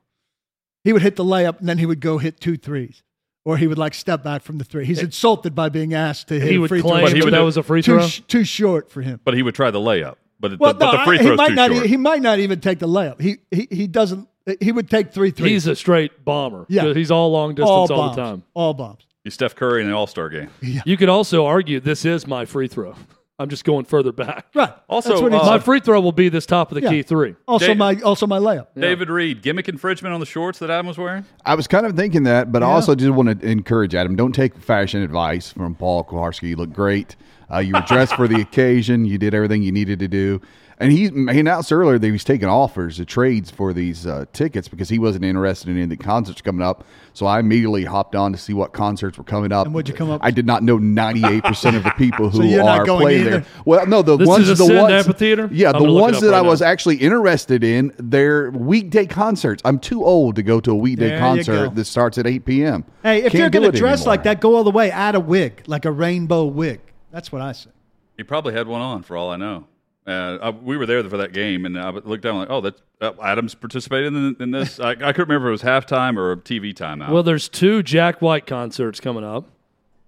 He 0.84 0.92
would 0.92 1.02
hit 1.02 1.16
the 1.16 1.24
layup 1.24 1.58
and 1.58 1.68
then 1.68 1.78
he 1.78 1.86
would 1.86 2.00
go 2.00 2.18
hit 2.18 2.38
two 2.40 2.56
threes, 2.56 3.02
or 3.48 3.56
he 3.56 3.66
would 3.66 3.78
like 3.78 3.94
step 3.94 4.22
back 4.22 4.42
from 4.42 4.58
the 4.58 4.64
three. 4.64 4.84
He's 4.84 4.98
eh, 4.98 5.04
insulted 5.04 5.54
by 5.54 5.70
being 5.70 5.94
asked 5.94 6.28
to 6.28 6.38
hit 6.38 6.50
He 6.50 6.56
a 6.56 6.60
would 6.60 6.68
free 6.68 6.82
claim 6.82 6.96
throw. 6.96 7.02
But 7.06 7.12
he 7.14 7.20
that 7.20 7.24
would 7.24 7.32
that 7.32 7.40
was 7.40 7.56
a 7.56 7.62
free 7.62 7.80
too 7.80 7.94
throw. 7.94 8.06
sh- 8.06 8.20
too 8.28 8.44
short 8.44 8.90
for 8.90 9.00
him. 9.00 9.20
but 9.24 9.32
he 9.32 9.42
would 9.42 9.54
try 9.54 9.70
the 9.70 9.78
layup. 9.80 10.16
But, 10.38 10.60
Well, 10.60 10.74
the, 10.74 10.78
but 10.80 10.92
the 10.98 11.04
free 11.04 11.16
throw 11.16 11.34
might 11.34 11.48
too 11.48 11.54
not. 11.54 11.70
short. 11.72 11.86
He 11.86 11.96
might 11.96 12.20
not 12.20 12.40
even 12.40 12.60
take 12.60 12.78
the 12.78 12.86
layup. 12.86 13.22
He 13.22 13.38
he 13.50 13.66
he 13.70 13.86
doesn't. 13.86 14.28
He 14.60 14.70
would 14.70 14.90
take 14.90 15.12
three 15.14 15.30
threes. 15.30 15.50
He's 15.50 15.66
a 15.66 15.76
straight 15.76 16.26
bomber. 16.26 16.66
Yeah. 16.68 16.92
He's 16.92 17.10
all 17.10 17.30
long 17.32 17.54
distance 17.54 17.70
all 17.70 17.80
all, 17.80 17.88
bombs. 17.88 18.16
the 18.16 18.22
time. 18.22 18.42
All 18.52 18.74
bombs. 18.74 19.06
He's 19.24 19.32
Steph 19.32 19.54
Curry 19.54 19.80
in 19.80 19.88
an 19.88 19.94
All 19.94 20.06
Star 20.06 20.28
game. 20.28 20.50
You 20.60 20.98
could 20.98 21.08
also 21.08 21.46
argue 21.46 21.80
this 21.80 22.04
is 22.04 22.26
my 22.26 22.44
free 22.44 22.68
throw. 22.68 22.94
I'm 23.40 23.48
just 23.48 23.64
going 23.64 23.84
further 23.84 24.10
back. 24.12 24.46
Right. 24.54 24.72
Also, 24.88 25.10
That's 25.10 25.22
what 25.22 25.32
he 25.32 25.38
uh. 25.38 25.44
My 25.44 25.58
free 25.58 25.80
throw 25.80 26.00
will 26.00 26.12
be 26.12 26.28
this 26.30 26.46
top 26.46 26.72
of 26.72 26.74
the 26.76 26.80
Yeah. 26.82 26.88
key 26.90 27.02
three. 27.02 27.34
also 27.46 27.66
Dave- 27.68 27.76
my 27.76 27.94
also 28.00 28.26
my 28.26 28.38
layup. 28.38 28.68
David 28.76 29.10
Reed, 29.10 29.42
gimmick 29.42 29.68
infringement 29.68 30.12
on 30.14 30.18
the 30.20 30.26
shorts 30.26 30.58
that 30.60 30.70
Adam 30.70 30.86
was 30.86 30.96
wearing. 30.98 31.24
I 31.44 31.54
was 31.54 31.66
kind 31.68 31.84
of 31.86 31.94
thinking 31.94 32.22
that, 32.24 32.50
but 32.50 32.62
I 32.62 32.66
also 32.66 32.94
just 32.94 33.10
want 33.10 33.40
to 33.40 33.46
encourage 33.46 33.94
Adam. 33.94 34.16
Don't 34.16 34.32
take 34.34 34.56
fashion 34.58 35.02
advice 35.02 35.52
from 35.52 35.74
Paul 35.74 36.04
Kowarski. 36.04 36.48
You 36.48 36.56
look 36.56 36.72
great. 36.72 37.16
Uh, 37.52 37.58
you 37.58 37.74
were 37.74 37.84
dressed 37.86 38.14
for 38.14 38.26
the 38.28 38.40
occasion. 38.40 39.04
You 39.04 39.18
did 39.18 39.34
everything 39.34 39.62
you 39.62 39.72
needed 39.72 39.98
to 40.00 40.08
do. 40.08 40.40
And 40.80 40.92
he, 40.92 41.08
he 41.08 41.40
announced 41.40 41.72
earlier 41.72 41.98
that 41.98 42.06
he 42.06 42.12
was 42.12 42.22
taking 42.22 42.46
offers, 42.48 42.98
the 42.98 43.04
trades 43.04 43.50
for 43.50 43.72
these 43.72 44.06
uh, 44.06 44.26
tickets 44.32 44.68
because 44.68 44.88
he 44.88 45.00
wasn't 45.00 45.24
interested 45.24 45.68
in 45.70 45.74
any 45.74 45.82
of 45.82 45.90
the 45.90 45.96
concerts 45.96 46.40
coming 46.40 46.64
up. 46.64 46.84
So 47.14 47.26
I 47.26 47.40
immediately 47.40 47.84
hopped 47.84 48.14
on 48.14 48.30
to 48.32 48.38
see 48.38 48.52
what 48.54 48.72
concerts 48.72 49.18
were 49.18 49.24
coming 49.24 49.50
up. 49.50 49.66
And 49.66 49.74
what'd 49.74 49.88
you 49.88 49.94
come 49.94 50.08
up 50.08 50.20
I 50.22 50.30
did 50.30 50.46
not 50.46 50.62
know 50.62 50.78
98% 50.78 51.76
of 51.76 51.82
the 51.82 51.90
people 51.98 52.30
who 52.30 52.38
So 52.38 52.42
you're 52.44 52.62
not 52.62 52.86
going 52.86 53.02
playing 53.02 53.20
either? 53.22 53.30
there. 53.30 53.46
Well, 53.64 53.86
no, 53.88 54.02
the 54.02 54.16
This 54.16 54.28
ones 54.28 54.48
is 54.48 54.58
the 54.58 54.64
Ascend 54.64 54.78
ones 54.80 54.92
Amphitheater? 54.92 55.48
Yeah, 55.52 55.68
I'm 55.70 55.72
the 55.72 55.78
gonna 55.80 55.90
look 55.90 55.98
it 55.98 56.02
ones 56.12 56.20
that 56.20 56.30
right 56.30 56.36
I 56.38 56.42
was 56.42 56.62
actually 56.62 56.96
interested 56.98 57.64
in, 57.64 57.92
they're 57.98 58.50
weekday 58.52 59.06
concerts. 59.06 59.60
I'm 59.64 59.80
too 59.80 60.04
old 60.04 60.36
to 60.36 60.44
go 60.44 60.60
to 60.60 60.70
a 60.70 60.76
weekday 60.76 61.08
There 61.08 61.18
concert 61.18 61.68
go. 61.70 61.74
that 61.74 61.84
starts 61.86 62.18
at 62.18 62.26
8 62.28 62.44
p.m. 62.44 62.84
Hey, 63.02 63.18
if 63.24 63.32
Can't 63.32 63.34
you're 63.34 63.50
going 63.50 63.72
to 63.72 63.76
dress 63.76 64.00
anymore. 64.02 64.12
like 64.12 64.22
that, 64.22 64.40
go 64.40 64.54
all 64.54 64.62
the 64.62 64.70
way. 64.70 64.92
Add 64.92 65.16
a 65.16 65.20
wig, 65.20 65.64
like 65.66 65.86
a 65.86 65.90
rainbow 65.92 66.44
wig. 66.44 66.80
That's 67.10 67.32
what 67.32 67.42
I 67.42 67.50
say. 67.50 67.70
He 68.16 68.22
probably 68.22 68.54
had 68.54 68.68
one 68.68 68.80
on, 68.80 69.02
for 69.02 69.16
all 69.16 69.30
I 69.30 69.36
know. 69.36 69.66
Uh, 70.08 70.38
I, 70.40 70.50
we 70.50 70.76
were 70.76 70.86
there 70.86 71.02
for 71.08 71.18
that 71.18 71.32
game, 71.32 71.66
and 71.66 71.78
I 71.78 71.90
looked 71.90 72.22
down 72.22 72.36
like, 72.38 72.48
oh, 72.50 72.60
that 72.62 72.80
uh, 73.00 73.12
Adams 73.22 73.54
participated 73.54 74.14
in, 74.14 74.36
in 74.40 74.50
this. 74.50 74.80
I, 74.80 74.90
I 74.90 74.94
couldn't 74.94 75.28
remember 75.28 75.48
if 75.52 75.62
it 75.62 75.62
was 75.68 75.84
halftime 75.84 76.16
or 76.16 76.32
a 76.32 76.36
TV 76.36 76.72
timeout. 76.74 77.10
Well, 77.10 77.22
there's 77.22 77.48
two 77.48 77.82
Jack 77.82 78.22
White 78.22 78.46
concerts 78.46 79.00
coming 79.00 79.24
up. 79.24 79.46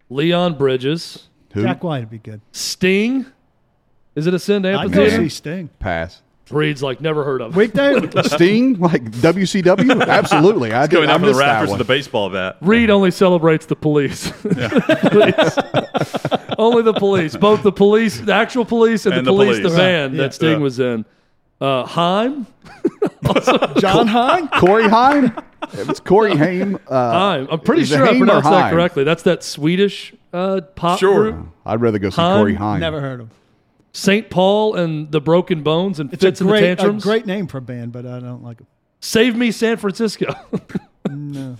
Leon 0.08 0.56
Bridges, 0.56 1.28
Who? 1.52 1.62
Jack 1.62 1.84
White 1.84 2.00
would 2.00 2.10
be 2.10 2.18
good. 2.18 2.40
Sting. 2.52 3.26
Is 4.14 4.26
it 4.26 4.34
Ascend 4.34 4.66
I'd 4.66 4.72
go 4.72 4.80
Amphitheater? 5.02 5.22
see 5.22 5.28
Sting. 5.28 5.70
Pass. 5.78 6.22
Reed's 6.50 6.82
like 6.82 7.00
never 7.00 7.24
heard 7.24 7.40
of. 7.40 7.54
Weekday? 7.56 7.94
Sting, 8.24 8.78
like 8.80 9.04
WCW? 9.12 10.06
Absolutely. 10.06 10.72
I, 10.72 10.86
did, 10.86 10.92
going 10.96 11.08
I 11.10 11.12
out 11.14 11.20
for 11.20 11.26
the 11.26 11.32
missed 11.32 11.40
that 11.40 11.62
Raptors 11.64 11.68
one. 11.68 11.78
with 11.78 11.86
the 11.86 11.92
baseball 11.92 12.30
bat. 12.30 12.56
Reed 12.60 12.90
only 12.90 13.10
celebrates 13.10 13.66
the 13.66 13.76
police. 13.76 14.30
Police. 14.40 15.58
only 16.58 16.82
the 16.82 16.94
police. 16.94 17.36
Both 17.36 17.62
the 17.62 17.72
police, 17.72 18.20
the 18.20 18.34
actual 18.34 18.64
police, 18.64 19.06
and, 19.06 19.14
And 19.14 19.26
the 19.26 19.30
the 19.30 19.36
police, 19.36 19.58
police. 19.58 19.72
the 19.72 19.78
band 19.78 20.14
Yeah. 20.14 20.22
that 20.22 20.34
Sting 20.34 20.50
Yeah. 20.52 20.56
was 20.58 20.78
in. 20.80 21.04
Uh, 21.60 21.84
Heim. 21.84 22.46
John 23.78 24.06
Hine? 24.06 24.48
Corey 24.48 24.88
Haim? 24.88 25.32
It's 25.72 26.00
Corey 26.00 26.36
Haim. 26.36 26.78
Uh, 26.88 27.12
Heim. 27.12 27.48
I'm 27.50 27.60
pretty 27.60 27.82
is 27.82 27.92
it 27.92 27.96
sure 27.96 28.06
I 28.06 28.12
Haim 28.12 28.22
or 28.22 28.26
pronounced 28.26 28.50
that 28.50 28.62
Haim? 28.64 28.72
correctly. 28.74 29.04
That's 29.04 29.22
that 29.24 29.42
Swedish 29.44 30.14
uh, 30.32 30.62
pop 30.74 30.98
Sure. 30.98 31.32
group. 31.32 31.46
I'd 31.66 31.80
rather 31.80 31.98
go 31.98 32.10
see 32.10 32.16
Haim? 32.20 32.38
Corey 32.38 32.54
Haim. 32.54 32.80
Never 32.80 33.00
heard 33.00 33.20
of 33.20 33.26
him. 33.28 33.30
St. 33.92 34.30
Paul 34.30 34.76
and 34.76 35.10
the 35.10 35.20
Broken 35.20 35.62
Bones 35.62 35.98
and 36.00 36.12
It's 36.12 36.22
a 36.22 36.26
Fits 36.28 36.40
and 36.40 36.48
the 36.48 36.52
great, 36.52 36.80
a 36.80 36.92
great 36.92 37.26
name 37.26 37.46
for 37.46 37.58
a 37.58 37.62
band, 37.62 37.92
but 37.92 38.06
I 38.06 38.20
don't 38.20 38.42
like 38.42 38.60
it. 38.60 38.66
Save 39.00 39.36
me, 39.36 39.50
San 39.52 39.76
Francisco. 39.76 40.34
No. 41.08 41.56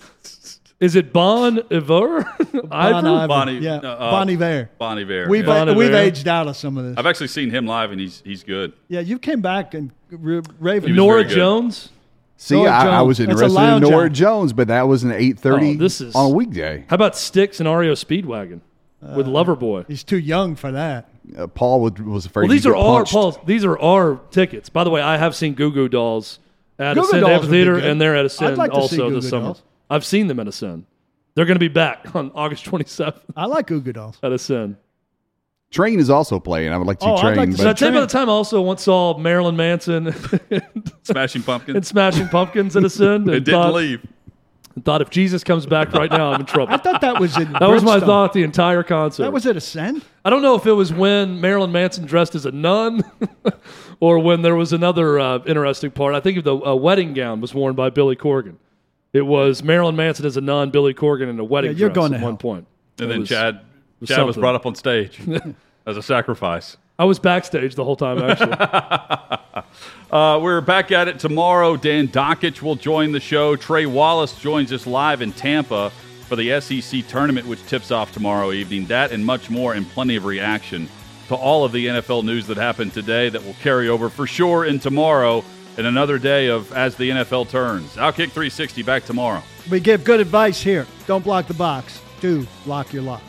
Is 0.79 0.95
it 0.95 1.11
Bon 1.11 1.59
Iver? 1.71 2.23
Bon 2.53 2.71
Iver? 2.71 3.07
Iver. 3.07 3.27
Bonnie- 3.27 3.57
yeah, 3.59 3.79
no, 3.79 3.91
uh, 3.91 4.11
Bon 4.11 4.29
Iver. 4.29 4.69
Bon 4.77 4.97
Iver. 4.97 5.27
We've 5.27 5.45
yeah. 5.45 5.65
Bon 5.65 5.75
we've 5.75 5.93
aged 5.93 6.27
out 6.27 6.47
of 6.47 6.55
some 6.55 6.77
of 6.77 6.85
this. 6.85 6.97
I've 6.97 7.05
actually 7.07 7.27
seen 7.27 7.49
him 7.49 7.65
live, 7.65 7.91
and 7.91 7.99
he's 7.99 8.21
he's 8.23 8.43
good. 8.43 8.71
yeah, 8.87 9.01
you 9.01 9.19
came 9.19 9.41
back 9.41 9.73
and 9.73 9.91
r- 10.11 10.41
Raven. 10.59 10.95
Norah. 10.95 11.25
Jones. 11.25 11.89
See, 12.37 12.55
Norah 12.55 12.69
I, 12.71 12.87
I 12.87 13.01
was 13.01 13.17
Jones. 13.17 13.27
That's 13.27 13.41
a 13.41 13.45
interested 13.45 13.75
in 13.75 13.81
Norah 13.91 14.05
act. 14.05 14.15
Jones, 14.15 14.53
but 14.53 14.67
that 14.69 14.87
was 14.87 15.03
an 15.03 15.11
eight 15.11 15.37
thirty 15.39 15.71
Oh, 15.75 15.77
this 15.77 16.01
is- 16.01 16.15
on 16.15 16.31
a 16.31 16.33
weekday. 16.33 16.85
How 16.87 16.95
about 16.95 17.17
Styx 17.17 17.59
and 17.59 17.67
REO 17.67 17.93
Speedwagon 17.93 18.61
with 19.01 19.27
Loverboy? 19.27 19.87
He's 19.87 20.03
too 20.03 20.19
young 20.19 20.55
for 20.55 20.71
that. 20.71 21.09
Uh, 21.37 21.47
Paul 21.47 21.81
was, 21.81 21.93
was 21.93 22.25
afraid. 22.25 22.43
Well, 22.47 22.51
these 22.55 22.65
are 22.65 22.75
our 22.75 22.99
punched. 22.99 23.13
Paul's. 23.13 23.37
These 23.45 23.63
are 23.65 23.77
our 23.79 24.19
tickets. 24.31 24.69
By 24.69 24.83
the 24.83 24.89
way, 24.89 25.01
I 25.01 25.17
have 25.17 25.35
seen 25.35 25.53
Goo 25.53 25.71
Goo 25.71 25.87
Dolls 25.87 26.39
at 26.79 26.95
Goo 26.95 27.01
Goo 27.01 27.07
Ascend 27.07 27.21
Dolls 27.21 27.41
would 27.43 27.51
be 27.51 27.59
Amphitheater, 27.61 27.77
and 27.77 28.01
they're 28.01 28.15
at 28.15 28.21
I'd 28.21 28.25
Ascend 28.25 28.57
like 28.57 28.71
also 28.71 29.09
Goo 29.09 29.15
this 29.15 29.25
Goo 29.25 29.29
summer. 29.29 29.45
Dolls. 29.45 29.63
I've 29.89 30.05
seen 30.05 30.27
them 30.27 30.39
at 30.39 30.47
Ascend. 30.47 30.85
They're 31.35 31.45
going 31.45 31.55
to 31.55 31.59
be 31.59 31.67
back 31.69 32.13
on 32.15 32.31
August 32.35 32.65
27th 32.65 33.21
I 33.37 33.45
like 33.45 33.67
Goo 33.67 33.79
Goo 33.81 33.93
Dolls. 33.93 34.17
at 34.23 34.31
Ascend. 34.31 34.75
Train 35.69 35.99
is 35.99 36.09
also 36.09 36.37
playing. 36.39 36.73
I 36.73 36.77
would 36.77 36.85
like 36.87 36.99
to 36.99 37.05
see 37.05 37.09
Oh, 37.11 37.15
I'd 37.15 37.21
Train, 37.21 37.35
like 37.37 37.49
to 37.51 37.55
Did 37.55 37.65
I 37.65 37.69
but 37.69 37.77
tell 37.77 37.91
you 37.91 37.97
about 37.97 38.09
the 38.09 38.13
time 38.13 38.29
I 38.29 38.33
also 38.33 38.61
once 38.61 38.81
saw 38.83 39.17
Marilyn 39.17 39.55
Manson 39.55 40.13
Smashing 41.03 41.43
Pumpkins. 41.43 41.75
and 41.77 41.87
Smashing 41.87 42.27
Pumpkins 42.27 42.75
at 42.75 42.83
Ascend? 42.83 43.27
it 43.29 43.35
and 43.37 43.45
didn't 43.45 43.61
thought, 43.61 43.73
leave. 43.73 44.05
Thought 44.83 45.01
if 45.01 45.09
Jesus 45.09 45.43
comes 45.45 45.65
back 45.65 45.93
right 45.93 46.11
now, 46.11 46.31
I'm 46.33 46.41
in 46.41 46.45
trouble. 46.45 46.73
I 46.73 46.77
thought 46.77 46.99
that 47.01 47.19
was 47.21 47.37
in 47.37 47.53
That 47.53 47.69
was 47.69 47.83
my 47.83 47.99
thought 48.01 48.33
the 48.33 48.43
entire 48.43 48.83
concert. 48.83 49.23
That 49.23 49.31
was 49.33 49.45
at 49.45 49.55
Ascend. 49.55 50.03
I 50.23 50.29
don't 50.29 50.41
know 50.43 50.55
if 50.55 50.65
it 50.67 50.73
was 50.73 50.93
when 50.93 51.41
Marilyn 51.41 51.71
Manson 51.71 52.05
dressed 52.05 52.35
as 52.35 52.45
a 52.45 52.51
nun 52.51 53.03
or 53.99 54.19
when 54.19 54.41
there 54.43 54.55
was 54.55 54.71
another 54.71 55.19
uh, 55.19 55.39
interesting 55.45 55.89
part. 55.91 56.13
I 56.13 56.19
think 56.19 56.43
the 56.43 56.55
uh, 56.55 56.75
wedding 56.75 57.13
gown 57.13 57.41
was 57.41 57.53
worn 57.53 57.75
by 57.75 57.89
Billy 57.89 58.15
Corgan. 58.15 58.55
It 59.13 59.23
was 59.23 59.63
Marilyn 59.63 59.95
Manson 59.95 60.25
as 60.25 60.37
a 60.37 60.41
nun, 60.41 60.69
Billy 60.69 60.93
Corgan 60.93 61.29
in 61.29 61.39
a 61.39 61.43
wedding 61.43 61.71
Yeah, 61.71 61.77
you're 61.77 61.89
dress 61.89 61.95
going 61.95 62.13
at 62.13 62.17
to 62.19 62.23
one 62.23 62.33
hell. 62.33 62.37
point. 62.37 62.67
And 62.99 63.05
It 63.05 63.09
then 63.09 63.19
was- 63.21 63.29
Chad 63.29 63.61
was 63.99 64.09
Chad 64.09 64.17
was 64.19 64.35
something. 64.35 64.41
brought 64.41 64.55
up 64.55 64.65
on 64.65 64.75
stage 64.75 65.19
as 65.85 65.97
a 65.97 66.01
sacrifice. 66.03 66.77
I 66.99 67.05
was 67.05 67.17
backstage 67.19 67.73
the 67.75 67.83
whole 67.83 67.95
time, 67.95 68.19
actually. 68.19 68.55
Uh, 70.11 70.37
we're 70.41 70.59
back 70.59 70.91
at 70.91 71.07
it 71.07 71.19
tomorrow. 71.19 71.77
Dan 71.77 72.09
Dakich 72.09 72.61
will 72.61 72.75
join 72.75 73.13
the 73.13 73.19
show. 73.21 73.55
Trey 73.55 73.85
Wallace 73.85 74.37
joins 74.37 74.73
us 74.73 74.85
live 74.85 75.21
in 75.21 75.31
Tampa 75.31 75.89
for 76.31 76.37
the 76.37 76.61
SEC 76.61 77.05
tournament, 77.09 77.45
which 77.45 77.61
tips 77.65 77.91
off 77.91 78.13
tomorrow 78.13 78.53
evening. 78.53 78.85
That 78.85 79.11
and 79.11 79.25
much 79.25 79.49
more, 79.49 79.73
and 79.73 79.85
plenty 79.89 80.15
of 80.15 80.23
reaction 80.23 80.87
to 81.27 81.35
all 81.35 81.65
of 81.65 81.73
the 81.73 81.87
NFL 81.87 82.23
news 82.23 82.47
that 82.47 82.55
happened 82.55 82.93
today 82.93 83.27
that 83.27 83.43
will 83.43 83.55
carry 83.55 83.89
over 83.89 84.09
for 84.09 84.25
sure 84.25 84.63
in 84.63 84.79
tomorrow 84.79 85.43
and 85.77 85.85
another 85.85 86.17
day 86.17 86.47
of 86.47 86.71
as 86.71 86.95
the 86.95 87.09
NFL 87.09 87.49
turns. 87.49 87.97
Outkick 87.97 88.31
360 88.31 88.81
back 88.81 89.03
tomorrow. 89.03 89.43
We 89.69 89.81
give 89.81 90.05
good 90.05 90.21
advice 90.21 90.61
here. 90.61 90.87
Don't 91.05 91.21
block 91.21 91.47
the 91.47 91.53
box. 91.53 91.99
Do 92.21 92.47
lock 92.65 92.93
your 92.93 93.03
lock. 93.03 93.23